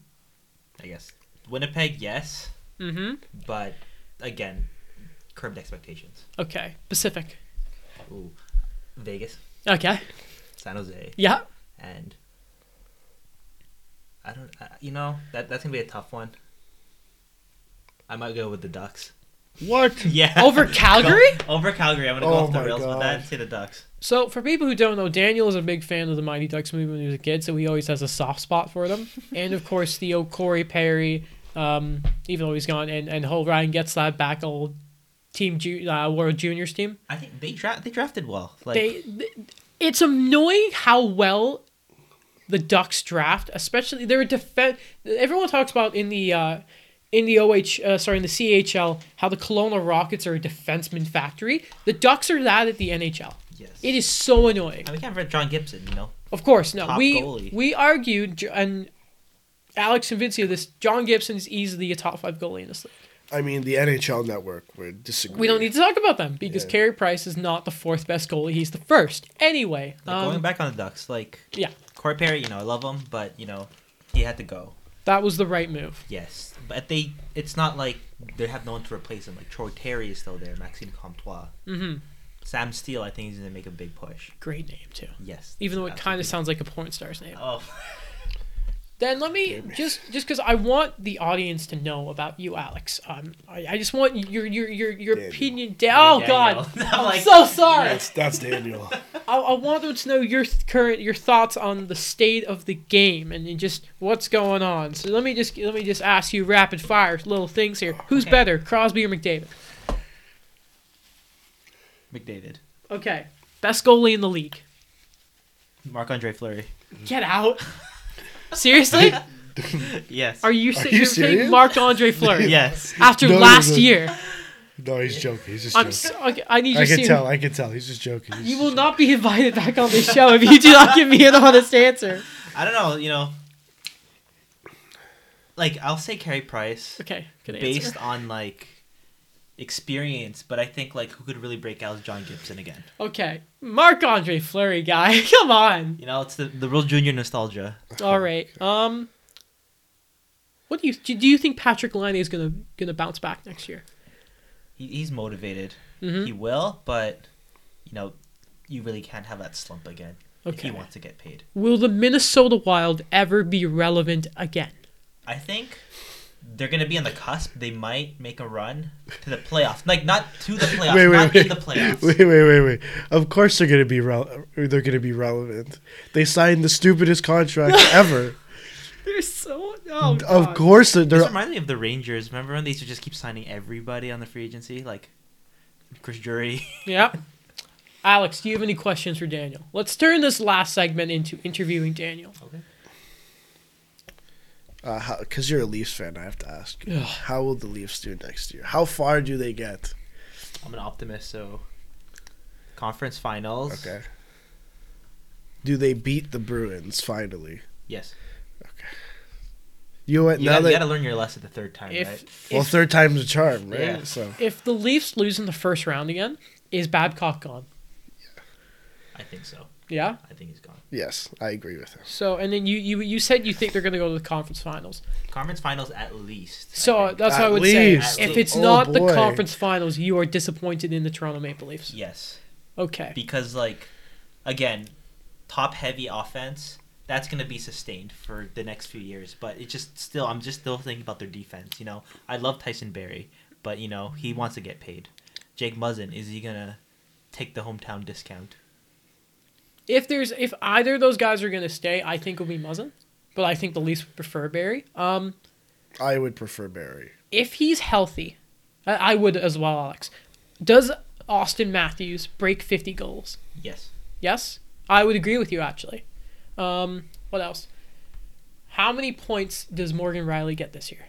I 0.83 0.87
guess 0.87 1.13
Winnipeg, 1.49 2.01
yes, 2.01 2.51
Mm-hmm. 2.79 3.15
but 3.47 3.75
again, 4.21 4.69
curbed 5.35 5.59
expectations. 5.59 6.25
Okay. 6.39 6.77
Pacific. 6.89 7.37
Ooh, 8.11 8.31
Vegas, 8.97 9.37
Okay. 9.69 10.01
San 10.57 10.77
Jose, 10.77 11.13
Yeah. 11.17 11.41
and 11.79 12.15
I 14.25 14.33
don't. 14.33 14.51
Uh, 14.61 14.67
you 14.81 14.91
know 14.91 15.17
that 15.33 15.49
that's 15.49 15.63
gonna 15.65 15.73
be 15.73 15.79
a 15.81 15.87
tough 15.87 16.13
one. 16.13 16.31
I 18.11 18.17
might 18.17 18.35
go 18.35 18.51
with 18.51 18.61
the 18.61 18.69
Ducks. 18.69 19.13
What? 19.61 20.05
Yeah. 20.05 20.33
Over 20.43 20.67
Calgary? 20.73 21.21
Go- 21.47 21.55
over 21.55 21.73
Calgary. 21.73 22.09
I'm 22.09 22.17
gonna 22.17 22.27
go 22.27 22.33
Oh 22.33 22.37
off 22.45 22.53
the 22.53 22.59
my 22.59 22.65
rails 22.67 22.81
with 22.81 22.89
God. 22.91 23.03
that. 23.03 23.15
and 23.21 23.25
Say 23.25 23.37
the 23.37 23.47
Ducks. 23.47 23.87
So 24.01 24.29
for 24.29 24.41
people 24.43 24.67
who 24.67 24.75
don't 24.75 24.97
know, 24.97 25.09
Daniel 25.09 25.49
is 25.49 25.55
a 25.55 25.63
big 25.63 25.85
fan 25.85 26.09
of 26.09 26.17
the 26.17 26.23
Mighty 26.23 26.49
Ducks 26.49 26.73
movie 26.73 26.91
when 26.91 27.01
he 27.01 27.07
was 27.07 27.15
a 27.15 27.19
kid, 27.19 27.45
so 27.45 27.55
he 27.57 27.67
always 27.67 27.87
has 27.87 28.03
a 28.03 28.09
soft 28.09 28.41
spot 28.41 28.71
for 28.71 28.89
them. 28.89 29.09
and 29.35 29.53
of 29.53 29.65
course, 29.65 29.99
Theo 29.99 30.25
Corey 30.25 30.65
Perry, 30.65 31.25
um, 31.55 32.03
even 32.29 32.47
though 32.47 32.55
he's 32.55 32.67
gone, 32.67 32.89
and 32.89 33.09
and 33.09 33.25
whole 33.25 33.45
Ryan 33.45 33.71
gets 33.71 33.95
that 33.95 34.17
back 34.17 34.43
old 34.43 34.75
team 35.35 35.59
ju- 35.59 35.89
uh, 35.89 36.11
World 36.11 36.37
Juniors 36.39 36.73
team. 36.73 36.99
I 37.09 37.17
think 37.17 37.39
they 37.41 37.53
dra- 37.53 37.81
they 37.85 37.91
drafted 37.91 38.27
well. 38.27 38.57
Like 38.65 38.75
they, 38.75 39.03
th- 39.03 39.33
it's 39.79 40.01
annoying 40.03 40.71
how 40.73 41.05
well 41.05 41.63
the 42.49 42.59
Ducks 42.59 43.03
draft, 43.03 43.51
especially 43.53 44.07
they're 44.07 44.23
a 44.23 44.25
defense. 44.25 44.79
Everyone 45.05 45.49
talks 45.49 45.71
about 45.71 45.95
in 45.95 46.09
the 46.09 46.33
uh, 46.33 46.59
in 47.13 47.25
the 47.27 47.39
OH, 47.39 47.83
uh, 47.85 47.99
sorry, 47.99 48.19
in 48.19 48.23
the 48.23 48.29
CHL, 48.29 49.01
how 49.17 49.29
the 49.29 49.37
Kelowna 49.37 49.85
Rockets 49.85 50.27
are 50.27 50.35
a 50.35 50.41
defenseman 50.41 51.07
factory. 51.07 51.65
The 51.85 51.93
Ducks 51.93 52.31
are 52.31 52.43
that 52.43 52.69
at 52.69 52.79
the 52.79 52.91
NHL. 52.91 53.35
yes. 53.57 53.71
It 53.83 53.95
is 53.95 54.07
so 54.07 54.49
annoying. 54.49 54.81
And 54.87 54.91
we 54.91 54.99
can't 54.99 55.15
forget 55.15 55.31
John 55.31 55.49
Gibson. 55.49 55.87
You 55.89 55.95
know. 55.95 56.11
Of 56.33 56.45
course, 56.45 56.75
no. 56.75 56.87
Top 56.87 56.99
we 56.99 57.21
goalie. 57.21 57.53
we 57.53 57.75
argued, 57.75 58.43
and 58.45 58.89
Alex 59.77 60.09
convinced 60.09 60.39
you 60.39 60.45
of 60.45 60.51
this. 60.51 60.67
John 60.67 61.05
Gibson 61.05 61.37
is 61.37 61.49
easily 61.49 61.91
a 61.93 61.97
top 61.97 62.19
five 62.21 62.39
goalie 62.39 62.63
in 62.63 62.69
this 62.69 62.85
league. 62.85 62.95
I 63.33 63.43
mean, 63.43 63.63
the 63.63 63.75
NHL 63.75 64.27
Network 64.27 64.65
would 64.77 65.05
disagree. 65.05 65.39
We 65.39 65.47
don't 65.47 65.61
need 65.61 65.73
to 65.73 65.79
talk 65.79 65.97
about 65.97 66.19
them 66.19 66.37
because 66.39 66.65
Yeah. 66.65 66.71
Carey 66.71 66.93
Price 66.93 67.29
is 67.29 67.37
not 67.37 67.65
the 67.65 67.71
fourth 67.71 68.07
best 68.09 68.29
goalie. 68.29 68.53
He's 68.55 68.73
the 68.73 68.79
first. 68.79 69.27
Anyway, 69.39 69.95
Like, 70.05 70.17
um, 70.17 70.25
going 70.31 70.41
back 70.41 70.61
on 70.61 70.73
the 70.73 70.77
Ducks, 70.77 71.09
like 71.09 71.39
yeah, 71.53 71.71
Corey 71.95 72.17
Perry, 72.17 72.41
you 72.43 72.49
know, 72.49 72.59
I 72.59 72.63
love 72.63 72.83
him, 72.83 73.05
but 73.09 73.39
you 73.39 73.47
know, 73.47 73.69
he 74.13 74.23
had 74.23 74.37
to 74.39 74.43
go. 74.43 74.73
that 75.05 75.23
was 75.23 75.37
the 75.37 75.47
right 75.47 75.71
move. 75.71 76.05
Yes, 76.09 76.50
but 76.71 76.89
they, 76.89 77.13
it's 77.35 77.57
not 77.57 77.77
like 77.77 77.99
they 78.37 78.47
have 78.47 78.65
no 78.65 78.73
one 78.73 78.83
to 78.85 78.95
replace 78.95 79.29
him. 79.29 79.37
Like 79.37 79.51
Troy 79.51 79.69
Terry 79.71 80.11
is 80.11 80.19
still 80.19 80.39
there, 80.39 80.57
Maxime 80.57 80.93
Comtois, 80.99 81.49
hmm 81.67 81.97
Sam 82.43 82.73
Steel. 82.73 83.03
I 83.03 83.11
think 83.11 83.29
he's 83.29 83.39
gonna 83.39 83.51
make 83.51 83.67
a 83.67 83.71
big 83.71 83.95
push. 83.95 84.31
Great 84.41 84.69
name 84.69 84.89
too. 84.95 85.09
Yes, 85.23 85.57
Even 85.61 85.79
though 85.79 85.87
it 85.87 85.97
kind 85.97 86.21
of 86.21 86.27
sounds 86.27 86.49
like 86.49 86.61
a 86.61 86.65
porn 86.65 86.91
star's 86.93 87.21
name. 87.21 87.37
Oh, 87.39 87.63
Then 89.01 89.19
let 89.19 89.33
me 89.33 89.63
just 89.75 89.99
just 90.13 90.27
because 90.27 90.39
I 90.41 90.55
want 90.57 91.03
the 91.03 91.19
audience 91.21 91.67
to 91.69 91.77
know 91.77 92.11
about 92.11 92.39
you, 92.39 92.55
Alex. 92.55 93.01
Um, 93.09 93.33
I, 93.49 93.65
I 93.71 93.79
just 93.79 93.95
want 93.95 94.15
your 94.31 94.45
your 94.45 94.69
your 94.69 94.91
your 94.91 95.15
Daniel. 95.15 95.33
opinion. 95.33 95.75
Da- 95.79 95.89
oh 96.17 96.21
Daniel. 96.21 96.27
God, 96.27 96.69
I'm 96.77 96.83
I'm 97.01 97.05
like- 97.07 97.23
so 97.23 97.47
sorry. 97.47 97.89
That's 97.89 98.11
that's 98.11 98.39
Daniel. 98.39 98.91
I, 99.27 99.39
I 99.39 99.53
want 99.55 99.81
them 99.83 99.95
to 99.95 100.09
know 100.09 100.17
your 100.21 100.45
current 100.67 101.01
your 101.01 101.15
thoughts 101.15 101.57
on 101.57 101.87
the 101.87 101.95
state 101.95 102.45
of 102.45 102.67
the 102.67 102.75
game 102.75 103.33
and, 103.33 103.47
and 103.47 103.59
just 103.59 103.87
what's 104.01 104.29
going 104.29 104.61
on. 104.63 104.93
So 104.95 105.09
let 105.11 105.25
me 105.25 105.33
just 105.35 105.57
let 105.57 105.73
me 105.75 105.83
just 105.83 106.03
ask 106.03 106.35
you 106.35 106.45
rapid 106.45 106.83
fire 106.83 107.19
little 107.25 107.49
things 107.49 107.81
here. 107.81 107.95
Who's 108.09 108.25
Okay. 108.25 108.31
better, 108.31 108.59
Crosby 108.59 109.05
or 109.05 109.09
McDavid? 109.09 109.47
McDavid, 112.15 112.57
Okay, 112.91 113.27
best 113.61 113.85
goalie 113.85 114.15
in 114.15 114.21
the 114.21 114.29
league. 114.29 114.61
Marc 115.91 116.11
Andre 116.11 116.33
Fleury. 116.33 116.67
Get 117.07 117.23
out. 117.23 117.65
Seriously? 118.53 119.13
Yes. 120.09 120.43
Are 120.43 120.53
you, 120.53 120.71
Are 120.71 120.73
saying 120.75 120.93
you 120.93 120.97
you're 120.99 121.07
saying 121.07 121.29
serious? 121.33 121.51
Marc 121.51 121.77
Andre 121.77 122.13
Fleury 122.13 122.47
yes. 122.59 122.95
after 122.99 123.29
No, 123.29 123.35
no, 123.35 123.41
last 123.41 123.71
no. 123.73 123.77
year? 123.77 124.17
No, 124.79 125.01
he's 125.01 125.21
joking. 125.21 125.53
He's 125.53 125.65
just 125.65 125.77
I'm 125.77 125.87
joking. 125.87 125.93
so, 125.93 126.27
okay, 126.29 126.43
I 126.49 126.61
need 126.63 126.71
you 126.77 126.81
I 126.81 126.85
to 126.85 126.87
can 126.87 126.97
see. 126.97 127.05
tell. 127.07 127.27
I 127.27 127.37
can 127.37 127.53
tell. 127.53 127.69
He's 127.71 127.87
just 127.87 128.01
joking. 128.01 128.37
He's 128.37 128.47
You 128.49 128.53
just 128.57 128.63
will 128.65 128.75
not 128.75 128.97
be 128.97 129.13
invited 129.13 129.55
back 129.55 129.77
on 129.77 129.91
this 129.91 130.11
show 130.15 130.33
if 130.33 130.43
you 130.43 130.59
do 130.59 130.73
not 130.73 130.95
give 130.95 131.09
me 131.09 131.27
an 131.27 131.35
honest 131.35 131.75
answer. 131.75 132.23
I 132.57 132.65
don't 132.65 132.73
know. 132.73 132.97
You 132.97 133.11
know, 133.11 133.29
like 135.57 135.77
I'll 135.83 135.99
say 135.99 136.17
Carey 136.17 136.41
Price 136.41 136.99
Okay, 137.01 137.27
good 137.45 137.61
based 137.61 137.89
answer. 137.97 137.99
on 138.01 138.29
like 138.29 138.67
experience, 139.61 140.43
but 140.43 140.59
I 140.59 140.65
think 140.67 140.95
like 140.95 141.11
who 141.11 141.23
could 141.25 141.37
really 141.37 141.57
break 141.57 141.83
out 141.83 141.97
is 141.97 142.03
John 142.03 142.25
Gibson 142.27 142.59
again. 142.59 142.83
Okay, 142.99 143.43
Marc 143.61 144.03
Andre 144.03 144.39
Fleury 144.41 144.83
guy, 144.83 145.21
come 145.39 145.51
on. 145.51 145.97
You 146.01 146.07
know, 146.07 146.23
it's 146.23 146.35
the 146.37 146.47
the 146.47 146.69
real 146.69 146.83
junior 146.83 147.13
nostalgia. 147.13 147.77
All 148.03 148.19
right. 148.19 148.49
Um, 148.61 149.09
what 150.69 150.81
do 150.81 150.89
you 150.89 150.95
do? 150.95 151.15
You 151.15 151.37
think 151.39 151.57
Patrick 151.57 151.95
Laine 151.95 152.17
is 152.17 152.29
gonna 152.29 152.53
gonna 152.77 152.95
bounce 152.95 153.19
back 153.19 153.45
next 153.47 153.69
year? 153.69 153.85
He, 154.75 154.87
he's 154.87 155.11
motivated. 155.11 155.75
Mm-hmm. 156.03 156.25
He 156.27 156.33
will, 156.33 156.81
but 156.85 157.27
you 157.85 157.93
know, 157.95 158.13
you 158.69 158.83
really 158.83 159.03
can't 159.03 159.27
have 159.27 159.39
that 159.41 159.55
slump 159.57 159.87
again 159.87 160.17
if 160.45 160.55
Okay. 160.55 160.69
he 160.69 160.71
wants 160.75 160.95
to 160.95 160.99
get 160.99 161.19
paid. 161.19 161.43
Will 161.55 161.77
the 161.77 161.89
Minnesota 161.89 162.57
Wild 162.57 163.03
ever 163.13 163.45
be 163.45 163.67
relevant 163.67 164.27
again? 164.37 164.73
I 165.27 165.35
think 165.35 165.79
they're 166.57 166.69
gonna 166.69 166.87
be 166.87 166.99
on 166.99 167.05
the 167.05 167.11
cusp. 167.11 167.53
They 167.57 167.71
might 167.71 168.21
make 168.21 168.41
a 168.41 168.47
run 168.49 168.91
to 169.23 169.31
the 169.31 169.37
playoffs, 169.39 169.87
like 169.87 170.05
not 170.05 170.25
to 170.43 170.55
the 170.57 170.67
playoffs, 170.67 170.95
Wait, 170.95 171.09
wait, 171.09 171.17
not 171.17 171.35
wait. 171.35 171.43
in 171.43 171.49
the 171.49 171.55
playoffs. 171.57 172.03
Wait, 172.03 172.19
wait, 172.19 172.43
wait, 172.45 172.61
wait. 172.61 172.81
Of 173.11 173.29
course 173.29 173.59
they're 173.59 173.67
gonna 173.69 173.85
be 173.85 174.01
rel- 174.01 174.45
they're 174.57 174.81
gonna 174.83 175.01
be 175.01 175.13
relevant. 175.13 175.79
They 176.13 176.25
signed 176.25 176.63
the 176.65 176.69
stupidest 176.69 177.23
contract 177.25 177.77
ever. 177.93 178.35
They're 179.05 179.23
so. 179.23 179.75
Oh, 179.93 180.19
of 180.29 180.55
course 180.55 180.93
they're. 180.93 181.05
This 181.05 181.19
they're 181.21 181.29
reminds 181.29 181.51
me 181.51 181.57
of 181.57 181.67
the 181.67 181.77
Rangers. 181.77 182.31
Remember 182.33 182.53
when 182.55 182.65
they 182.65 182.71
used 182.71 182.81
to 182.81 182.87
just 182.87 183.03
keep 183.03 183.15
signing 183.15 183.49
everybody 183.49 184.13
on 184.13 184.21
the 184.21 184.27
free 184.27 184.45
agency, 184.45 184.85
like 184.85 185.09
Chris 186.03 186.19
Drury? 186.19 186.67
Yeah. 186.87 187.13
Alex, 188.03 188.41
do 188.41 188.49
you 188.49 188.55
have 188.55 188.63
any 188.63 188.75
questions 188.75 189.19
for 189.19 189.27
Daniel? 189.27 189.61
Let's 189.75 189.95
turn 189.95 190.21
this 190.23 190.41
last 190.41 190.73
segment 190.73 191.11
into 191.11 191.39
interviewing 191.45 191.93
Daniel. 191.93 192.33
Okay. 192.43 192.61
Uh, 194.83 195.19
because 195.19 195.51
you're 195.51 195.61
a 195.61 195.67
Leafs 195.67 195.93
fan, 195.93 196.17
I 196.17 196.23
have 196.23 196.39
to 196.39 196.49
ask. 196.49 196.87
you, 196.87 196.95
Ugh. 196.97 197.03
How 197.03 197.43
will 197.43 197.55
the 197.55 197.67
Leafs 197.67 198.01
do 198.01 198.17
next 198.23 198.55
year? 198.55 198.63
How 198.65 198.85
far 198.87 199.21
do 199.21 199.37
they 199.37 199.53
get? 199.53 199.93
I'm 200.65 200.73
an 200.73 200.81
optimist, 200.81 201.31
so 201.31 201.61
conference 202.77 203.19
finals. 203.19 203.87
Okay. 203.87 204.03
Do 205.65 205.77
they 205.77 205.93
beat 205.93 206.31
the 206.33 206.39
Bruins 206.39 207.01
finally? 207.03 207.61
Yes. 207.87 208.15
Okay. 208.63 208.87
You 210.07 210.25
went 210.25 210.41
You 210.41 210.47
now 210.47 210.53
gotta, 210.53 210.63
that 210.65 210.71
you 210.71 210.75
gotta 210.79 210.87
learn 210.91 211.03
your 211.03 211.15
lesson 211.15 211.43
the 211.43 211.49
third 211.49 211.75
time, 211.75 211.93
If 211.93 212.09
right? 212.09 212.25
well, 212.51 212.63
third 212.63 212.91
time's 212.91 213.23
a 213.23 213.27
charm, 213.27 213.69
right? 213.71 213.81
Yeah. 213.81 214.03
So 214.05 214.33
if 214.39 214.65
the 214.65 214.73
Leafs 214.73 215.17
lose 215.17 215.39
in 215.39 215.45
the 215.47 215.53
first 215.53 215.87
round 215.87 216.09
again, 216.11 216.39
is 216.73 216.87
Babcock 216.89 217.43
gone? 217.43 217.67
I 219.15 219.23
think 219.23 219.45
so. 219.45 219.67
Yeah. 219.91 220.17
I 220.31 220.35
think 220.35 220.51
he's 220.51 220.61
gone. 220.61 220.77
yes, 220.91 221.29
I 221.41 221.51
agree 221.51 221.77
with 221.77 221.93
him. 221.93 222.03
So 222.05 222.37
and 222.37 222.53
then 222.53 222.67
you 222.67 222.77
you 222.79 223.01
you 223.01 223.19
said 223.21 223.47
you 223.47 223.53
think 223.53 223.73
they're 223.73 223.83
gonna 223.83 223.99
go 223.99 224.09
to 224.09 224.15
the 224.19 224.25
conference 224.29 224.63
finals. 224.63 225.03
Conference 225.31 225.61
finals 225.61 225.91
at 225.91 226.15
least. 226.15 226.77
So 226.77 226.97
uh, 226.99 227.07
think. 227.09 227.19
that's 227.19 227.35
what 227.37 227.45
I 227.45 227.49
would 227.51 227.63
least. 227.63 228.15
say. 228.17 228.23
If 228.25 228.37
it's 228.37 228.57
Oh, 228.57 228.63
not 228.63 228.93
the 228.93 229.01
conference 229.15 229.55
finals, 229.55 229.99
you 229.99 230.17
are 230.19 230.25
disappointed 230.27 230.93
in 230.93 231.03
the 231.03 231.11
Toronto 231.11 231.41
Maple 231.41 231.69
Leafs. 231.69 231.93
yes, 231.93 232.39
Okay. 232.79 233.13
because 233.15 233.55
like, 233.55 233.89
again, 234.45 234.87
top 235.49 235.75
heavy 235.75 236.07
offense. 236.07 236.79
That's 237.07 237.27
gonna 237.27 237.45
be 237.45 237.59
sustained 237.59 238.13
for 238.13 238.49
the 238.55 238.63
next 238.63 238.87
few 238.87 239.01
years, 239.01 239.35
but 239.41 239.61
it 239.61 239.69
just 239.69 239.99
still. 239.99 240.27
I'm 240.27 240.41
just 240.41 240.61
still 240.61 240.79
thinking 240.79 241.03
about 241.03 241.19
their 241.19 241.27
defense. 241.29 241.81
You 241.81 241.87
know, 241.87 242.05
I 242.29 242.37
love 242.37 242.61
Tyson 242.63 242.93
Barrie, 242.93 243.29
but 243.65 243.79
you 243.79 243.89
know 243.89 244.11
he 244.11 244.33
wants 244.33 244.55
to 244.55 244.61
get 244.61 244.79
paid. 244.79 245.09
Jake 245.57 245.77
Muzzin, 245.77 246.15
is 246.15 246.29
he 246.29 246.41
gonna 246.41 246.79
take 247.33 247.55
the 247.57 247.63
hometown 247.63 248.05
discount? 248.05 248.55
If 249.89 250.07
there's 250.09 250.33
if 250.33 250.53
either 250.63 250.95
of 250.95 251.01
those 251.01 251.17
guys 251.17 251.43
are 251.43 251.51
gonna 251.51 251.69
stay, 251.69 252.03
I 252.05 252.17
think 252.19 252.37
it'll 252.37 252.47
be 252.47 252.59
Muzzin. 252.59 252.93
But 253.35 253.45
I 253.45 253.55
think 253.55 253.75
the 253.75 253.81
Leafs 253.81 254.05
would 254.07 254.17
prefer 254.17 254.49
Barrie. 254.49 254.85
Um, 254.95 255.35
I 256.01 256.19
would 256.19 256.37
prefer 256.37 256.69
Barrie. 256.69 257.11
if 257.31 257.55
he's 257.55 257.81
healthy, 257.81 258.37
I, 258.87 258.95
I 258.95 259.15
would 259.15 259.37
as 259.37 259.57
well, 259.59 259.79
Alex. 259.79 260.11
Does 260.63 260.91
Auston 261.29 261.71
Matthews 261.71 262.27
break 262.27 262.61
50 262.63 262.93
goals? 262.93 263.39
Yes. 263.63 263.91
Yes, 264.21 264.59
I 264.89 265.05
would 265.05 265.17
agree 265.17 265.39
with 265.39 265.51
you 265.53 265.61
actually. 265.61 266.05
Um, 266.59 267.05
what 267.31 267.41
else? 267.41 267.69
How 268.75 268.93
many 268.93 269.13
points 269.13 269.65
does 269.65 269.95
Morgan 269.95 270.27
Rielly 270.27 270.57
get 270.57 270.73
this 270.73 270.93
year? 270.93 271.07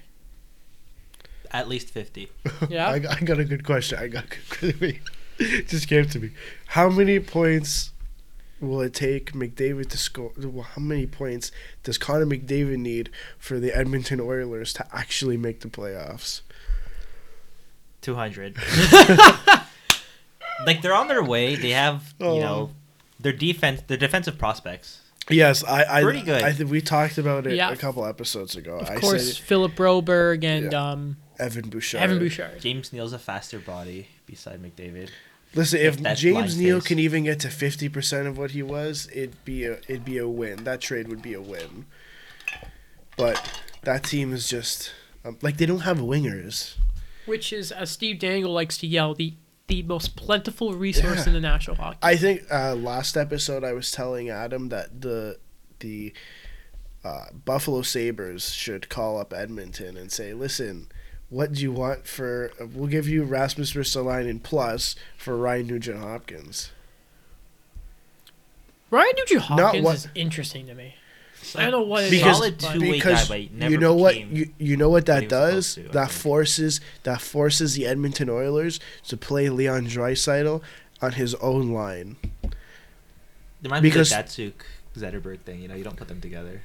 At 1.51 1.67
least 1.67 1.89
fifty. 1.89 2.29
Yeah, 2.69 2.87
I, 2.89 2.93
I 2.95 3.19
got 3.21 3.39
a 3.39 3.43
good 3.45 3.65
question. 3.65 3.99
I 3.99 4.07
got 4.07 4.25
a 4.25 4.71
good 4.71 4.99
It 5.39 5.67
just 5.67 5.87
came 5.87 6.05
to 6.07 6.19
me. 6.19 6.29
How 6.67 6.89
many 6.89 7.19
points 7.19 7.91
will 8.61 8.81
it 8.81 8.93
take 8.93 9.33
McDavid 9.33 9.89
to 9.89 9.97
score? 9.97 10.31
How 10.75 10.81
many 10.81 11.05
points 11.07 11.51
does 11.83 11.97
Connor 11.97 12.25
McDavid 12.25 12.77
need 12.77 13.09
for 13.37 13.59
the 13.59 13.75
Edmonton 13.75 14.19
Oilers 14.21 14.71
to 14.73 14.87
actually 14.95 15.35
make 15.37 15.59
the 15.61 15.67
playoffs? 15.67 16.41
Two 18.01 18.15
hundred. 18.15 18.55
like 20.65 20.81
they're 20.81 20.93
on 20.93 21.07
their 21.07 21.23
way. 21.23 21.55
They 21.55 21.71
have 21.71 22.13
you 22.19 22.25
Oh. 22.27 22.39
know 22.39 22.71
their 23.19 23.33
defense, 23.33 23.81
their 23.87 23.97
defensive 23.97 24.37
prospects. 24.37 25.01
Yes, 25.29 25.63
I, 25.63 25.99
I 25.99 26.01
Pretty 26.01 26.23
good. 26.23 26.41
I 26.41 26.51
think 26.51 26.71
we 26.71 26.81
talked 26.81 27.17
about 27.17 27.45
it 27.45 27.55
Yeah. 27.55 27.71
a 27.71 27.75
couple 27.75 28.05
episodes 28.05 28.55
ago. 28.55 28.79
of 28.79 28.89
I 28.89 28.97
course, 28.97 29.35
said 29.35 29.43
Philip 29.45 29.73
Broberg 29.73 30.43
and 30.43 30.73
um, 30.73 31.17
Evan 31.39 31.69
Bouchard. 31.69 32.01
Evan 32.01 32.17
Bouchard. 32.19 32.59
James 32.59 32.91
Neal's 32.91 33.13
a 33.13 33.19
faster 33.19 33.59
body 33.59 34.07
beside 34.25 34.61
McDavid. 34.61 35.09
Listen, 35.53 35.79
If 35.81 35.99
if 36.05 36.17
James 36.17 36.57
Neal 36.57 36.79
can 36.81 36.97
even 36.99 37.23
get 37.25 37.39
to 37.41 37.49
fifty 37.49 37.89
percent 37.89 38.27
of 38.27 38.37
what 38.37 38.51
he 38.51 38.63
was, 38.63 39.09
it'd 39.11 39.43
be 39.43 39.65
a 39.65 39.73
it'd 39.87 40.05
be 40.05 40.17
a 40.17 40.27
win. 40.27 40.63
That 40.63 40.79
trade 40.81 41.07
would 41.09 41.21
be 41.21 41.33
a 41.33 41.41
win. 41.41 41.85
But 43.17 43.59
that 43.83 44.03
team 44.03 44.33
is 44.33 44.47
just 44.47 44.91
um, 45.25 45.37
like 45.41 45.57
they 45.57 45.65
don't 45.65 45.79
have 45.81 45.97
wingers. 45.99 46.75
which 47.25 47.51
is, 47.53 47.71
as 47.71 47.91
Steve 47.91 48.19
Dangle 48.19 48.53
likes 48.53 48.77
to 48.79 48.87
yell, 48.87 49.13
the 49.13 49.33
the 49.67 49.83
most 49.83 50.15
plentiful 50.15 50.73
resource 50.73 51.19
Yeah. 51.19 51.27
in 51.27 51.33
the 51.33 51.39
National 51.41 51.75
Hockey. 51.77 51.97
I 52.01 52.15
think 52.15 52.41
uh, 52.51 52.75
last 52.75 53.15
episode 53.15 53.63
I 53.63 53.73
was 53.73 53.91
telling 53.91 54.29
Adam 54.29 54.69
that 54.69 55.01
the 55.01 55.37
the 55.79 56.13
uh, 57.03 57.25
Buffalo 57.45 57.81
Sabres 57.81 58.51
should 58.53 58.87
call 58.89 59.17
up 59.19 59.33
Edmonton 59.33 59.97
and 59.97 60.11
say, 60.11 60.33
"Listen, 60.33 60.87
what 61.31 61.53
do 61.53 61.61
you 61.61 61.71
want 61.71 62.05
for? 62.05 62.51
uh, 62.61 62.67
We'll 62.71 62.87
give 62.87 63.07
you 63.09 63.23
Rasmus 63.23 63.73
Ristolainen 63.73 64.43
plus 64.43 64.95
for 65.17 65.35
Ryan 65.35 65.65
Nugent 65.67 65.99
Hopkins." 65.99 66.71
Ryan 68.91 69.13
Nugent 69.17 69.41
Hopkins 69.43 69.83
what- 69.83 69.95
is 69.95 70.07
interesting 70.13 70.67
to 70.67 70.75
me. 70.75 70.95
I 71.55 71.63
don't 71.63 71.71
know 71.71 71.81
what 71.81 72.03
it 72.03 72.13
is, 72.13 72.19
Because- 72.19 72.37
solid 72.37 72.57
but- 72.59 72.79
guy, 72.79 72.91
because 72.91 73.29
never 73.51 73.71
you 73.71 73.77
know 73.79 73.95
what 73.95 74.15
you, 74.15 74.53
you 74.59 74.77
know 74.77 74.89
what 74.89 74.97
what 74.97 75.05
that 75.07 75.27
does 75.27 75.73
to, 75.75 75.83
that 75.89 76.11
forces 76.11 76.79
that 77.03 77.19
forces 77.19 77.73
the 77.73 77.87
Edmonton 77.87 78.29
Oilers 78.29 78.79
to 79.07 79.17
play 79.17 79.49
Leon 79.49 79.87
Draisaitl 79.87 80.61
on 81.01 81.11
his 81.13 81.33
own 81.35 81.71
line. 81.71 82.17
There 83.61 83.69
might 83.69 83.79
be 83.81 83.89
because- 83.89 84.09
the 84.11 84.15
Datsyuk 84.17 84.53
Zetterberg 84.95 85.39
thing. 85.39 85.61
You 85.61 85.67
know, 85.67 85.75
you 85.75 85.83
don't 85.83 85.95
put 85.97 86.09
them 86.09 86.21
together. 86.21 86.61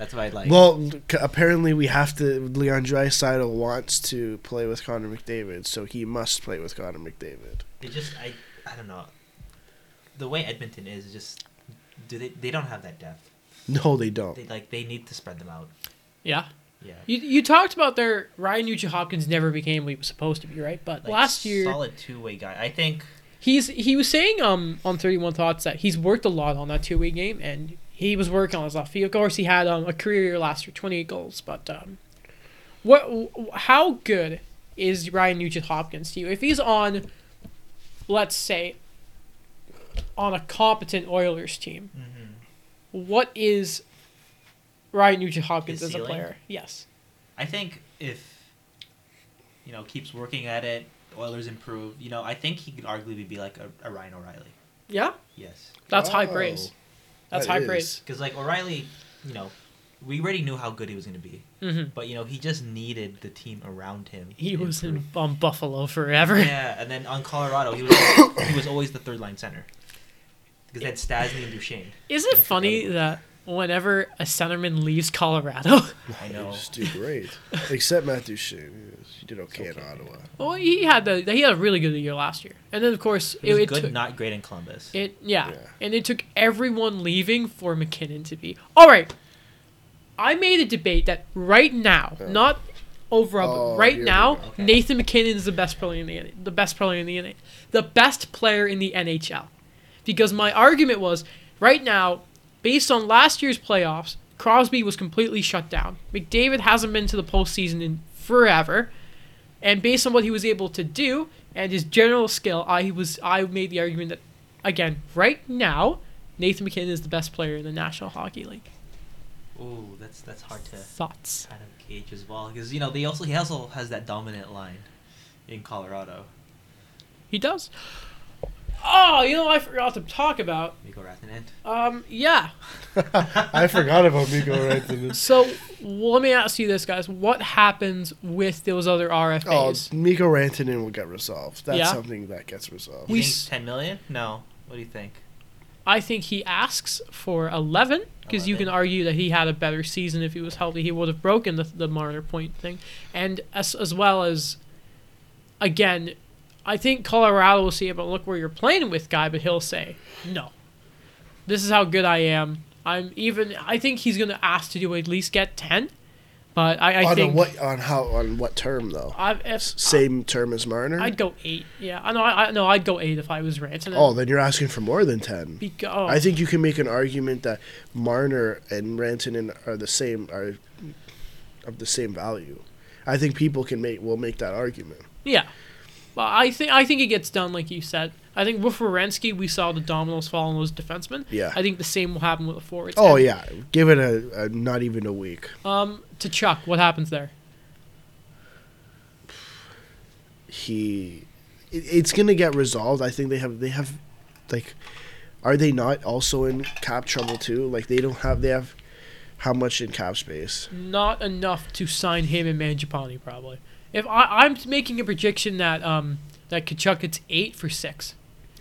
That's 0.00 0.14
why 0.14 0.24
I 0.24 0.28
like. 0.30 0.50
well, 0.50 0.90
apparently 1.20 1.74
we 1.74 1.88
have 1.88 2.16
to. 2.16 2.40
Leon 2.48 2.86
Draisaitl 2.86 3.50
wants 3.52 4.00
to 4.00 4.38
play 4.38 4.66
with 4.66 4.82
Connor 4.82 5.14
McDavid, 5.14 5.66
so 5.66 5.84
he 5.84 6.06
must 6.06 6.40
play 6.42 6.58
with 6.58 6.74
Connor 6.74 6.98
McDavid. 6.98 7.60
It 7.82 7.90
just 7.92 8.14
I 8.18 8.32
I 8.66 8.76
don't 8.76 8.88
know. 8.88 9.04
The 10.16 10.26
way 10.26 10.42
Edmonton 10.42 10.86
is 10.86 11.04
is 11.04 11.12
just 11.12 11.44
do 12.08 12.18
they 12.18 12.28
they 12.28 12.50
don't 12.50 12.64
have 12.64 12.82
that 12.82 12.98
depth. 12.98 13.28
No, 13.68 13.98
they 13.98 14.08
don't. 14.08 14.36
They 14.36 14.46
like 14.46 14.70
they 14.70 14.84
need 14.84 15.06
to 15.08 15.14
spread 15.14 15.38
them 15.38 15.50
out. 15.50 15.68
Yeah. 16.22 16.46
Yeah. 16.82 16.94
You, 17.04 17.18
you 17.18 17.42
talked 17.42 17.74
about 17.74 17.96
their 17.96 18.30
Ryan 18.38 18.64
Nugent 18.64 18.94
Hopkins 18.94 19.28
never 19.28 19.50
became 19.50 19.84
what 19.84 19.90
he 19.90 19.96
was 19.96 20.06
supposed 20.06 20.40
to 20.40 20.48
be, 20.48 20.62
right? 20.62 20.80
But 20.82 21.04
Like, 21.04 21.12
last 21.12 21.44
year 21.44 21.64
solid 21.66 21.98
two 21.98 22.18
way 22.18 22.36
guy. 22.36 22.56
I 22.58 22.70
think 22.70 23.04
he's 23.38 23.66
he 23.66 23.96
was 23.96 24.08
saying 24.08 24.40
um 24.40 24.80
on 24.82 24.96
Thirty 24.96 25.18
One 25.18 25.34
Thoughts 25.34 25.64
that 25.64 25.76
he's 25.76 25.98
worked 25.98 26.24
a 26.24 26.30
lot 26.30 26.56
on 26.56 26.68
that 26.68 26.82
two 26.82 26.96
way 26.96 27.10
game 27.10 27.38
and 27.42 27.76
he 28.00 28.16
was 28.16 28.30
working 28.30 28.56
on 28.56 28.64
his 28.64 28.74
left 28.74 28.90
field. 28.90 29.04
Of 29.04 29.12
course, 29.12 29.36
he 29.36 29.44
had 29.44 29.66
um, 29.66 29.86
a 29.86 29.92
career 29.92 30.22
year 30.22 30.38
last 30.38 30.66
year, 30.66 30.72
twenty 30.72 30.96
eight 30.96 31.06
goals. 31.06 31.42
But 31.42 31.68
um, 31.68 31.98
what 32.82 33.30
how 33.52 33.98
good 34.04 34.40
is 34.74 35.12
Ryan 35.12 35.36
Nugent 35.36 35.66
Hopkins 35.66 36.12
to 36.12 36.20
you? 36.20 36.26
If 36.26 36.40
he's 36.40 36.58
on, 36.58 37.10
let's 38.08 38.34
say, 38.34 38.76
on 40.16 40.32
a 40.32 40.40
competent 40.40 41.08
Oilers 41.08 41.58
team, 41.58 41.90
what 42.90 43.30
is 43.34 43.82
Ryan 44.92 45.20
Nugent 45.20 45.44
Hopkins 45.44 45.82
as 45.82 45.94
a 45.94 45.98
player? 45.98 46.36
Yes. 46.48 46.86
I 47.36 47.44
think 47.44 47.82
if 47.98 48.50
you 49.66 49.72
know 49.72 49.82
keeps 49.82 50.14
working 50.14 50.46
at 50.46 50.64
it, 50.64 50.86
Oilers 51.18 51.46
improve. 51.48 52.00
You 52.00 52.08
know, 52.08 52.22
I 52.22 52.32
think 52.32 52.56
he 52.56 52.72
could 52.72 52.86
arguably 52.86 53.28
be 53.28 53.36
like 53.36 53.58
a, 53.58 53.68
a 53.86 53.90
Ryan 53.90 54.14
O'Reilly. 54.14 54.54
Yeah, 54.88 55.12
Yes, 55.36 55.70
that's 55.90 56.08
high 56.08 56.24
praise. 56.24 56.72
That's 57.30 57.46
That 57.46 57.52
high 57.52 57.58
is. 57.60 57.66
praise. 57.66 58.00
because 58.04 58.20
like 58.20 58.36
O'Reilly, 58.36 58.86
you 59.24 59.34
know, 59.34 59.50
we 60.04 60.20
already 60.20 60.42
knew 60.42 60.56
how 60.56 60.70
good 60.70 60.88
he 60.88 60.94
was 60.96 61.04
going 61.06 61.20
to 61.20 61.28
be, 61.28 61.42
hmm 61.60 61.84
but 61.94 62.08
you 62.08 62.14
know 62.14 62.24
he 62.24 62.38
just 62.38 62.64
needed 62.64 63.20
the 63.20 63.28
team 63.28 63.60
around 63.64 64.08
him. 64.08 64.30
He 64.36 64.56
to 64.56 64.64
was 64.64 64.82
in 64.82 65.04
on 65.14 65.34
Buffalo 65.34 65.86
forever. 65.86 66.38
Yeah, 66.38 66.74
and 66.78 66.90
then 66.90 67.06
on 67.06 67.22
Colorado, 67.22 67.72
he 67.72 67.82
was 67.82 67.96
he 68.48 68.54
was 68.56 68.66
always 68.66 68.92
the 68.92 68.98
third 68.98 69.20
line 69.20 69.36
center 69.36 69.66
because 70.68 70.80
they 70.82 70.86
had 70.86 70.94
Stastny 70.96 71.42
and 71.44 71.52
Duchene. 71.52 71.92
Isn't 72.08 72.32
it 72.32 72.38
funny 72.38 72.86
that 72.86 73.20
whenever 73.56 74.06
a 74.18 74.24
centerman 74.24 74.82
leaves 74.84 75.10
Colorado, 75.10 75.70
I 76.20 76.28
They 76.28 76.32
know. 76.34 76.52
just 76.52 76.72
do 76.72 76.86
great, 76.92 77.36
except 77.70 78.06
Matt 78.06 78.24
Duchene. 78.26 78.96
He 79.18 79.26
did 79.26 79.38
okay, 79.40 79.70
okay, 79.70 79.80
in 79.80 79.86
Ottawa. 79.86 80.16
well, 80.38 80.52
he 80.52 80.84
had 80.84 81.04
the 81.04 81.20
he 81.22 81.40
had 81.40 81.52
a 81.52 81.56
really 81.56 81.80
good 81.80 81.92
year 81.94 82.14
last 82.14 82.44
year, 82.44 82.54
and 82.72 82.82
then 82.84 82.92
of 82.92 83.00
course 83.00 83.34
it, 83.42 83.50
was 83.50 83.58
it, 83.58 83.62
it 83.62 83.68
good, 83.68 83.82
took 83.82 83.92
not 83.92 84.16
great 84.16 84.32
in 84.32 84.40
Columbus. 84.42 84.90
it 84.94 85.16
yeah. 85.22 85.50
Yeah. 85.50 85.56
and 85.80 85.94
it 85.94 86.04
took 86.04 86.24
everyone 86.36 87.02
leaving 87.02 87.46
for 87.48 87.74
MacKinnon 87.76 88.22
to 88.24 88.36
be 88.36 88.56
all 88.76 88.86
right. 88.88 89.12
I 90.18 90.34
made 90.34 90.60
a 90.60 90.66
debate 90.66 91.06
that 91.06 91.24
right 91.34 91.72
now, 91.72 92.16
Yeah. 92.20 92.28
not 92.28 92.60
overall, 93.10 93.72
Oh, 93.72 93.72
but 93.72 93.78
right 93.78 93.98
now. 93.98 94.32
Okay. 94.36 94.64
Nathan 94.64 94.96
MacKinnon 94.98 95.34
is 95.36 95.44
the 95.46 95.52
best 95.52 95.78
player 95.78 96.00
in 96.00 96.06
the 96.06 96.18
N- 96.18 96.32
the 96.44 96.50
best 96.50 96.76
player 96.76 97.00
in 97.00 97.06
the 97.06 97.18
N- 97.18 97.34
the 97.70 97.82
best 97.82 98.30
player 98.32 98.66
in 98.66 98.78
the 98.78 98.92
NHL. 98.94 99.46
Because 100.04 100.32
my 100.32 100.52
argument 100.52 101.00
was 101.00 101.24
right 101.58 101.82
now, 101.82 102.20
based 102.62 102.90
on 102.90 103.06
last 103.06 103.42
year's 103.42 103.58
playoffs, 103.58 104.16
Crosby 104.38 104.82
was 104.82 104.96
completely 104.96 105.42
shut 105.42 105.68
down. 105.68 105.98
McDavid 106.14 106.60
hasn't 106.60 106.92
been 106.92 107.06
to 107.08 107.16
the 107.16 107.24
postseason 107.24 107.82
in 107.82 108.00
forever, 108.14 108.90
and 109.60 109.82
based 109.82 110.06
on 110.06 110.12
what 110.12 110.24
he 110.24 110.30
was 110.30 110.44
able 110.44 110.68
to 110.70 110.82
do 110.84 111.28
and 111.54 111.72
his 111.72 111.84
general 111.84 112.28
skill, 112.28 112.64
I 112.66 112.90
was 112.90 113.18
I 113.22 113.42
made 113.42 113.70
the 113.70 113.80
argument 113.80 114.08
that 114.10 114.20
again 114.64 115.02
right 115.14 115.46
now, 115.48 115.98
Nathan 116.38 116.64
MacKinnon 116.64 116.90
is 116.90 117.02
the 117.02 117.08
best 117.08 117.32
player 117.32 117.56
in 117.56 117.64
the 117.64 117.72
National 117.72 118.10
Hockey 118.10 118.44
League. 118.44 118.70
Ooh, 119.60 119.96
that's 120.00 120.22
that's 120.22 120.42
hard 120.42 120.64
to 120.66 120.76
Thoughts? 120.76 121.46
kind 121.50 121.60
of 121.60 121.88
gauge 121.88 122.12
as 122.12 122.26
well 122.26 122.48
because 122.48 122.72
you 122.72 122.80
know 122.80 122.90
they 122.90 123.04
also 123.04 123.24
he 123.24 123.34
also 123.34 123.66
has 123.68 123.90
that 123.90 124.06
dominant 124.06 124.52
line 124.52 124.78
in 125.48 125.62
Colorado. 125.62 126.24
He 127.28 127.38
does. 127.38 127.68
Oh, 128.84 129.22
you 129.22 129.36
know, 129.36 129.48
I 129.48 129.58
forgot 129.58 129.94
to 129.94 130.00
talk 130.00 130.38
about. 130.38 130.74
Mikko 130.84 131.02
Rantanen. 131.02 131.42
Um, 131.68 132.04
yeah. 132.08 132.50
I 133.52 133.66
forgot 133.66 134.06
about 134.06 134.30
Mikko 134.30 134.54
Rantanen. 134.54 135.14
So 135.14 135.42
well, 135.82 136.12
let 136.12 136.22
me 136.22 136.32
ask 136.32 136.58
you 136.58 136.66
this, 136.66 136.84
guys: 136.86 137.08
What 137.08 137.42
happens 137.42 138.12
with 138.22 138.64
those 138.64 138.86
other 138.88 139.08
RFAs? 139.08 139.90
Oh, 139.92 139.96
Mikko 139.96 140.24
Rantanen 140.28 140.82
will 140.82 140.90
get 140.90 141.06
resolved. 141.08 141.66
That's 141.66 141.78
Yeah. 141.78 141.92
something 141.92 142.28
that 142.28 142.46
gets 142.46 142.72
resolved. 142.72 143.08
You 143.08 143.14
We 143.14 143.20
think 143.22 143.32
s- 143.32 143.46
10 143.46 143.64
million? 143.64 143.98
No. 144.08 144.42
What 144.66 144.76
do 144.76 144.80
you 144.80 144.86
think? 144.88 145.12
I 145.86 146.00
think 146.00 146.24
he 146.24 146.44
asks 146.44 147.00
for 147.10 147.48
11 147.48 148.02
because 148.22 148.46
you 148.46 148.54
can 148.56 148.68
argue 148.68 149.02
that 149.04 149.14
he 149.14 149.30
had 149.30 149.48
a 149.48 149.52
better 149.52 149.82
season 149.82 150.22
if 150.22 150.34
he 150.34 150.40
was 150.40 150.56
healthy. 150.56 150.82
He 150.82 150.92
would 150.92 151.08
have 151.08 151.20
broken 151.22 151.56
the, 151.56 151.64
the 151.64 151.88
Marner 151.88 152.22
point 152.22 152.54
thing. 152.56 152.78
And 153.12 153.40
as, 153.52 153.74
as 153.74 153.92
well 153.92 154.22
as, 154.22 154.56
again, 155.60 156.14
I 156.64 156.76
think 156.76 157.04
Colorado 157.04 157.62
will 157.62 157.70
see 157.70 157.88
it, 157.88 157.96
but 157.96 158.06
look 158.06 158.26
where 158.26 158.36
you're 158.36 158.48
playing 158.48 158.90
with, 158.90 159.08
guy, 159.08 159.28
but 159.28 159.42
he'll 159.42 159.60
say, 159.60 159.96
no. 160.26 160.50
This 161.46 161.64
is 161.64 161.70
how 161.70 161.84
good 161.84 162.04
I 162.04 162.18
am. 162.18 162.64
I'm 162.84 163.12
even, 163.16 163.54
I 163.66 163.78
think 163.78 164.00
he's 164.00 164.16
going 164.16 164.28
to 164.28 164.44
ask 164.44 164.70
to 164.72 164.78
do 164.78 164.94
at 164.94 165.08
least 165.08 165.32
get 165.32 165.56
10. 165.56 165.90
But 166.52 166.82
I, 166.82 167.02
I 167.02 167.04
on 167.04 167.14
think. 167.14 167.34
what 167.34 167.56
on 167.58 167.78
how 167.78 168.04
on 168.06 168.36
what 168.36 168.56
term 168.56 168.90
though? 168.90 169.14
I, 169.16 169.32
if, 169.44 169.62
Same 169.62 170.24
term 170.24 170.52
as 170.52 170.66
Marner. 170.66 171.00
I'd 171.00 171.16
go 171.16 171.34
eight. 171.44 171.64
Yeah, 171.78 172.00
I 172.02 172.12
know. 172.12 172.24
I, 172.24 172.50
know. 172.50 172.66
I'd 172.66 172.84
go 172.84 172.98
eight 172.98 173.18
if 173.18 173.30
I 173.30 173.40
was 173.40 173.60
Rantanen. 173.60 173.94
oh, 173.96 174.12
then 174.12 174.26
you're 174.26 174.40
asking 174.40 174.66
for 174.68 174.80
more 174.80 175.04
than 175.04 175.20
ten. 175.20 175.58
Beca- 175.58 175.88
oh, 175.90 176.06
I 176.08 176.18
think 176.18 176.40
you 176.40 176.46
can 176.46 176.60
make 176.60 176.78
an 176.78 176.88
argument 176.88 177.44
that 177.44 177.60
Marner 177.94 178.60
and 178.68 178.98
Rantanen 178.98 179.56
are 179.66 179.76
the 179.76 179.86
same 179.86 180.28
are 180.32 180.56
of 181.66 181.78
the 181.78 181.86
same 181.86 182.12
value. 182.12 182.60
I 183.06 183.16
think 183.16 183.36
people 183.36 183.62
can 183.62 183.80
make 183.80 184.02
will 184.02 184.16
make 184.16 184.38
that 184.38 184.52
argument. 184.52 185.02
Yeah, 185.22 185.46
but 186.14 186.28
I 186.32 186.50
think 186.50 186.70
I 186.70 186.84
think 186.84 187.00
it 187.00 187.06
gets 187.06 187.30
done 187.30 187.52
like 187.52 187.70
you 187.70 187.80
said. 187.80 188.12
I 188.36 188.44
think 188.44 188.62
with 188.62 188.78
Werenski, 188.78 189.36
we 189.36 189.48
saw 189.48 189.72
the 189.72 189.80
dominoes 189.80 190.28
fall 190.28 190.50
on 190.50 190.54
those 190.54 190.70
defensemen. 190.70 191.24
Yeah. 191.30 191.52
I 191.56 191.62
think 191.62 191.78
the 191.78 191.84
same 191.84 192.14
will 192.14 192.20
happen 192.20 192.46
with 192.46 192.56
the 192.56 192.62
forwards. 192.62 192.94
Oh 192.96 193.16
And, 193.16 193.24
yeah, 193.24 193.44
give 193.72 193.88
it 193.88 193.98
a, 193.98 194.44
a 194.44 194.48
not 194.48 194.82
even 194.82 195.04
a 195.04 195.12
week. 195.12 195.50
Um, 195.64 196.04
Tkachuk, 196.18 196.66
what 196.66 196.78
happens 196.78 197.10
there? 197.10 197.30
He, 200.46 201.24
it, 201.70 201.84
it's 201.90 202.12
gonna 202.12 202.34
get 202.34 202.54
resolved. 202.54 203.02
I 203.02 203.10
think 203.10 203.30
they 203.30 203.38
have 203.38 203.60
they 203.60 203.68
have, 203.68 203.92
like, 204.50 204.74
are 205.42 205.56
they 205.56 205.72
not 205.72 206.02
also 206.04 206.44
in 206.44 206.64
cap 206.64 207.04
trouble 207.06 207.36
too? 207.36 207.66
Like 207.66 207.88
they 207.88 207.98
don't 207.98 208.18
have 208.18 208.42
they 208.42 208.48
have, 208.50 208.74
how 209.38 209.52
much 209.52 209.80
in 209.80 209.90
cap 209.90 210.16
space? 210.16 210.68
Not 210.70 211.22
enough 211.22 211.72
to 211.74 211.86
sign 211.86 212.24
him 212.24 212.46
and 212.46 212.60
Mangiapane 212.60 213.20
probably. 213.22 213.58
If 213.92 214.06
I, 214.06 214.44
I'm 214.44 214.56
making 214.66 215.00
a 215.00 215.04
prediction 215.04 215.56
that 215.58 215.82
um 215.84 216.18
that 216.48 216.66
Tkachuk 216.66 217.00
gets 217.00 217.20
eight 217.28 217.56
for 217.56 217.68
six, 217.68 218.14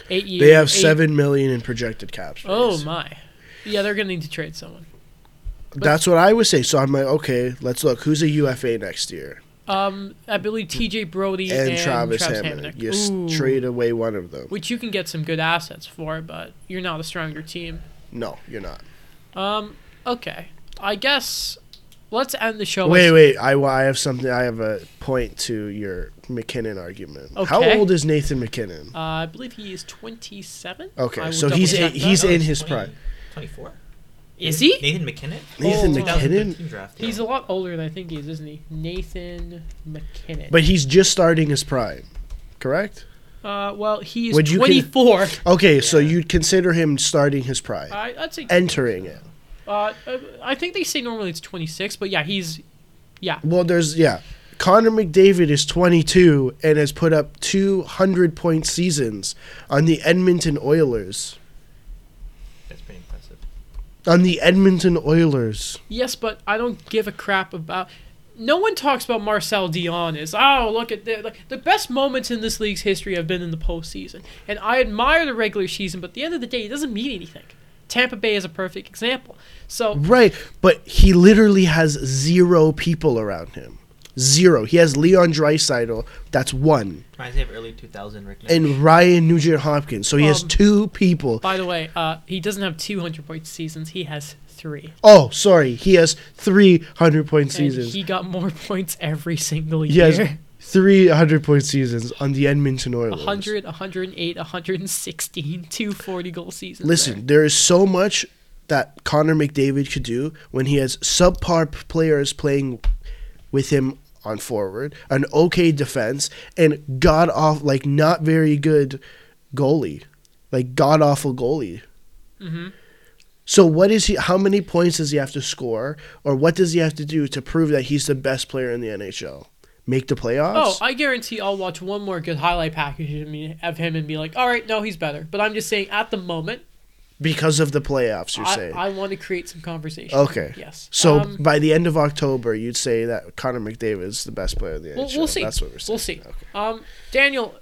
eight 0.09 0.25
years. 0.25 0.41
They 0.41 0.53
have 0.53 0.67
eight- 0.67 0.81
seven 0.81 1.15
million 1.15 1.51
in 1.51 1.61
projected 1.61 2.11
caps. 2.11 2.43
Oh 2.45 2.83
my, 2.83 3.17
yeah, 3.65 3.81
they're 3.81 3.95
gonna 3.95 4.07
need 4.09 4.21
to 4.23 4.29
trade 4.29 4.55
someone. 4.55 4.85
That's 5.75 6.07
what 6.07 6.17
I 6.17 6.33
would 6.33 6.47
say. 6.47 6.63
So 6.63 6.79
I'm 6.79 6.91
like, 6.91 7.05
okay, 7.05 7.53
let's 7.61 7.83
look. 7.83 8.01
Who's 8.01 8.23
a 8.23 8.29
UFA 8.29 8.79
next 8.79 9.11
year? 9.11 9.41
Um, 9.67 10.15
I 10.27 10.37
believe 10.37 10.67
T.J. 10.69 11.03
Brodie 11.03 11.51
And, 11.51 11.69
and, 11.69 11.77
Travis, 11.77 12.25
Travis 12.25 12.41
Hamonic. 12.41 12.81
You 12.81 12.91
Ooh. 12.91 13.29
trade 13.29 13.63
away 13.63 13.93
one 13.93 14.15
of 14.15 14.31
them. 14.31 14.47
which 14.47 14.71
you 14.71 14.79
can 14.79 14.89
get 14.89 15.07
some 15.07 15.23
good 15.23 15.39
assets 15.39 15.85
for, 15.85 16.21
but 16.21 16.53
you're 16.67 16.81
not 16.81 16.99
a 16.99 17.03
stronger 17.03 17.43
team. 17.43 17.83
No, 18.11 18.39
you're 18.47 18.61
not. 18.61 18.81
Um, 19.35 19.75
okay. 20.07 20.47
I 20.79 20.95
guess 20.95 21.58
let's 22.11 22.35
end 22.39 22.59
the 22.59 22.65
show. 22.65 22.87
Wait, 22.87 23.11
wait. 23.11 23.37
I, 23.37 23.53
I 23.61 23.83
have 23.83 23.97
something. 23.97 24.29
I 24.29 24.43
have 24.43 24.59
a 24.59 24.81
point 24.99 25.37
to 25.39 25.65
your 25.67 26.11
MacKinnon 26.27 26.77
argument. 26.77 27.31
Okay. 27.35 27.45
How 27.45 27.63
old 27.77 27.91
is 27.91 28.05
Nathan 28.05 28.39
MacKinnon? 28.39 28.91
Uh, 28.95 28.99
I 28.99 29.25
believe 29.25 29.53
he 29.53 29.73
is 29.73 29.83
27. 29.85 30.91
Okay, 30.97 31.31
so 31.31 31.49
he's 31.49 31.71
double-check 31.71 31.95
in- 31.95 32.01
he's 32.01 32.23
No, 32.23 32.29
in 32.29 32.41
his 32.41 32.59
20 32.61 32.73
prime. 32.73 32.95
24. 33.33 33.71
Is 34.37 34.59
he? 34.59 34.77
Nathan 34.81 35.03
MacKinnon? 35.05 35.39
Nathan 35.59 35.91
Oh, 35.91 36.05
MacKinnon, 36.05 36.53
2013 36.55 36.67
draft. 36.67 36.97
He's 36.97 37.19
a 37.19 37.25
lot 37.25 37.45
older 37.49 37.75
than 37.75 37.85
I 37.85 37.89
think 37.89 38.09
he 38.09 38.17
is, 38.17 38.27
isn't 38.29 38.45
he? 38.47 38.61
Nathan 38.69 39.63
MacKinnon. 39.85 40.47
but 40.49 40.63
he's 40.63 40.85
just 40.85 41.11
starting 41.11 41.49
his 41.49 41.63
prime, 41.63 42.05
correct? 42.59 43.05
uh, 43.43 43.73
well, 43.75 43.99
he 44.01 44.29
is 44.29 44.35
Would 44.35 44.49
you 44.49 44.59
con- 44.59 44.67
24. 44.67 45.27
Okay, 45.47 45.81
so 45.81 45.97
you'd 45.97 46.29
consider 46.29 46.71
him 46.73 46.97
starting 46.97 47.43
his 47.43 47.59
prime, 47.59 47.91
I, 47.91 48.13
I'd 48.17 48.33
say. 48.33 48.47
entering 48.49 49.05
it. 49.07 49.19
Uh, 49.69 49.93
uh, 50.07 50.17
I 50.41 50.55
think 50.55 50.73
they 50.73 50.83
say 50.83 50.99
normally 50.99 51.29
it's 51.29 51.39
26, 51.39 51.95
but 51.97 52.09
yeah, 52.09 52.23
he's. 52.23 52.59
Yeah. 53.21 53.39
Well, 53.43 53.63
there's 53.63 53.97
yeah. 53.97 54.21
Connor 54.57 54.89
McDavid 54.89 55.49
is 55.49 55.65
22 55.65 56.55
and 56.63 56.77
has 56.77 56.91
put 56.91 57.13
up 57.13 57.39
200 57.39 58.35
point 58.35 58.65
seasons 58.65 59.35
on 59.69 59.85
the 59.85 60.01
Edmonton 60.01 60.57
Oilers. 60.61 61.37
That's 62.67 62.81
pretty 62.81 62.99
impressive. 62.99 63.37
On 64.07 64.23
the 64.23 64.41
Edmonton 64.41 64.97
Oilers. 64.97 65.77
Yes, 65.87 66.15
but 66.15 66.39
I 66.47 66.57
don't 66.57 66.83
give 66.89 67.07
a 67.07 67.11
crap 67.11 67.53
about. 67.53 67.89
No 68.35 68.57
one 68.57 68.73
talks 68.73 69.05
about 69.05 69.21
Marcel 69.21 69.69
Dionne 69.69 70.17
as 70.17 70.33
oh 70.33 70.71
look 70.73 70.91
at 70.91 71.05
the 71.05 71.21
like, 71.21 71.41
the 71.49 71.57
best 71.57 71.89
moments 71.91 72.31
in 72.31 72.41
this 72.41 72.59
league's 72.59 72.81
history 72.81 73.15
have 73.15 73.27
been 73.27 73.41
in 73.43 73.51
the 73.51 73.57
postseason, 73.57 74.23
and 74.47 74.57
I 74.59 74.79
admire 74.81 75.25
the 75.25 75.35
regular 75.35 75.67
season, 75.67 76.01
but 76.01 76.11
at 76.11 76.13
the 76.15 76.23
end 76.23 76.33
of 76.33 76.41
the 76.41 76.47
day, 76.47 76.65
it 76.65 76.69
doesn't 76.69 76.91
mean 76.91 77.11
anything. 77.11 77.43
Tampa 77.89 78.15
Bay 78.15 78.35
is 78.35 78.45
a 78.45 78.49
perfect 78.49 78.87
example. 78.87 79.35
So 79.69 79.95
Right, 79.95 80.33
but 80.61 80.85
he 80.85 81.13
literally 81.13 81.65
has 81.65 81.91
zero 81.93 82.71
people 82.73 83.17
around 83.19 83.49
him. 83.49 83.77
Zero. 84.17 84.65
He 84.65 84.75
has 84.77 84.97
Leon 84.97 85.31
Draisaitl, 85.31 86.05
that's 86.31 86.53
one, 86.53 87.05
Reminds 87.17 87.37
me 87.37 87.43
of 87.43 87.51
early 87.51 87.71
2000 87.71 88.27
Rick 88.27 88.43
Nash. 88.43 88.51
and 88.51 88.83
Ryan 88.83 89.27
Nugent 89.29 89.61
Hopkins. 89.61 90.07
So 90.09 90.17
he 90.17 90.25
has 90.25 90.41
Um, 90.43 90.49
two 90.49 90.87
people. 90.87 91.39
by 91.39 91.55
the 91.55 91.65
way, 91.65 91.89
uh, 91.95 92.17
he 92.25 92.41
doesn't 92.41 92.61
have 92.61 92.75
200 92.75 93.25
point 93.25 93.47
seasons. 93.47 93.89
He 93.89 94.03
has 94.05 94.35
three. 94.49 94.91
Oh, 95.05 95.29
sorry. 95.29 95.75
He 95.75 95.93
has 95.93 96.17
300 96.35 97.27
point 97.27 97.43
And 97.43 97.51
seasons. 97.53 97.93
he 97.93 98.03
got 98.03 98.25
more 98.25 98.49
points 98.67 98.97
every 98.99 99.37
single 99.37 99.83
He 99.83 99.93
year. 99.93 100.11
has 100.11 100.29
300 100.59 101.43
point 101.43 101.63
seasons 101.63 102.11
on 102.19 102.33
the 102.33 102.45
Edmonton 102.47 102.93
Oilers. 102.95 103.19
100, 103.19 103.63
108, 103.63 104.35
116, 104.35 105.67
240 105.69 106.31
goal 106.31 106.51
seasons. 106.51 106.89
Listen, 106.89 107.25
there 107.27 107.45
is 107.45 107.53
so 107.53 107.85
much 107.85 108.25
that 108.69 109.03
Connor 109.03 109.35
McDavid 109.35 109.91
could 109.91 110.03
do 110.03 110.33
when 110.51 110.65
he 110.65 110.77
has 110.77 110.97
subpar 110.97 111.71
players 111.87 112.33
playing 112.33 112.79
with 113.51 113.69
him 113.69 113.99
on 114.25 114.37
forward, 114.37 114.95
an 115.09 115.25
okay 115.33 115.71
defense, 115.71 116.29
and 116.57 116.99
god 116.99 117.29
off 117.29 117.61
like 117.63 117.85
not 117.85 118.21
very 118.21 118.57
good 118.57 119.01
goalie, 119.55 120.03
like 120.51 120.75
god 120.75 121.01
awful 121.01 121.33
goalie. 121.33 121.81
hmm 122.39 122.67
So 123.45 123.65
what 123.65 123.91
is 123.91 124.05
he? 124.05 124.15
How 124.15 124.37
many 124.37 124.61
points 124.61 124.97
does 124.97 125.11
he 125.11 125.17
have 125.17 125.31
to 125.31 125.41
score, 125.41 125.97
or 126.23 126.35
what 126.35 126.55
does 126.55 126.73
he 126.73 126.79
have 126.79 126.93
to 126.95 127.05
do 127.05 127.27
to 127.27 127.41
prove 127.41 127.69
that 127.69 127.83
he's 127.83 128.07
the 128.07 128.15
best 128.15 128.49
player 128.49 128.71
in 128.71 128.81
the 128.81 128.87
NHL? 128.89 129.47
Make 129.87 130.07
the 130.07 130.15
playoffs? 130.15 130.77
Oh. 130.79 130.85
I 130.85 130.93
guarantee 130.93 131.41
I'll 131.41 131.57
watch 131.57 131.81
one 131.81 132.03
more 132.03 132.19
good 132.19 132.37
highlight 132.37 132.73
package 132.73 133.09
of 133.63 133.77
him 133.77 133.95
and 133.95 134.07
be 134.07 134.17
like, 134.17 134.37
all 134.37 134.47
right, 134.47 134.67
no, 134.67 134.83
he's 134.83 134.97
better. 134.97 135.27
But 135.29 135.41
I'm 135.41 135.55
just 135.55 135.67
saying, 135.67 135.89
at 135.89 136.11
the 136.11 136.17
moment, 136.17 136.61
because 137.21 137.59
of 137.59 137.71
the 137.71 137.81
playoffs, 137.81 138.37
you're 138.37 138.45
I, 138.45 138.55
saying. 138.55 138.73
I 138.75 138.89
want 138.89 139.09
to 139.11 139.15
create 139.17 139.49
some 139.49 139.61
conversation. 139.61 140.17
Okay. 140.17 140.53
Yes. 140.57 140.87
So 140.91 141.19
Um, 141.19 141.37
by 141.39 141.59
the 141.59 141.73
end 141.73 141.85
of 141.87 141.97
October, 141.97 142.55
you'd 142.55 142.77
say 142.77 143.05
that 143.05 143.35
Connor 143.35 143.59
McDavid 143.59 144.03
is 144.03 144.23
the 144.23 144.31
best 144.31 144.57
player 144.57 144.75
in 144.75 144.83
the 144.83 144.93
We'll- 144.95 145.07
NHL. 145.07 145.17
we'll 145.17 145.27
see. 145.27 145.43
That's 145.43 145.61
what 145.61 145.71
we're 145.71 145.79
saying. 145.79 145.93
we'll 145.93 145.99
see. 145.99 146.21
Okay. 146.21 146.31
Um, 146.55 146.83
Daniel, 147.11 147.55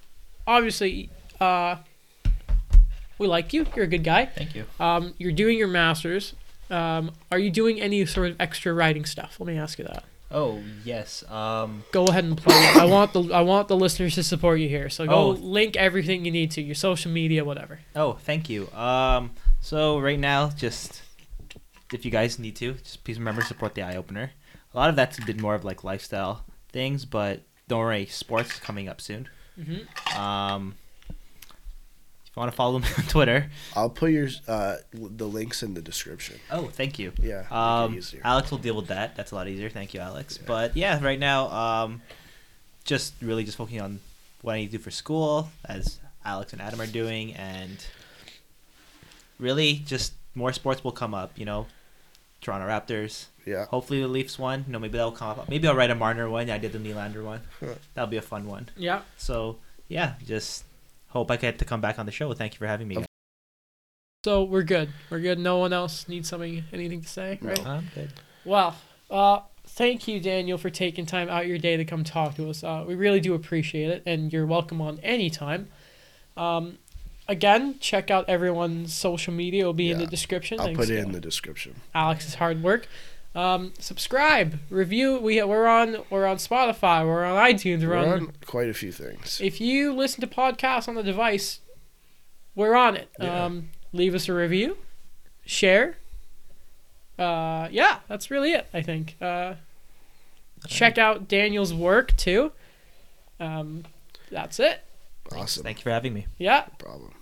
obviously, 0.45 1.09
uh, 1.41 1.77
we 3.17 3.27
like 3.27 3.51
you. 3.53 3.65
You're 3.75 3.85
a 3.85 3.88
good 3.89 4.03
guy. 4.03 4.25
Thank 4.27 4.53
you. 4.55 4.65
Um, 4.79 5.13
you're 5.17 5.31
doing 5.31 5.57
your 5.57 5.67
masters. 5.67 6.34
Um, 6.69 7.11
are 7.31 7.39
you 7.39 7.49
doing 7.49 7.81
any 7.81 8.05
sort 8.05 8.29
of 8.31 8.35
extra 8.39 8.73
writing 8.73 9.05
stuff? 9.05 9.38
Let 9.39 9.47
me 9.47 9.57
ask 9.57 9.79
you 9.79 9.85
that. 9.85 10.03
Oh, 10.29 10.61
yes. 10.84 11.23
Um, 11.31 11.84
Go 11.93 12.03
ahead 12.05 12.25
and 12.25 12.38
play. 12.38 12.53
it. 12.53 12.75
I 12.75 12.84
want 12.85 13.13
the 13.13 13.23
I 13.34 13.39
want 13.41 13.69
the 13.69 13.77
listeners 13.77 14.15
to 14.15 14.23
support 14.23 14.59
you 14.59 14.67
here. 14.67 14.89
So 14.89 15.07
go 15.07 15.13
Oh. 15.15 15.29
link 15.29 15.77
everything 15.77 16.25
you 16.25 16.31
need 16.31 16.51
to 16.51 16.61
your 16.61 16.75
social 16.75 17.09
media, 17.11 17.45
whatever. 17.45 17.79
oh, 17.95 18.13
thank 18.21 18.49
you. 18.49 18.69
Um, 18.73 19.31
so 19.68 19.99
right 19.99 20.18
now, 20.18 20.48
just 20.48 21.02
if 21.91 22.06
you 22.06 22.10
guys 22.11 22.39
need 22.39 22.56
to, 22.56 22.76
just 22.76 23.03
please 23.03 23.19
remember 23.19 23.41
to 23.41 23.48
support 23.49 23.76
the 23.76 23.81
eye 23.81 23.98
opener. 23.98 24.31
A 24.73 24.77
lot 24.77 24.89
of 24.89 24.95
that's 24.95 25.19
been 25.19 25.41
more 25.41 25.56
of 25.56 25.65
like 25.65 25.84
lifestyle 25.84 26.45
things, 26.72 27.03
but 27.03 27.41
don't 27.68 27.80
worry, 27.80 28.06
sports 28.06 28.61
coming 28.61 28.88
up 28.88 29.02
soon. 29.02 29.27
Mm-hmm. 29.60 30.18
Um, 30.18 30.76
if 31.10 32.31
you 32.34 32.39
want 32.39 32.49
to 32.49 32.56
follow 32.56 32.80
me 32.80 32.88
on 32.98 33.03
Twitter, 33.10 33.49
I'll 33.76 33.89
put 33.89 34.11
your 34.11 34.30
uh, 34.48 34.77
the 34.94 35.27
links 35.27 35.61
in 35.61 35.73
the 35.73 35.81
description. 35.81 36.39
oh, 36.49 36.68
thank 36.68 36.98
you. 36.98 37.11
Yeah. 37.22 37.44
Um. 37.52 37.99
Alex 38.23 38.49
will 38.49 38.60
deal 38.60 38.77
with 38.77 38.88
that. 38.88 39.18
That's 39.18 39.34
a 39.34 39.35
lot 39.35 39.49
easier. 39.49 39.69
Thank 39.69 39.94
you, 39.94 39.99
Alex. 39.99 40.38
Yeah. 40.38 40.48
But 40.48 40.77
yeah, 40.77 41.03
right 41.03 41.19
now, 41.19 41.49
um, 41.49 42.02
just 42.85 43.15
really 43.22 43.44
just 43.44 43.57
focusing 43.57 43.81
on 43.81 43.99
what 44.44 44.53
I 44.53 44.60
need 44.60 44.68
to 44.68 44.77
do 44.77 44.80
for 44.81 44.91
school, 44.91 45.49
as 45.65 45.99
Alex 46.23 46.53
and 46.53 46.61
Adam 46.61 46.80
are 46.80 46.88
doing, 46.88 47.34
and 47.34 47.85
really 49.39 49.73
just 49.85 50.14
more 50.35 50.53
sports 50.53 50.84
will 50.84 50.91
come 50.91 51.14
up. 51.14 51.31
You 51.38 51.45
know, 51.45 51.68
Toronto 52.41 52.68
Raptors. 52.68 53.26
yeah. 53.45 53.65
Hopefully 53.65 54.01
the 54.01 54.07
Leafs 54.07 54.38
one. 54.38 54.64
You 54.68 54.73
know, 54.73 54.80
maybe 54.80 54.97
that'll 54.97 55.11
come 55.11 55.39
up. 55.39 55.49
Maybe 55.49 55.68
I'll 55.68 55.76
write 55.76 55.89
a 55.89 55.95
Marner 55.95 56.30
one. 56.30 56.47
Yeah, 56.47 56.55
I 56.55 56.57
did 56.59 56.72
the 56.73 56.80
Nylander 56.80 57.23
one. 57.23 57.41
That'll 57.93 58.09
be 58.09 58.18
a 58.18 58.22
fun 58.22 58.45
one. 58.45 58.69
Yeah. 58.77 59.01
So 59.18 59.57
yeah, 59.88 60.14
just 60.26 60.64
hope 61.09 61.31
I 61.31 61.38
get 61.38 61.57
to 61.59 61.65
come 61.65 61.81
back 61.81 61.97
on 61.99 62.05
the 62.05 62.11
show. 62.11 62.31
Thank 62.34 62.53
you 62.53 62.59
for 62.59 62.68
having 62.68 62.88
me. 62.88 62.95
Guys. 62.95 63.05
So 64.26 64.43
we're 64.43 64.64
good. 64.64 64.89
We're 65.09 65.19
good. 65.22 65.39
No 65.39 65.57
one 65.57 65.72
else 65.73 66.07
needs 66.09 66.27
something, 66.27 66.64
anything 66.73 67.01
to 67.01 67.07
say, 67.07 67.39
No. 67.41 67.53
I'm 67.65 67.89
good. 67.95 68.11
Well, 68.43 68.76
uh, 69.09 69.39
thank 69.65 70.07
you, 70.07 70.19
Daniel, 70.19 70.57
for 70.57 70.69
taking 70.69 71.05
time 71.05 71.30
out 71.30 71.47
your 71.47 71.57
day 71.57 71.77
to 71.77 71.85
come 71.85 72.03
talk 72.03 72.35
to 72.35 72.49
us. 72.49 72.64
Uh, 72.64 72.84
we 72.85 72.95
really 72.95 73.22
do 73.22 73.34
appreciate 73.35 73.89
it, 73.89 74.03
and 74.05 74.34
you're 74.34 74.45
welcome 74.45 74.81
on 74.81 74.99
any 75.01 75.30
time. 75.30 75.69
Um, 76.35 76.77
again, 77.27 77.77
check 77.79 78.09
out 78.11 78.25
everyone's 78.27 78.93
social 78.93 79.33
media. 79.33 79.61
It'll 79.61 79.73
be 79.73 79.91
in 79.91 79.97
the 79.97 80.07
description. 80.07 80.59
I'll 80.59 80.67
Thanks 80.67 80.79
put 80.79 80.89
it 80.89 80.99
in 80.99 81.11
the 81.11 81.19
description. 81.19 81.81
Alex's 81.93 82.35
hard 82.35 82.63
work. 82.63 82.87
Um, 83.35 83.73
subscribe, 83.77 84.59
review. 84.69 85.19
We 85.19 85.43
we're 85.43 85.67
on 85.67 85.97
we're 86.09 86.25
on 86.25 86.37
Spotify. 86.37 87.05
We're 87.05 87.23
on 87.23 87.35
iTunes. 87.35 87.81
We're, 87.81 87.89
We're 87.89 87.97
on. 87.97 88.09
on 88.09 88.33
quite 88.45 88.69
a 88.69 88.73
few 88.73 88.91
things. 88.91 89.39
If 89.41 89.61
you 89.61 89.93
listen 89.93 90.21
to 90.21 90.27
podcasts 90.27 90.87
on 90.87 90.95
the 90.95 91.03
device, 91.03 91.59
we're 92.55 92.75
on 92.75 92.95
it. 92.95 93.09
Yeah. 93.19 93.45
Um, 93.45 93.69
leave 93.93 94.15
us 94.15 94.27
a 94.27 94.33
review, 94.33 94.77
share. 95.45 95.97
Uh, 97.19 97.67
yeah, 97.71 97.99
that's 98.07 98.31
really 98.31 98.53
it. 98.53 98.67
I 98.73 98.81
think. 98.81 99.15
Uh, 99.21 99.55
check 100.67 100.97
out 100.97 101.27
Daniel's 101.27 101.73
work 101.73 102.15
too. 102.17 102.51
Um, 103.39 103.83
that's 104.31 104.59
it. 104.59 104.81
Awesome. 105.35 105.63
Thank 105.63 105.77
you 105.79 105.83
for 105.83 105.91
having 105.91 106.13
me. 106.13 106.25
Yeah. 106.37 106.65
No 106.67 106.85
problem. 106.85 107.13